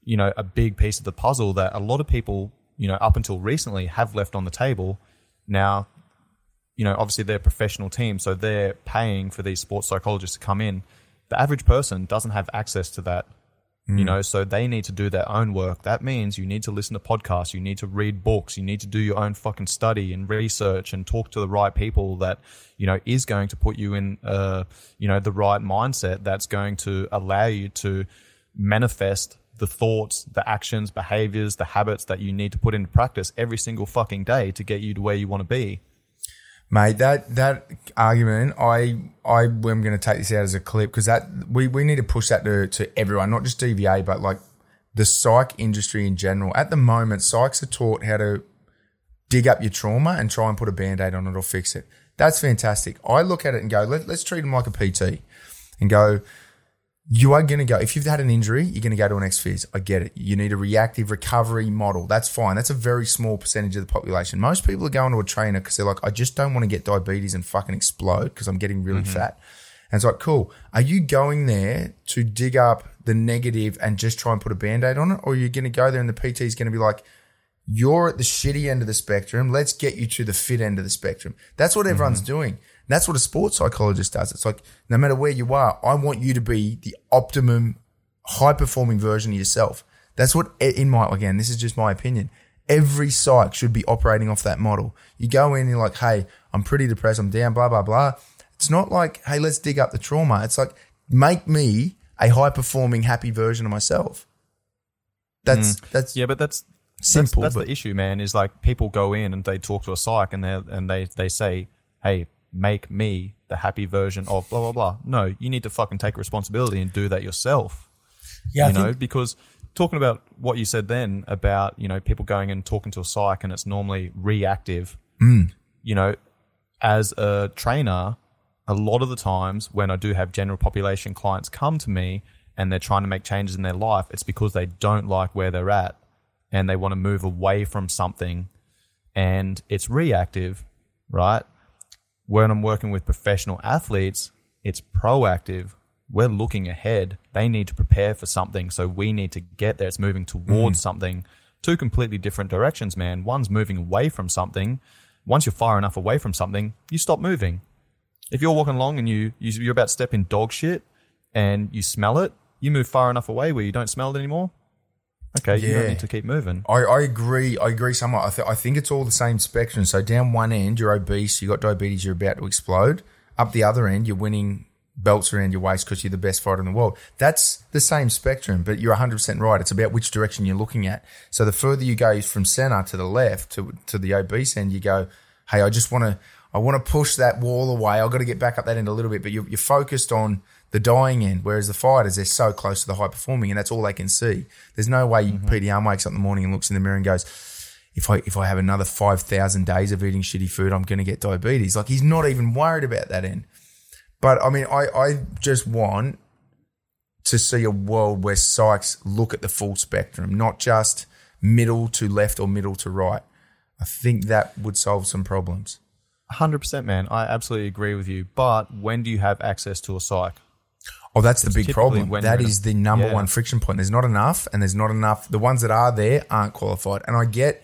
you 0.02 0.16
know, 0.16 0.32
a 0.36 0.42
big 0.42 0.76
piece 0.76 0.98
of 0.98 1.04
the 1.04 1.12
puzzle 1.12 1.52
that 1.52 1.72
a 1.72 1.78
lot 1.78 2.00
of 2.00 2.08
people, 2.08 2.50
you 2.76 2.88
know, 2.88 2.96
up 2.96 3.16
until 3.16 3.38
recently 3.38 3.86
have 3.86 4.12
left 4.12 4.34
on 4.34 4.44
the 4.44 4.50
table. 4.50 4.98
Now, 5.46 5.86
you 6.74 6.84
know, 6.84 6.96
obviously 6.98 7.22
they're 7.22 7.38
professional 7.38 7.90
teams, 7.90 8.24
so 8.24 8.34
they're 8.34 8.74
paying 8.86 9.30
for 9.30 9.44
these 9.44 9.60
sports 9.60 9.88
psychologists 9.88 10.36
to 10.36 10.44
come 10.44 10.60
in. 10.60 10.82
The 11.28 11.40
average 11.40 11.64
person 11.64 12.04
doesn't 12.06 12.30
have 12.30 12.48
access 12.52 12.90
to 12.90 13.02
that 13.02 13.26
you 13.88 14.04
know 14.04 14.20
so 14.20 14.44
they 14.44 14.68
need 14.68 14.84
to 14.84 14.92
do 14.92 15.08
their 15.08 15.26
own 15.30 15.54
work. 15.54 15.82
That 15.82 16.02
means 16.02 16.36
you 16.36 16.44
need 16.44 16.62
to 16.64 16.70
listen 16.70 16.92
to 16.92 17.00
podcasts 17.00 17.54
you 17.54 17.60
need 17.60 17.78
to 17.78 17.86
read 17.86 18.22
books 18.22 18.58
you 18.58 18.62
need 18.62 18.80
to 18.80 18.86
do 18.86 18.98
your 18.98 19.18
own 19.18 19.32
fucking 19.32 19.66
study 19.66 20.12
and 20.12 20.28
research 20.28 20.92
and 20.92 21.06
talk 21.06 21.30
to 21.30 21.40
the 21.40 21.48
right 21.48 21.74
people 21.74 22.16
that 22.18 22.38
you 22.76 22.86
know 22.86 23.00
is 23.06 23.24
going 23.24 23.48
to 23.48 23.56
put 23.56 23.78
you 23.78 23.94
in 23.94 24.18
uh 24.22 24.64
you 24.98 25.08
know 25.08 25.20
the 25.20 25.32
right 25.32 25.62
mindset 25.62 26.22
that's 26.22 26.46
going 26.46 26.76
to 26.76 27.08
allow 27.10 27.46
you 27.46 27.70
to 27.70 28.04
manifest 28.54 29.38
the 29.56 29.66
thoughts 29.66 30.24
the 30.24 30.46
actions 30.46 30.90
behaviors 30.90 31.56
the 31.56 31.64
habits 31.64 32.04
that 32.04 32.18
you 32.18 32.30
need 32.30 32.52
to 32.52 32.58
put 32.58 32.74
into 32.74 32.88
practice 32.88 33.32
every 33.38 33.56
single 33.56 33.86
fucking 33.86 34.22
day 34.22 34.50
to 34.50 34.62
get 34.62 34.82
you 34.82 34.92
to 34.92 35.00
where 35.00 35.14
you 35.14 35.26
want 35.26 35.40
to 35.40 35.44
be 35.44 35.80
Mate, 36.70 36.98
that 36.98 37.34
that 37.34 37.70
argument, 37.96 38.54
I 38.58 39.00
I 39.24 39.44
am 39.44 39.60
going 39.62 39.84
to 39.84 39.98
take 39.98 40.18
this 40.18 40.32
out 40.32 40.42
as 40.42 40.54
a 40.54 40.60
clip 40.60 40.90
because 40.90 41.06
that 41.06 41.28
we, 41.50 41.66
we 41.66 41.84
need 41.84 41.96
to 41.96 42.02
push 42.02 42.28
that 42.28 42.44
to, 42.44 42.66
to 42.66 42.98
everyone, 42.98 43.30
not 43.30 43.44
just 43.44 43.60
DVA, 43.60 44.04
but 44.04 44.20
like 44.20 44.38
the 44.94 45.06
psych 45.06 45.52
industry 45.56 46.06
in 46.06 46.16
general. 46.16 46.52
At 46.54 46.70
the 46.70 46.76
moment, 46.76 47.22
psychs 47.22 47.62
are 47.62 47.66
taught 47.66 48.04
how 48.04 48.18
to 48.18 48.42
dig 49.28 49.48
up 49.48 49.62
your 49.62 49.70
trauma 49.70 50.16
and 50.18 50.30
try 50.30 50.48
and 50.48 50.58
put 50.58 50.68
a 50.68 50.72
band 50.72 51.00
aid 51.00 51.14
on 51.14 51.26
it 51.26 51.36
or 51.36 51.42
fix 51.42 51.74
it. 51.74 51.86
That's 52.18 52.40
fantastic. 52.40 52.96
I 53.06 53.22
look 53.22 53.46
at 53.46 53.54
it 53.54 53.62
and 53.62 53.70
go, 53.70 53.84
Let, 53.84 54.06
let's 54.06 54.24
treat 54.24 54.42
them 54.42 54.52
like 54.52 54.66
a 54.66 54.70
PT 54.70 55.22
and 55.80 55.88
go, 55.88 56.20
you 57.10 57.32
are 57.32 57.42
going 57.42 57.58
to 57.58 57.64
go, 57.64 57.78
if 57.78 57.96
you've 57.96 58.04
had 58.04 58.20
an 58.20 58.28
injury, 58.28 58.64
you're 58.64 58.82
going 58.82 58.90
to 58.90 58.96
go 58.96 59.08
to 59.08 59.16
an 59.16 59.22
ex-phys. 59.22 59.64
I 59.72 59.78
get 59.78 60.02
it. 60.02 60.12
You 60.14 60.36
need 60.36 60.52
a 60.52 60.58
reactive 60.58 61.10
recovery 61.10 61.70
model. 61.70 62.06
That's 62.06 62.28
fine. 62.28 62.56
That's 62.56 62.68
a 62.68 62.74
very 62.74 63.06
small 63.06 63.38
percentage 63.38 63.76
of 63.76 63.86
the 63.86 63.90
population. 63.90 64.38
Most 64.38 64.66
people 64.66 64.86
are 64.86 64.90
going 64.90 65.12
to 65.12 65.20
a 65.20 65.24
trainer 65.24 65.60
because 65.60 65.78
they're 65.78 65.86
like, 65.86 66.00
I 66.02 66.10
just 66.10 66.36
don't 66.36 66.52
want 66.52 66.64
to 66.64 66.68
get 66.68 66.84
diabetes 66.84 67.32
and 67.32 67.46
fucking 67.46 67.74
explode 67.74 68.24
because 68.24 68.46
I'm 68.46 68.58
getting 68.58 68.84
really 68.84 69.00
mm-hmm. 69.00 69.12
fat. 69.12 69.38
And 69.90 69.98
it's 69.98 70.04
like, 70.04 70.18
cool. 70.18 70.52
Are 70.74 70.82
you 70.82 71.00
going 71.00 71.46
there 71.46 71.94
to 72.08 72.24
dig 72.24 72.58
up 72.58 72.86
the 73.02 73.14
negative 73.14 73.78
and 73.80 73.96
just 73.96 74.18
try 74.18 74.32
and 74.32 74.40
put 74.40 74.52
a 74.52 74.56
band-aid 74.56 74.98
on 74.98 75.12
it? 75.12 75.20
Or 75.22 75.34
you're 75.34 75.44
you 75.44 75.48
going 75.48 75.64
to 75.64 75.70
go 75.70 75.90
there 75.90 76.00
and 76.00 76.10
the 76.10 76.12
PT 76.12 76.42
is 76.42 76.54
going 76.54 76.66
to 76.66 76.72
be 76.72 76.76
like, 76.76 77.02
you're 77.66 78.10
at 78.10 78.18
the 78.18 78.24
shitty 78.24 78.70
end 78.70 78.82
of 78.82 78.86
the 78.86 78.94
spectrum. 78.94 79.50
Let's 79.50 79.72
get 79.72 79.96
you 79.96 80.06
to 80.06 80.24
the 80.24 80.34
fit 80.34 80.60
end 80.60 80.78
of 80.78 80.84
the 80.84 80.90
spectrum. 80.90 81.36
That's 81.56 81.74
what 81.74 81.86
everyone's 81.86 82.20
mm-hmm. 82.20 82.26
doing. 82.26 82.58
That's 82.88 83.06
what 83.06 83.16
a 83.16 83.20
sports 83.20 83.58
psychologist 83.58 84.14
does. 84.14 84.32
It's 84.32 84.44
like, 84.44 84.62
no 84.88 84.98
matter 84.98 85.14
where 85.14 85.30
you 85.30 85.52
are, 85.54 85.78
I 85.84 85.94
want 85.94 86.20
you 86.20 86.34
to 86.34 86.40
be 86.40 86.78
the 86.82 86.96
optimum, 87.12 87.76
high 88.24 88.54
performing 88.54 88.98
version 88.98 89.32
of 89.32 89.38
yourself. 89.38 89.84
That's 90.16 90.34
what, 90.34 90.50
in 90.60 90.90
my, 90.90 91.06
again, 91.06 91.36
this 91.36 91.50
is 91.50 91.56
just 91.56 91.76
my 91.76 91.92
opinion. 91.92 92.30
Every 92.68 93.10
psych 93.10 93.54
should 93.54 93.72
be 93.72 93.84
operating 93.84 94.28
off 94.28 94.42
that 94.42 94.58
model. 94.58 94.96
You 95.16 95.28
go 95.28 95.54
in 95.54 95.62
and 95.62 95.70
you're 95.70 95.78
like, 95.78 95.96
hey, 95.96 96.26
I'm 96.52 96.62
pretty 96.62 96.86
depressed. 96.86 97.20
I'm 97.20 97.30
down, 97.30 97.54
blah, 97.54 97.68
blah, 97.68 97.82
blah. 97.82 98.12
It's 98.54 98.70
not 98.70 98.90
like, 98.90 99.22
hey, 99.24 99.38
let's 99.38 99.58
dig 99.58 99.78
up 99.78 99.92
the 99.92 99.98
trauma. 99.98 100.42
It's 100.44 100.58
like, 100.58 100.74
make 101.08 101.46
me 101.46 101.96
a 102.18 102.28
high 102.28 102.50
performing, 102.50 103.02
happy 103.02 103.30
version 103.30 103.64
of 103.66 103.70
myself. 103.70 104.26
That's, 105.44 105.76
mm. 105.76 105.90
that's 105.90 106.16
yeah 106.16 106.26
but 106.26 106.36
that's 106.36 106.64
simple. 107.00 107.42
That's, 107.42 107.54
that's 107.54 107.66
the 107.66 107.72
issue, 107.72 107.94
man. 107.94 108.20
Is 108.20 108.34
like 108.34 108.60
people 108.60 108.88
go 108.88 109.12
in 109.14 109.32
and 109.32 109.44
they 109.44 109.58
talk 109.58 109.84
to 109.84 109.92
a 109.92 109.96
psych 109.96 110.32
and 110.32 110.44
they 110.44 110.60
and 110.68 110.90
they 110.90 111.04
they 111.04 111.28
say, 111.28 111.68
"Hey, 112.02 112.26
make 112.52 112.90
me 112.90 113.34
the 113.48 113.56
happy 113.56 113.86
version 113.86 114.26
of 114.28 114.48
blah 114.50 114.60
blah 114.60 114.72
blah." 114.72 114.96
No, 115.04 115.34
you 115.38 115.50
need 115.50 115.62
to 115.64 115.70
fucking 115.70 115.98
take 115.98 116.16
responsibility 116.16 116.80
and 116.80 116.92
do 116.92 117.08
that 117.08 117.22
yourself. 117.22 117.88
Yeah, 118.54 118.66
I 118.66 118.68
you 118.68 118.74
know, 118.74 118.84
think- 118.84 118.98
because 118.98 119.36
talking 119.74 119.96
about 119.96 120.22
what 120.38 120.58
you 120.58 120.64
said 120.64 120.88
then 120.88 121.24
about 121.28 121.74
you 121.78 121.88
know 121.88 122.00
people 122.00 122.24
going 122.24 122.50
and 122.50 122.64
talking 122.64 122.90
to 122.92 123.00
a 123.00 123.04
psych 123.04 123.44
and 123.44 123.52
it's 123.52 123.66
normally 123.66 124.12
reactive. 124.14 124.96
Mm. 125.20 125.52
You 125.82 125.94
know, 125.94 126.14
as 126.80 127.12
a 127.16 127.50
trainer, 127.54 128.16
a 128.66 128.74
lot 128.74 129.02
of 129.02 129.08
the 129.08 129.16
times 129.16 129.72
when 129.72 129.90
I 129.90 129.96
do 129.96 130.12
have 130.14 130.32
general 130.32 130.58
population 130.58 131.14
clients 131.14 131.48
come 131.48 131.78
to 131.78 131.90
me 131.90 132.22
and 132.56 132.70
they're 132.72 132.78
trying 132.78 133.02
to 133.02 133.08
make 133.08 133.22
changes 133.22 133.56
in 133.56 133.62
their 133.62 133.72
life, 133.72 134.06
it's 134.10 134.22
because 134.22 134.52
they 134.52 134.66
don't 134.66 135.06
like 135.08 135.34
where 135.34 135.50
they're 135.50 135.70
at 135.70 135.96
and 136.50 136.68
they 136.68 136.76
want 136.76 136.92
to 136.92 136.96
move 136.96 137.24
away 137.24 137.64
from 137.64 137.88
something 137.88 138.48
and 139.14 139.62
it's 139.68 139.88
reactive, 139.88 140.64
right? 141.10 141.42
When 142.28 142.50
I'm 142.50 142.60
working 142.60 142.90
with 142.90 143.06
professional 143.06 143.58
athletes, 143.64 144.32
it's 144.62 144.82
proactive. 144.82 145.70
We're 146.10 146.28
looking 146.28 146.68
ahead. 146.68 147.16
They 147.32 147.48
need 147.48 147.68
to 147.68 147.74
prepare 147.74 148.14
for 148.14 148.26
something, 148.26 148.68
so 148.68 148.86
we 148.86 149.14
need 149.14 149.32
to 149.32 149.40
get 149.40 149.78
there. 149.78 149.88
It's 149.88 149.98
moving 149.98 150.26
towards 150.26 150.76
mm-hmm. 150.78 150.82
something. 150.82 151.24
Two 151.62 151.78
completely 151.78 152.18
different 152.18 152.50
directions, 152.50 152.98
man. 152.98 153.24
One's 153.24 153.48
moving 153.48 153.78
away 153.78 154.10
from 154.10 154.28
something. 154.28 154.78
Once 155.24 155.46
you're 155.46 155.54
far 155.54 155.78
enough 155.78 155.96
away 155.96 156.18
from 156.18 156.34
something, 156.34 156.74
you 156.90 156.98
stop 156.98 157.18
moving. 157.18 157.62
If 158.30 158.42
you're 158.42 158.52
walking 158.52 158.74
along 158.74 158.98
and 158.98 159.08
you, 159.08 159.32
you 159.38 159.50
you're 159.62 159.72
about 159.72 159.88
to 159.88 159.92
step 159.94 160.12
in 160.12 160.24
dog 160.24 160.52
shit 160.52 160.82
and 161.32 161.70
you 161.72 161.80
smell 161.80 162.18
it, 162.18 162.34
you 162.60 162.70
move 162.70 162.88
far 162.88 163.10
enough 163.10 163.30
away 163.30 163.52
where 163.52 163.64
you 163.64 163.72
don't 163.72 163.88
smell 163.88 164.14
it 164.14 164.18
anymore. 164.18 164.50
Okay, 165.40 165.58
you 165.58 165.68
Yeah. 165.68 165.78
don't 165.80 165.88
need 165.88 165.98
to 166.00 166.08
keep 166.08 166.24
moving. 166.24 166.64
I, 166.68 166.84
I 166.84 167.00
agree. 167.02 167.58
I 167.58 167.68
agree 167.68 167.94
somewhat. 167.94 168.24
I, 168.26 168.30
th- 168.30 168.48
I 168.48 168.54
think 168.54 168.76
it's 168.76 168.90
all 168.90 169.04
the 169.04 169.10
same 169.10 169.38
spectrum. 169.38 169.84
So 169.84 170.00
down 170.02 170.32
one 170.32 170.52
end, 170.52 170.80
you're 170.80 170.92
obese, 170.92 171.42
you 171.42 171.48
got 171.48 171.60
diabetes, 171.60 172.04
you're 172.04 172.14
about 172.14 172.38
to 172.38 172.46
explode. 172.46 173.02
Up 173.36 173.52
the 173.52 173.62
other 173.62 173.86
end, 173.86 174.06
you're 174.06 174.16
winning 174.16 174.64
belts 174.96 175.32
around 175.32 175.52
your 175.52 175.60
waist 175.60 175.84
because 175.84 176.02
you're 176.02 176.10
the 176.10 176.16
best 176.18 176.42
fighter 176.42 176.58
in 176.60 176.64
the 176.64 176.72
world. 176.72 176.98
That's 177.18 177.58
the 177.70 177.80
same 177.80 178.10
spectrum, 178.10 178.64
but 178.64 178.80
you're 178.80 178.96
100% 178.96 179.38
right. 179.38 179.60
It's 179.60 179.70
about 179.70 179.92
which 179.92 180.10
direction 180.10 180.44
you're 180.44 180.56
looking 180.56 180.86
at. 180.88 181.04
So 181.30 181.44
the 181.44 181.52
further 181.52 181.84
you 181.84 181.94
go 181.94 182.20
from 182.20 182.44
center 182.44 182.82
to 182.84 182.96
the 182.96 183.04
left 183.06 183.50
to, 183.52 183.74
to 183.86 183.98
the 183.98 184.14
obese 184.14 184.56
end, 184.56 184.72
you 184.72 184.80
go, 184.80 185.06
hey, 185.50 185.60
I 185.60 185.70
just 185.70 185.92
want 185.92 186.02
to, 186.04 186.18
I 186.52 186.58
want 186.58 186.84
to 186.84 186.90
push 186.90 187.14
that 187.16 187.38
wall 187.38 187.70
away. 187.70 188.00
I've 188.00 188.10
got 188.10 188.18
to 188.18 188.24
get 188.24 188.38
back 188.40 188.58
up 188.58 188.64
that 188.66 188.76
end 188.76 188.88
a 188.88 188.92
little 188.92 189.10
bit, 189.10 189.22
but 189.22 189.30
you're, 189.30 189.48
you're 189.48 189.58
focused 189.58 190.10
on 190.10 190.42
the 190.70 190.80
dying 190.80 191.24
end. 191.24 191.44
Whereas 191.44 191.68
the 191.68 191.74
fighters, 191.74 192.16
they're 192.16 192.24
so 192.24 192.52
close 192.52 192.82
to 192.82 192.86
the 192.86 192.94
high 192.94 193.08
performing, 193.08 193.50
and 193.50 193.58
that's 193.58 193.70
all 193.70 193.82
they 193.82 193.92
can 193.92 194.08
see. 194.08 194.46
There's 194.74 194.88
no 194.88 195.06
way 195.06 195.24
Mm-hmm. 195.24 195.64
Yan 195.64 195.84
wakes 195.84 196.06
up 196.06 196.10
in 196.10 196.14
the 196.14 196.20
morning 196.20 196.44
and 196.44 196.52
looks 196.52 196.70
in 196.70 196.74
the 196.74 196.80
mirror 196.80 196.96
and 196.96 197.04
goes, 197.04 197.24
"If 197.94 198.10
I 198.10 198.16
if 198.26 198.36
I 198.36 198.46
have 198.46 198.58
another 198.58 198.84
five 198.84 199.22
thousand 199.22 199.66
days 199.66 199.92
of 199.92 200.02
eating 200.04 200.22
shitty 200.22 200.50
food, 200.50 200.72
I'm 200.72 200.82
going 200.82 200.98
to 200.98 201.04
get 201.04 201.20
diabetes." 201.20 201.76
Like 201.76 201.88
he's 201.88 202.02
not 202.02 202.28
even 202.28 202.54
worried 202.54 202.84
about 202.84 203.08
that 203.08 203.24
end. 203.24 203.44
But 204.20 204.42
I 204.42 204.50
mean, 204.50 204.66
I 204.66 204.86
I 204.94 205.18
just 205.40 205.66
want 205.66 206.18
to 207.24 207.38
see 207.38 207.64
a 207.64 207.70
world 207.70 208.24
where 208.24 208.34
psychs 208.34 208.98
look 209.04 209.34
at 209.34 209.42
the 209.42 209.48
full 209.48 209.76
spectrum, 209.76 210.34
not 210.34 210.58
just 210.58 211.06
middle 211.42 211.88
to 211.88 212.08
left 212.08 212.40
or 212.40 212.48
middle 212.48 212.74
to 212.76 212.90
right. 212.90 213.22
I 213.80 213.84
think 213.84 214.26
that 214.26 214.58
would 214.58 214.76
solve 214.76 215.06
some 215.06 215.24
problems. 215.24 215.78
Hundred 216.32 216.58
percent, 216.58 216.86
man. 216.86 217.08
I 217.10 217.24
absolutely 217.24 217.68
agree 217.68 217.94
with 217.94 218.08
you. 218.08 218.26
But 218.34 218.74
when 218.74 219.02
do 219.02 219.10
you 219.10 219.18
have 219.18 219.40
access 219.40 219.80
to 219.82 219.96
a 219.96 220.00
psych? 220.00 220.34
Oh, 221.18 221.22
that's 221.22 221.42
the 221.42 221.50
big 221.50 221.72
problem. 221.72 222.08
when 222.08 222.22
That 222.22 222.40
you're 222.40 222.48
in 222.48 222.54
a- 222.54 222.60
the 222.60 222.74
number 222.74 223.06
Yeah. 223.06 223.12
one 223.14 223.26
friction 223.26 223.60
point. 223.60 223.76
There's 223.78 223.90
not 223.90 224.04
enough, 224.04 224.46
and 224.52 224.62
there's 224.62 224.74
not 224.74 224.90
enough. 224.90 225.28
The 225.28 225.38
ones 225.38 225.60
that 225.62 225.70
are 225.70 225.92
there 225.92 226.24
aren't 226.30 226.54
qualified. 226.54 227.02
And 227.06 227.16
I 227.16 227.24
get, 227.24 227.62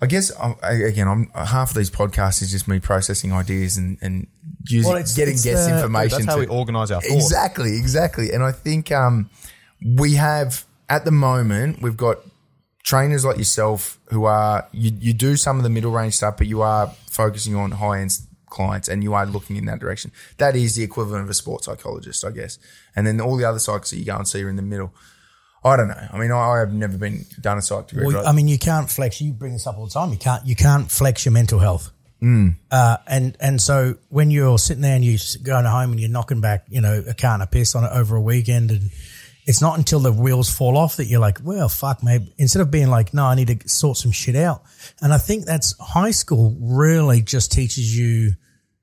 I 0.00 0.06
guess, 0.06 0.32
I- 0.40 0.72
again, 0.72 1.08
I'm 1.08 1.30
half 1.34 1.70
of 1.70 1.76
these 1.76 1.90
podcasts 1.90 2.42
is 2.42 2.50
just 2.50 2.66
me 2.68 2.78
processing 2.80 3.32
ideas 3.32 3.76
and 3.76 3.98
and 4.02 4.26
using 4.66 4.88
Well, 4.88 4.98
it's- 4.98 5.14
getting 5.14 5.34
it's 5.34 5.44
guest 5.44 5.68
the- 5.68 5.74
information. 5.76 6.18
That's 6.18 6.26
how 6.26 6.34
to- 6.34 6.40
we 6.40 6.46
organize 6.46 6.90
our 6.90 7.00
thoughts. 7.00 7.14
Exactly, 7.14 7.76
exactly. 7.76 8.32
And 8.32 8.42
I 8.42 8.52
think 8.52 8.90
um, 8.92 9.30
we 9.84 10.14
have 10.14 10.64
at 10.88 11.04
the 11.04 11.10
moment 11.10 11.80
we've 11.82 11.96
got 11.96 12.18
trainers 12.84 13.24
like 13.24 13.38
yourself 13.38 13.98
who 14.10 14.24
are 14.24 14.66
you, 14.72 14.90
you 15.00 15.12
do 15.12 15.36
some 15.36 15.56
of 15.56 15.62
the 15.62 15.70
middle 15.70 15.92
range 15.92 16.14
stuff, 16.16 16.36
but 16.36 16.46
you 16.48 16.62
are 16.62 16.92
focusing 17.08 17.54
on 17.54 17.70
high 17.72 18.00
end 18.00 18.12
clients 18.52 18.88
and 18.88 19.02
you 19.02 19.14
are 19.14 19.26
looking 19.26 19.56
in 19.56 19.64
that 19.64 19.80
direction. 19.80 20.12
That 20.38 20.54
is 20.54 20.76
the 20.76 20.84
equivalent 20.84 21.24
of 21.24 21.30
a 21.30 21.34
sports 21.34 21.66
psychologist, 21.66 22.24
I 22.24 22.30
guess. 22.30 22.58
And 22.94 23.06
then 23.06 23.20
all 23.20 23.36
the 23.36 23.44
other 23.44 23.58
psychs 23.58 23.90
that 23.90 23.96
you 23.96 24.04
go 24.04 24.16
and 24.16 24.28
see 24.28 24.42
are 24.44 24.48
in 24.48 24.56
the 24.56 24.62
middle. 24.62 24.94
I 25.64 25.76
don't 25.76 25.88
know. 25.88 26.08
I 26.12 26.18
mean, 26.18 26.32
I, 26.32 26.58
have 26.58 26.72
never 26.72 26.98
been 26.98 27.24
done 27.40 27.58
a 27.58 27.62
psych 27.62 27.88
degree. 27.88 28.06
Well, 28.06 28.22
but 28.22 28.28
I 28.28 28.32
mean, 28.32 28.48
you 28.48 28.58
can't 28.58 28.90
flex. 28.90 29.20
You 29.20 29.32
bring 29.32 29.52
this 29.52 29.66
up 29.66 29.78
all 29.78 29.86
the 29.86 29.92
time. 29.92 30.10
You 30.10 30.18
can't. 30.18 30.44
You 30.46 30.56
can't 30.56 30.90
flex 30.90 31.24
your 31.24 31.32
mental 31.32 31.60
health. 31.60 31.90
Uh, 32.70 32.96
and 33.06 33.36
and 33.40 33.60
so 33.60 33.96
when 34.08 34.30
you're 34.30 34.58
sitting 34.58 34.82
there 34.82 34.94
and 34.94 35.04
you're 35.04 35.18
going 35.42 35.64
home 35.64 35.90
and 35.90 36.00
you're 36.00 36.10
knocking 36.10 36.40
back, 36.40 36.66
you 36.68 36.80
know, 36.80 37.02
a 37.08 37.14
can 37.14 37.42
of 37.42 37.50
piss 37.50 37.74
on 37.74 37.84
it 37.84 37.90
over 37.92 38.16
a 38.16 38.20
weekend, 38.20 38.70
and 38.70 38.90
it's 39.44 39.60
not 39.60 39.76
until 39.76 39.98
the 39.98 40.12
wheels 40.12 40.48
fall 40.48 40.76
off 40.76 40.96
that 40.96 41.06
you're 41.06 41.20
like, 41.20 41.38
well, 41.42 41.68
fuck, 41.68 42.02
maybe 42.02 42.32
instead 42.38 42.62
of 42.62 42.70
being 42.70 42.88
like, 42.88 43.12
no, 43.12 43.24
I 43.24 43.34
need 43.34 43.48
to 43.48 43.68
sort 43.68 43.96
some 43.96 44.12
shit 44.12 44.36
out. 44.36 44.62
And 45.00 45.12
I 45.12 45.18
think 45.18 45.44
that's 45.44 45.76
high 45.80 46.12
school 46.12 46.56
really 46.60 47.22
just 47.22 47.50
teaches 47.50 47.96
you, 47.96 48.34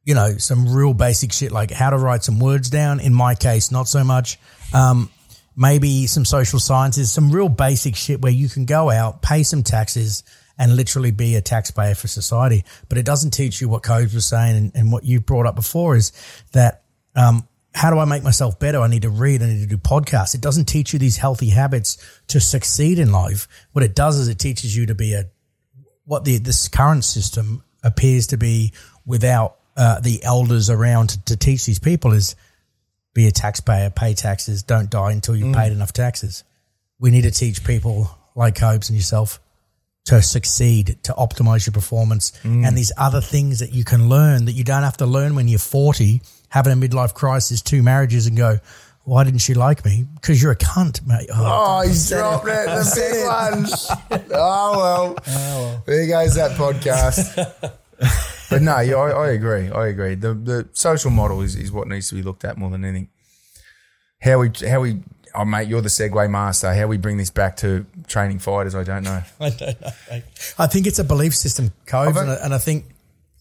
you 0.10 0.16
know, 0.16 0.38
some 0.40 0.74
real 0.74 0.96
basic 0.96 1.32
shit 1.32 1.52
like 1.52 1.70
how 1.70 1.92
to 1.92 1.98
write 2.00 2.24
some 2.24 2.40
words 2.40 2.72
down. 2.72 3.00
In 3.00 3.14
my 3.14 3.36
case, 3.36 3.70
not 3.72 3.88
so 3.88 4.04
much. 4.04 4.40
Um, 4.74 5.12
maybe 5.56 6.08
some 6.08 6.26
social 6.26 6.60
sciences, 6.60 7.12
some 7.12 7.32
real 7.32 7.48
basic 7.48 7.96
shit 7.96 8.20
where 8.20 8.32
you 8.32 8.50
can 8.50 8.66
go 8.66 8.90
out, 8.90 9.22
pay 9.22 9.44
some 9.44 9.62
taxes, 9.62 10.24
and 10.58 10.76
literally 10.76 11.12
be 11.12 11.36
a 11.36 11.42
taxpayer 11.42 11.94
for 11.94 12.08
society. 12.08 12.66
But 12.90 12.98
it 12.98 13.06
doesn't 13.06 13.36
teach 13.36 13.62
you 13.62 13.70
what 13.70 13.84
Kobes 13.84 14.16
was 14.16 14.26
saying 14.26 14.58
and, 14.58 14.72
and 14.74 14.92
what 14.92 15.04
you 15.04 15.22
brought 15.22 15.46
up 15.46 15.56
before 15.56 15.96
is 15.96 16.12
that 16.54 16.86
um, 17.16 17.48
how 17.76 17.92
do 17.92 18.00
I 18.00 18.06
make 18.06 18.24
myself 18.24 18.60
better? 18.60 18.80
I 18.80 18.88
need 18.88 19.04
to 19.04 19.12
read, 19.12 19.44
I 19.44 19.46
need 19.46 19.62
to 19.62 19.68
do 19.68 19.78
podcasts. 19.78 20.34
It 20.34 20.42
doesn't 20.42 20.66
teach 20.66 20.92
you 20.92 20.98
these 20.98 21.18
healthy 21.18 21.50
habits 21.50 22.04
to 22.30 22.40
succeed 22.40 22.98
in 22.98 23.12
life. 23.12 23.48
What 23.74 23.84
it 23.84 23.94
does 23.94 24.18
is 24.18 24.28
it 24.28 24.40
teaches 24.40 24.76
you 24.76 24.88
to 24.88 24.96
be 24.96 25.14
a 25.14 25.26
what 26.06 26.26
the 26.26 26.40
this 26.40 26.68
current 26.68 27.06
system 27.06 27.64
appears 27.84 28.26
to 28.28 28.38
be 28.38 28.74
without 29.06 29.59
uh, 29.80 30.00
the 30.02 30.22
elders 30.24 30.70
around 30.70 31.08
to, 31.10 31.26
to 31.26 31.38
teach 31.38 31.66
these 31.66 31.80
people 31.80 32.12
is 32.12 32.36
be 33.14 33.28
a 33.28 33.32
taxpayer, 33.32 33.90
pay 33.90 34.14
taxes, 34.14 34.62
don't 34.62 34.90
die 34.90 35.14
until 35.14 35.36
you've 35.38 35.56
paid 35.56 35.72
enough 35.72 35.94
taxes. 35.94 36.44
We 37.00 37.12
need 37.12 37.22
to 37.22 37.32
teach 37.32 37.64
people 37.64 38.12
like 38.36 38.56
Kobes 38.56 38.90
and 38.90 38.98
yourself 38.98 39.40
to 40.06 40.22
succeed, 40.22 40.98
to 41.04 41.14
optimize 41.14 41.66
your 41.66 41.74
performance, 41.74 42.34
and 42.44 42.78
these 42.78 42.92
other 42.98 43.22
things 43.22 43.60
that 43.60 43.72
you 43.72 43.86
can 43.86 44.10
learn 44.10 44.46
that 44.46 44.52
you 44.52 44.66
don't 44.66 44.84
have 44.84 44.98
to 44.98 45.06
learn 45.06 45.36
when 45.36 45.48
you're 45.48 45.60
40, 45.60 46.22
having 46.50 46.74
a 46.74 46.76
midlife 46.76 47.14
crisis, 47.14 47.62
two 47.62 47.82
marriages, 47.82 48.28
and 48.28 48.36
go, 48.36 48.60
why 49.04 49.24
didn't 49.24 49.40
she 49.40 49.54
like 49.54 49.86
me? 49.86 50.06
Because 50.16 50.42
you're 50.42 50.52
a 50.52 50.58
cunt, 50.58 51.08
mate. 51.08 51.30
Oh, 51.34 51.82
he's 51.86 52.10
dropped 52.10 52.48
it. 52.48 52.66
The 52.66 54.02
big 54.10 54.20
one. 54.28 54.30
Oh, 54.34 55.16
well. 55.26 55.84
There 55.86 56.06
goes 56.08 56.36
that 56.36 56.58
podcast. 56.58 58.36
but 58.50 58.62
no, 58.62 58.80
yeah, 58.80 58.96
I, 58.96 59.10
I 59.10 59.28
agree. 59.30 59.70
I 59.70 59.88
agree. 59.88 60.16
The 60.16 60.34
the 60.34 60.70
social 60.74 61.12
model 61.12 61.42
is, 61.42 61.56
is 61.56 61.72
what 61.72 61.88
needs 61.88 62.10
to 62.10 62.16
be 62.16 62.24
looked 62.24 62.44
at 62.46 62.58
more 62.58 62.70
than 62.70 62.84
anything. 62.86 63.10
How 64.22 64.40
we 64.40 64.52
how 64.70 64.82
we 64.82 65.02
oh 65.36 65.46
mate, 65.46 65.68
you're 65.68 65.82
the 65.82 65.90
segue 65.90 66.30
master. 66.30 66.74
How 66.74 66.88
we 66.88 66.98
bring 66.98 67.18
this 67.18 67.30
back 67.30 67.56
to 67.58 67.86
training 68.08 68.40
fighters, 68.40 68.76
I 68.76 68.84
don't 68.84 69.04
know. 69.04 69.22
I 69.40 69.50
don't 69.50 69.82
know. 69.82 69.90
mate. 70.12 70.24
I 70.58 70.68
think 70.68 70.88
it's 70.88 71.00
a 71.00 71.04
belief 71.04 71.36
system, 71.36 71.72
Kobes, 71.86 72.18
I 72.18 72.22
and, 72.22 72.32
I- 72.32 72.36
and 72.46 72.54
I 72.54 72.58
think 72.58 72.86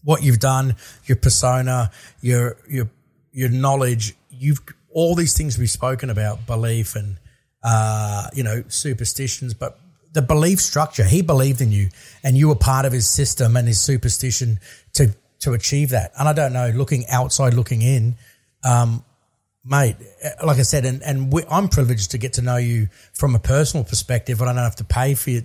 what 0.03 0.23
you've 0.23 0.39
done, 0.39 0.75
your 1.05 1.17
persona, 1.17 1.91
your 2.21 2.55
your 2.69 2.89
your 3.31 3.49
knowledge, 3.49 4.15
you've 4.29 4.59
all 4.91 5.13
these 5.15 5.35
things 5.37 5.57
we've 5.57 5.69
spoken 5.69 6.09
about, 6.09 6.45
belief 6.47 6.95
and 6.95 7.17
uh, 7.63 8.27
you 8.33 8.43
know 8.43 8.63
superstitions, 8.69 9.53
but 9.53 9.77
the 10.13 10.21
belief 10.21 10.59
structure. 10.59 11.03
He 11.03 11.21
believed 11.21 11.61
in 11.61 11.71
you, 11.71 11.89
and 12.23 12.37
you 12.37 12.47
were 12.49 12.55
part 12.55 12.85
of 12.85 12.93
his 12.93 13.09
system 13.09 13.57
and 13.57 13.67
his 13.67 13.81
superstition 13.81 14.59
to 14.93 15.15
to 15.39 15.53
achieve 15.53 15.89
that. 15.91 16.11
And 16.19 16.27
I 16.27 16.33
don't 16.33 16.53
know, 16.53 16.69
looking 16.69 17.05
outside, 17.07 17.53
looking 17.53 17.81
in, 17.81 18.15
mate, 19.65 19.95
uh, 20.23 20.45
like 20.45 20.57
I 20.59 20.63
said, 20.63 20.85
and, 20.85 21.01
and 21.03 21.31
we, 21.31 21.43
I'm 21.49 21.69
privileged 21.69 22.11
to 22.11 22.17
get 22.17 22.33
to 22.33 22.41
know 22.41 22.57
you 22.57 22.89
from 23.13 23.35
a 23.35 23.39
personal 23.39 23.83
perspective, 23.83 24.41
and 24.41 24.49
I 24.49 24.53
don't 24.53 24.63
have 24.63 24.77
to 24.77 24.83
pay 24.83 25.15
for 25.15 25.29
your 25.29 25.43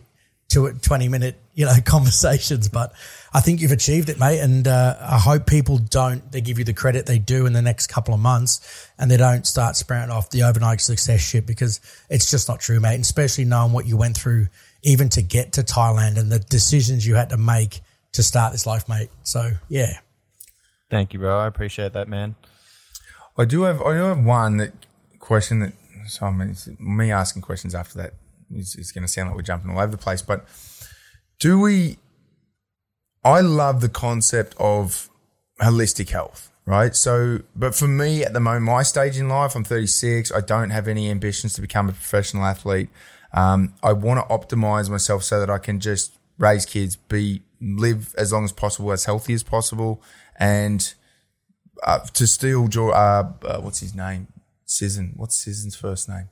two, 0.48 0.72
20 0.72 1.08
minute, 1.08 1.36
you 1.54 1.66
know, 1.66 1.74
conversations, 1.84 2.68
but 2.68 2.92
I 3.36 3.40
think 3.40 3.60
you've 3.60 3.72
achieved 3.72 4.08
it, 4.08 4.18
mate. 4.20 4.38
And 4.38 4.68
uh, 4.68 4.96
I 5.00 5.18
hope 5.18 5.46
people 5.46 5.78
don't, 5.78 6.30
they 6.30 6.40
give 6.40 6.56
you 6.56 6.64
the 6.64 6.72
credit 6.72 7.06
they 7.06 7.18
do 7.18 7.46
in 7.46 7.52
the 7.52 7.62
next 7.62 7.88
couple 7.88 8.14
of 8.14 8.20
months 8.20 8.88
and 8.96 9.10
they 9.10 9.16
don't 9.16 9.44
start 9.44 9.74
sprouting 9.74 10.12
off 10.14 10.30
the 10.30 10.44
overnight 10.44 10.80
success 10.80 11.20
shit 11.20 11.44
because 11.44 11.80
it's 12.08 12.30
just 12.30 12.48
not 12.48 12.60
true, 12.60 12.78
mate. 12.78 12.94
And 12.94 13.02
especially 13.02 13.44
knowing 13.44 13.72
what 13.72 13.86
you 13.86 13.96
went 13.96 14.16
through 14.16 14.46
even 14.84 15.08
to 15.10 15.22
get 15.22 15.54
to 15.54 15.62
Thailand 15.62 16.16
and 16.16 16.30
the 16.30 16.38
decisions 16.38 17.04
you 17.04 17.16
had 17.16 17.30
to 17.30 17.36
make 17.36 17.80
to 18.12 18.22
start 18.22 18.52
this 18.52 18.66
life, 18.66 18.88
mate. 18.88 19.10
So, 19.24 19.50
yeah. 19.68 19.98
Thank 20.88 21.12
you, 21.12 21.18
bro. 21.18 21.36
I 21.36 21.48
appreciate 21.48 21.92
that, 21.94 22.06
man. 22.06 22.36
I 23.36 23.44
do 23.46 23.62
have 23.62 23.82
I 23.82 23.94
do 23.94 24.02
have 24.04 24.24
one 24.24 24.58
that 24.58 24.72
question 25.18 25.58
that 25.58 25.72
so 26.06 26.26
I 26.26 26.30
mean, 26.30 26.54
me 26.78 27.10
asking 27.10 27.42
questions 27.42 27.74
after 27.74 27.98
that 27.98 28.14
is, 28.54 28.76
is 28.76 28.92
going 28.92 29.02
to 29.02 29.08
sound 29.08 29.28
like 29.28 29.36
we're 29.36 29.42
jumping 29.42 29.72
all 29.72 29.80
over 29.80 29.90
the 29.90 29.98
place. 29.98 30.22
But 30.22 30.46
do 31.40 31.58
we? 31.58 31.98
I 33.24 33.40
love 33.40 33.80
the 33.80 33.88
concept 33.88 34.54
of 34.58 35.08
holistic 35.60 36.10
health, 36.10 36.50
right? 36.66 36.94
So, 36.94 37.40
but 37.56 37.74
for 37.74 37.88
me 37.88 38.22
at 38.22 38.32
the 38.34 38.40
moment, 38.40 38.64
my 38.64 38.82
stage 38.82 39.16
in 39.16 39.28
life, 39.28 39.54
I'm 39.54 39.64
36. 39.64 40.30
I 40.32 40.40
don't 40.40 40.70
have 40.70 40.88
any 40.88 41.10
ambitions 41.10 41.54
to 41.54 41.60
become 41.62 41.88
a 41.88 41.92
professional 41.92 42.44
athlete. 42.44 42.90
Um, 43.32 43.74
I 43.82 43.92
want 43.94 44.20
to 44.20 44.34
optimize 44.34 44.90
myself 44.90 45.24
so 45.24 45.40
that 45.40 45.50
I 45.50 45.58
can 45.58 45.80
just 45.80 46.16
raise 46.38 46.66
kids, 46.66 46.96
be 46.96 47.42
live 47.60 48.14
as 48.16 48.32
long 48.32 48.44
as 48.44 48.52
possible, 48.52 48.92
as 48.92 49.06
healthy 49.06 49.32
as 49.32 49.42
possible, 49.42 50.02
and 50.36 50.94
uh, 51.82 52.00
to 52.00 52.26
steal 52.26 52.68
uh, 52.92 52.94
uh, 52.94 53.60
what's 53.60 53.80
his 53.80 53.94
name? 53.94 54.28
Sisson. 54.66 55.12
What's 55.16 55.36
Sisson's 55.36 55.76
first 55.76 56.08
name? 56.08 56.28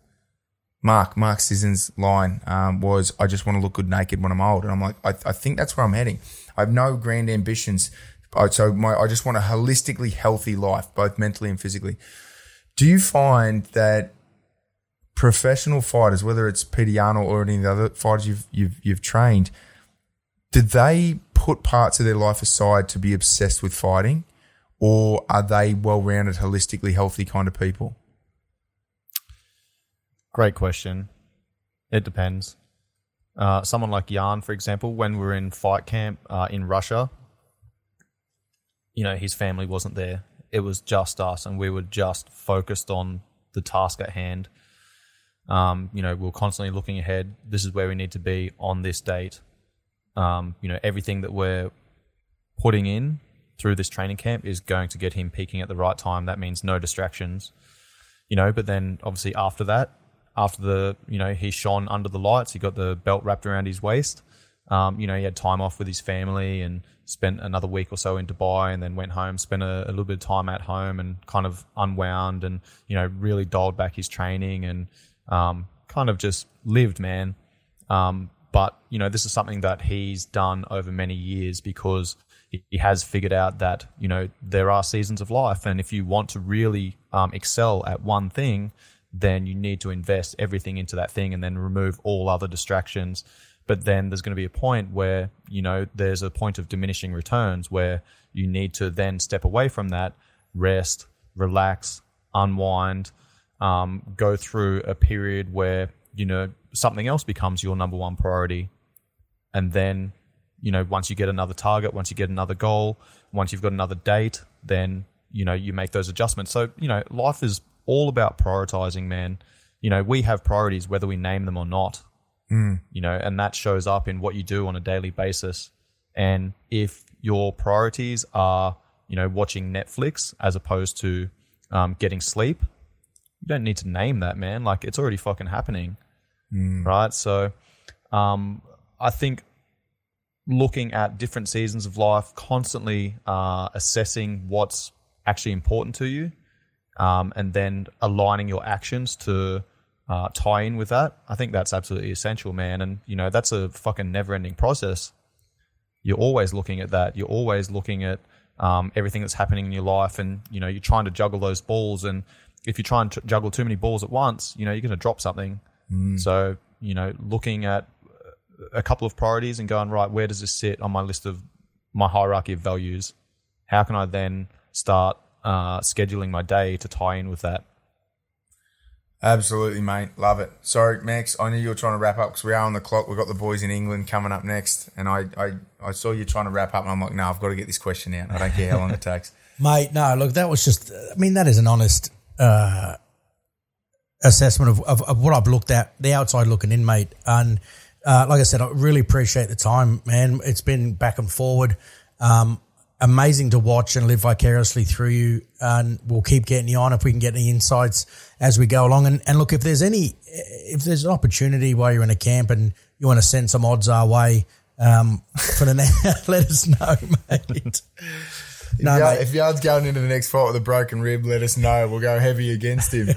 Mark. 0.82 1.16
Mark 1.16 1.40
Sisson's 1.40 1.90
line 1.96 2.40
um, 2.46 2.80
was, 2.80 3.12
"I 3.18 3.26
just 3.26 3.46
want 3.46 3.56
to 3.56 3.62
look 3.62 3.74
good 3.74 3.88
naked 3.88 4.22
when 4.22 4.32
I'm 4.32 4.40
old," 4.40 4.64
and 4.64 4.72
I'm 4.72 4.80
like, 4.80 4.96
I, 5.04 5.10
I 5.24 5.32
think 5.32 5.56
that's 5.56 5.76
where 5.76 5.84
I'm 5.84 5.92
heading. 5.92 6.18
I 6.56 6.62
have 6.62 6.72
no 6.72 6.96
grand 6.96 7.30
ambitions, 7.30 7.90
so 8.50 8.72
my 8.72 8.94
I 8.94 9.06
just 9.06 9.24
want 9.24 9.38
a 9.38 9.42
holistically 9.42 10.12
healthy 10.12 10.56
life, 10.56 10.88
both 10.94 11.18
mentally 11.18 11.50
and 11.50 11.60
physically. 11.60 11.96
Do 12.76 12.86
you 12.86 12.98
find 12.98 13.64
that 13.72 14.14
professional 15.14 15.82
fighters, 15.82 16.24
whether 16.24 16.48
it's 16.48 16.64
Peter 16.64 16.90
Yarnell 16.90 17.26
or 17.26 17.42
any 17.42 17.56
of 17.56 17.62
the 17.62 17.70
other 17.70 17.88
fighters 17.90 18.26
you've 18.26 18.46
you've 18.50 18.80
you've 18.82 19.02
trained, 19.02 19.50
did 20.50 20.70
they 20.70 21.20
put 21.34 21.62
parts 21.62 22.00
of 22.00 22.06
their 22.06 22.16
life 22.16 22.42
aside 22.42 22.88
to 22.90 22.98
be 22.98 23.12
obsessed 23.14 23.62
with 23.62 23.74
fighting? 23.74 24.24
or 24.82 25.24
are 25.30 25.44
they 25.44 25.74
well-rounded, 25.74 26.34
holistically 26.34 26.92
healthy 26.92 27.24
kind 27.24 27.46
of 27.46 27.54
people? 27.54 27.94
Great 30.32 30.54
question. 30.54 31.08
It 31.90 32.04
depends. 32.04 32.56
Uh, 33.36 33.62
someone 33.62 33.90
like 33.90 34.10
Yan, 34.10 34.40
for 34.40 34.52
example, 34.52 34.94
when 34.94 35.12
we 35.12 35.18
were 35.18 35.34
in 35.34 35.50
fight 35.50 35.86
camp 35.86 36.18
uh, 36.30 36.48
in 36.50 36.64
Russia, 36.64 37.10
you 38.94 39.04
know, 39.04 39.16
his 39.16 39.34
family 39.34 39.66
wasn't 39.66 39.94
there. 39.94 40.24
It 40.50 40.60
was 40.60 40.80
just 40.80 41.20
us, 41.20 41.46
and 41.46 41.58
we 41.58 41.70
were 41.70 41.82
just 41.82 42.28
focused 42.28 42.90
on 42.90 43.22
the 43.54 43.60
task 43.62 44.00
at 44.00 44.10
hand. 44.10 44.48
Um, 45.48 45.90
you 45.92 46.02
know, 46.02 46.14
we 46.14 46.28
are 46.28 46.32
constantly 46.32 46.74
looking 46.74 46.98
ahead. 46.98 47.34
This 47.48 47.64
is 47.64 47.72
where 47.72 47.88
we 47.88 47.94
need 47.94 48.12
to 48.12 48.18
be 48.18 48.52
on 48.58 48.82
this 48.82 49.00
date. 49.00 49.40
Um, 50.16 50.56
you 50.60 50.68
know, 50.68 50.78
everything 50.82 51.22
that 51.22 51.32
we're 51.32 51.70
putting 52.58 52.86
in 52.86 53.20
through 53.58 53.76
this 53.76 53.88
training 53.88 54.18
camp 54.18 54.44
is 54.44 54.60
going 54.60 54.88
to 54.90 54.98
get 54.98 55.14
him 55.14 55.30
peaking 55.30 55.60
at 55.62 55.68
the 55.68 55.76
right 55.76 55.96
time. 55.96 56.26
That 56.26 56.38
means 56.38 56.62
no 56.62 56.78
distractions. 56.78 57.52
you 58.28 58.36
know, 58.36 58.50
but 58.50 58.64
then 58.64 58.98
obviously 59.02 59.34
after 59.34 59.62
that, 59.64 59.90
after 60.36 60.62
the, 60.62 60.96
you 61.08 61.18
know, 61.18 61.34
he 61.34 61.50
shone 61.50 61.88
under 61.88 62.08
the 62.08 62.18
lights, 62.18 62.52
he 62.52 62.58
got 62.58 62.74
the 62.74 62.96
belt 62.96 63.24
wrapped 63.24 63.46
around 63.46 63.66
his 63.66 63.82
waist. 63.82 64.22
Um, 64.68 64.98
you 64.98 65.06
know, 65.06 65.16
he 65.16 65.24
had 65.24 65.36
time 65.36 65.60
off 65.60 65.78
with 65.78 65.88
his 65.88 66.00
family 66.00 66.62
and 66.62 66.82
spent 67.04 67.40
another 67.40 67.66
week 67.66 67.88
or 67.90 67.98
so 67.98 68.16
in 68.16 68.26
Dubai 68.26 68.72
and 68.72 68.82
then 68.82 68.94
went 68.94 69.12
home, 69.12 69.36
spent 69.36 69.62
a, 69.62 69.84
a 69.86 69.90
little 69.90 70.04
bit 70.04 70.14
of 70.14 70.20
time 70.20 70.48
at 70.48 70.62
home 70.62 71.00
and 71.00 71.24
kind 71.26 71.44
of 71.44 71.66
unwound 71.76 72.44
and, 72.44 72.60
you 72.86 72.96
know, 72.96 73.10
really 73.18 73.44
dialed 73.44 73.76
back 73.76 73.94
his 73.94 74.08
training 74.08 74.64
and 74.64 74.86
um, 75.28 75.66
kind 75.88 76.08
of 76.08 76.16
just 76.16 76.46
lived, 76.64 77.00
man. 77.00 77.34
Um, 77.90 78.30
but, 78.52 78.78
you 78.88 78.98
know, 78.98 79.08
this 79.08 79.26
is 79.26 79.32
something 79.32 79.62
that 79.62 79.82
he's 79.82 80.24
done 80.24 80.64
over 80.70 80.92
many 80.92 81.14
years 81.14 81.60
because 81.60 82.16
he 82.50 82.78
has 82.78 83.02
figured 83.02 83.32
out 83.32 83.58
that, 83.60 83.86
you 83.98 84.08
know, 84.08 84.28
there 84.42 84.70
are 84.70 84.82
seasons 84.82 85.20
of 85.20 85.30
life. 85.30 85.66
And 85.66 85.80
if 85.80 85.92
you 85.92 86.04
want 86.04 86.30
to 86.30 86.40
really 86.40 86.96
um, 87.12 87.32
excel 87.32 87.84
at 87.86 88.02
one 88.02 88.28
thing, 88.30 88.72
then 89.12 89.46
you 89.46 89.54
need 89.54 89.80
to 89.80 89.90
invest 89.90 90.34
everything 90.38 90.78
into 90.78 90.96
that 90.96 91.10
thing 91.10 91.34
and 91.34 91.42
then 91.42 91.58
remove 91.58 92.00
all 92.02 92.28
other 92.28 92.48
distractions. 92.48 93.24
But 93.66 93.84
then 93.84 94.08
there's 94.08 94.22
going 94.22 94.32
to 94.32 94.36
be 94.36 94.44
a 94.44 94.50
point 94.50 94.92
where, 94.92 95.30
you 95.48 95.62
know, 95.62 95.86
there's 95.94 96.22
a 96.22 96.30
point 96.30 96.58
of 96.58 96.68
diminishing 96.68 97.12
returns 97.12 97.70
where 97.70 98.02
you 98.32 98.46
need 98.46 98.74
to 98.74 98.90
then 98.90 99.20
step 99.20 99.44
away 99.44 99.68
from 99.68 99.90
that, 99.90 100.14
rest, 100.54 101.06
relax, 101.36 102.02
unwind, 102.34 103.12
um, 103.60 104.02
go 104.16 104.36
through 104.36 104.80
a 104.80 104.94
period 104.94 105.52
where, 105.52 105.90
you 106.14 106.26
know, 106.26 106.50
something 106.72 107.06
else 107.06 107.22
becomes 107.22 107.62
your 107.62 107.76
number 107.76 107.96
one 107.96 108.16
priority. 108.16 108.70
And 109.54 109.72
then, 109.72 110.12
you 110.60 110.72
know, 110.72 110.84
once 110.84 111.10
you 111.10 111.16
get 111.16 111.28
another 111.28 111.54
target, 111.54 111.94
once 111.94 112.10
you 112.10 112.16
get 112.16 112.30
another 112.30 112.54
goal, 112.54 112.98
once 113.32 113.52
you've 113.52 113.62
got 113.62 113.72
another 113.72 113.94
date, 113.94 114.42
then, 114.64 115.04
you 115.30 115.44
know, 115.44 115.52
you 115.52 115.72
make 115.72 115.92
those 115.92 116.08
adjustments. 116.08 116.50
So, 116.50 116.70
you 116.78 116.88
know, 116.88 117.02
life 117.10 117.42
is 117.42 117.60
all 117.86 118.08
about 118.08 118.38
prioritizing, 118.38 119.04
man. 119.04 119.38
You 119.80 119.90
know, 119.90 120.02
we 120.02 120.22
have 120.22 120.44
priorities 120.44 120.88
whether 120.88 121.06
we 121.06 121.16
name 121.16 121.44
them 121.44 121.56
or 121.56 121.66
not. 121.66 122.02
Mm. 122.50 122.80
You 122.92 123.00
know, 123.00 123.14
and 123.14 123.38
that 123.40 123.54
shows 123.54 123.86
up 123.86 124.08
in 124.08 124.20
what 124.20 124.34
you 124.34 124.42
do 124.42 124.66
on 124.68 124.76
a 124.76 124.80
daily 124.80 125.10
basis. 125.10 125.70
And 126.14 126.52
if 126.70 127.04
your 127.20 127.52
priorities 127.52 128.24
are, 128.34 128.76
you 129.08 129.16
know, 129.16 129.28
watching 129.28 129.72
Netflix 129.72 130.34
as 130.40 130.54
opposed 130.54 130.98
to 130.98 131.30
um, 131.70 131.96
getting 131.98 132.20
sleep, 132.20 132.62
you 133.40 133.48
don't 133.48 133.64
need 133.64 133.78
to 133.78 133.88
name 133.88 134.20
that, 134.20 134.36
man. 134.36 134.64
Like 134.64 134.84
it's 134.84 134.98
already 134.98 135.16
fucking 135.16 135.46
happening, 135.46 135.96
mm. 136.52 136.84
right? 136.84 137.12
So, 137.14 137.52
um, 138.12 138.62
I 139.00 139.10
think 139.10 139.42
looking 140.46 140.92
at 140.92 141.18
different 141.18 141.48
seasons 141.48 141.86
of 141.86 141.96
life, 141.96 142.34
constantly 142.34 143.16
uh, 143.26 143.68
assessing 143.74 144.44
what's 144.48 144.92
actually 145.26 145.52
important 145.52 145.94
to 145.96 146.06
you, 146.06 146.32
um, 146.96 147.32
and 147.36 147.52
then 147.52 147.86
aligning 148.00 148.48
your 148.48 148.64
actions 148.64 149.16
to 149.16 149.64
uh, 150.08 150.28
tie 150.34 150.62
in 150.62 150.76
with 150.76 150.90
that. 150.90 151.18
I 151.28 151.34
think 151.34 151.52
that's 151.52 151.72
absolutely 151.72 152.10
essential, 152.10 152.52
man. 152.52 152.82
And 152.82 153.00
you 153.06 153.16
know, 153.16 153.30
that's 153.30 153.52
a 153.52 153.68
fucking 153.68 154.12
never-ending 154.12 154.54
process. 154.54 155.12
You're 156.02 156.18
always 156.18 156.52
looking 156.52 156.80
at 156.80 156.90
that. 156.90 157.16
You're 157.16 157.28
always 157.28 157.70
looking 157.70 158.04
at 158.04 158.20
um, 158.58 158.92
everything 158.94 159.22
that's 159.22 159.34
happening 159.34 159.66
in 159.66 159.72
your 159.72 159.84
life, 159.84 160.18
and 160.18 160.40
you 160.50 160.60
know, 160.60 160.68
you're 160.68 160.80
trying 160.80 161.04
to 161.04 161.10
juggle 161.10 161.38
those 161.38 161.60
balls. 161.60 162.04
And 162.04 162.24
if 162.66 162.78
you 162.78 162.84
try 162.84 163.02
and 163.02 163.10
t- 163.10 163.20
juggle 163.24 163.50
too 163.50 163.64
many 163.64 163.76
balls 163.76 164.02
at 164.02 164.10
once, 164.10 164.54
you 164.56 164.64
know, 164.64 164.72
you're 164.72 164.80
going 164.80 164.90
to 164.90 164.96
drop 164.96 165.20
something. 165.20 165.60
Mm. 165.90 166.20
So, 166.20 166.56
you 166.80 166.94
know, 166.94 167.12
looking 167.18 167.64
at 167.64 167.88
a 168.72 168.82
couple 168.82 169.06
of 169.06 169.16
priorities 169.16 169.58
and 169.58 169.68
going 169.68 169.90
right, 169.90 170.10
where 170.10 170.26
does 170.26 170.40
this 170.40 170.54
sit 170.54 170.80
on 170.80 170.90
my 170.90 171.00
list 171.00 171.26
of 171.26 171.42
my 171.92 172.08
hierarchy 172.08 172.52
of 172.52 172.60
values? 172.60 173.14
How 173.66 173.82
can 173.84 173.96
I 173.96 174.06
then 174.06 174.48
start 174.72 175.16
uh, 175.44 175.80
scheduling 175.80 176.30
my 176.30 176.42
day 176.42 176.76
to 176.76 176.88
tie 176.88 177.16
in 177.16 177.30
with 177.30 177.40
that? 177.42 177.64
Absolutely, 179.22 179.80
mate. 179.80 180.08
Love 180.16 180.40
it. 180.40 180.50
Sorry, 180.62 181.00
Max. 181.02 181.36
I 181.38 181.48
knew 181.50 181.56
you 181.56 181.68
were 181.68 181.76
trying 181.76 181.94
to 181.94 181.98
wrap 181.98 182.18
up 182.18 182.30
because 182.30 182.42
we 182.42 182.52
are 182.52 182.64
on 182.64 182.72
the 182.72 182.80
clock. 182.80 183.06
We've 183.06 183.16
got 183.16 183.28
the 183.28 183.34
boys 183.34 183.62
in 183.62 183.70
England 183.70 184.08
coming 184.08 184.32
up 184.32 184.42
next. 184.42 184.90
And 184.96 185.08
I, 185.08 185.26
I, 185.36 185.52
I 185.80 185.92
saw 185.92 186.10
you 186.10 186.24
trying 186.24 186.46
to 186.46 186.50
wrap 186.50 186.74
up, 186.74 186.82
and 186.82 186.90
I'm 186.90 187.00
like, 187.00 187.14
no, 187.14 187.28
I've 187.28 187.38
got 187.38 187.48
to 187.50 187.54
get 187.54 187.68
this 187.68 187.78
question 187.78 188.14
out. 188.14 188.32
I 188.32 188.38
don't 188.38 188.52
care 188.52 188.72
how 188.72 188.78
long 188.78 188.90
it 188.90 189.00
takes. 189.00 189.30
Mate, 189.60 189.90
no, 189.92 190.16
look, 190.16 190.32
that 190.32 190.50
was 190.50 190.64
just, 190.64 190.90
I 190.90 191.16
mean, 191.16 191.34
that 191.34 191.46
is 191.46 191.58
an 191.58 191.68
honest 191.68 192.10
uh, 192.40 192.96
assessment 194.24 194.70
of, 194.70 194.80
of, 194.82 195.02
of, 195.02 195.22
what 195.22 195.34
I've 195.34 195.46
looked 195.46 195.70
at, 195.70 195.94
the 196.00 196.14
outside 196.14 196.48
looking 196.48 196.72
in, 196.72 196.84
mate. 196.84 197.08
And 197.24 197.60
uh, 198.04 198.26
like 198.28 198.40
I 198.40 198.44
said, 198.44 198.60
I 198.60 198.70
really 198.70 199.00
appreciate 199.00 199.48
the 199.48 199.54
time, 199.54 200.02
man. 200.04 200.40
It's 200.44 200.62
been 200.62 200.94
back 200.94 201.18
and 201.18 201.30
forward. 201.30 201.76
Um, 202.18 202.60
amazing 203.02 203.50
to 203.50 203.58
watch 203.58 203.96
and 203.96 204.06
live 204.06 204.20
vicariously 204.20 204.84
through 204.84 205.10
you. 205.10 205.42
And 205.60 205.98
we'll 206.06 206.22
keep 206.22 206.46
getting 206.46 206.68
you 206.68 206.78
on 206.78 206.92
if 206.92 207.04
we 207.04 207.10
can 207.10 207.18
get 207.18 207.34
any 207.34 207.50
insights 207.50 208.06
as 208.40 208.58
we 208.58 208.66
go 208.66 208.86
along. 208.86 209.06
And, 209.06 209.20
and 209.26 209.38
look, 209.38 209.52
if 209.52 209.60
there's 209.60 209.82
any, 209.82 210.14
if 210.24 210.84
there's 210.84 211.04
an 211.04 211.10
opportunity 211.10 211.74
while 211.74 211.92
you're 211.92 212.04
in 212.04 212.10
a 212.10 212.16
camp 212.16 212.50
and 212.50 212.72
you 212.98 213.06
want 213.06 213.18
to 213.18 213.26
send 213.26 213.50
some 213.50 213.64
odds 213.64 213.88
our 213.88 214.06
way 214.06 214.46
um, 214.78 215.22
for 215.58 215.64
the 215.64 215.74
next, 215.74 216.28
let 216.28 216.46
us 216.46 216.66
know, 216.66 216.94
mate. 217.30 217.82
No, 218.78 218.96
if, 219.12 219.28
if 219.28 219.34
Yard's 219.34 219.60
going 219.60 219.84
into 219.84 220.00
the 220.00 220.08
next 220.08 220.30
fight 220.30 220.46
with 220.46 220.56
a 220.56 220.60
broken 220.60 221.02
rib, 221.02 221.26
let 221.26 221.42
us 221.42 221.58
know. 221.58 221.88
We'll 221.88 222.00
go 222.00 222.18
heavy 222.18 222.52
against 222.52 222.94
him. 222.94 223.08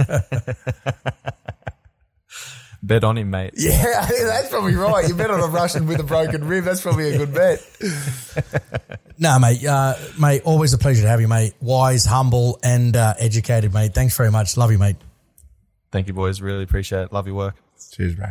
Bet 2.84 3.04
on 3.04 3.18
him, 3.18 3.30
mate. 3.30 3.54
Yeah, 3.56 4.06
that's 4.06 4.50
probably 4.50 4.76
right. 4.76 5.08
You 5.08 5.16
bet 5.16 5.32
on 5.32 5.40
a 5.40 5.48
Russian 5.48 5.88
with 5.88 6.00
a 6.00 6.04
broken 6.04 6.46
rib. 6.46 6.66
That's 6.66 6.82
probably 6.82 7.16
a 7.16 7.18
good 7.18 7.34
bet. 7.34 9.02
No, 9.18 9.40
mate. 9.40 9.66
Uh, 9.66 9.96
mate, 10.20 10.42
always 10.46 10.74
a 10.74 10.78
pleasure 10.78 11.02
to 11.04 11.08
have 11.08 11.22
you, 11.22 11.28
mate. 11.28 11.54
Wise, 11.62 12.06
humble, 12.06 12.60
and 12.64 12.96
uh, 12.96 13.14
educated, 13.20 13.74
mate. 13.74 13.94
Thanks 13.94 14.16
very 14.16 14.32
much. 14.32 14.58
Love 14.58 14.72
you, 14.72 14.78
mate. 14.78 14.98
Thank 15.92 16.08
you, 16.08 16.14
boys. 16.14 16.42
Really 16.42 16.64
appreciate 16.64 17.04
it. 17.04 17.14
Love 17.14 17.28
your 17.28 17.36
work. 17.36 17.56
Cheers, 17.92 18.16
bro. 18.16 18.28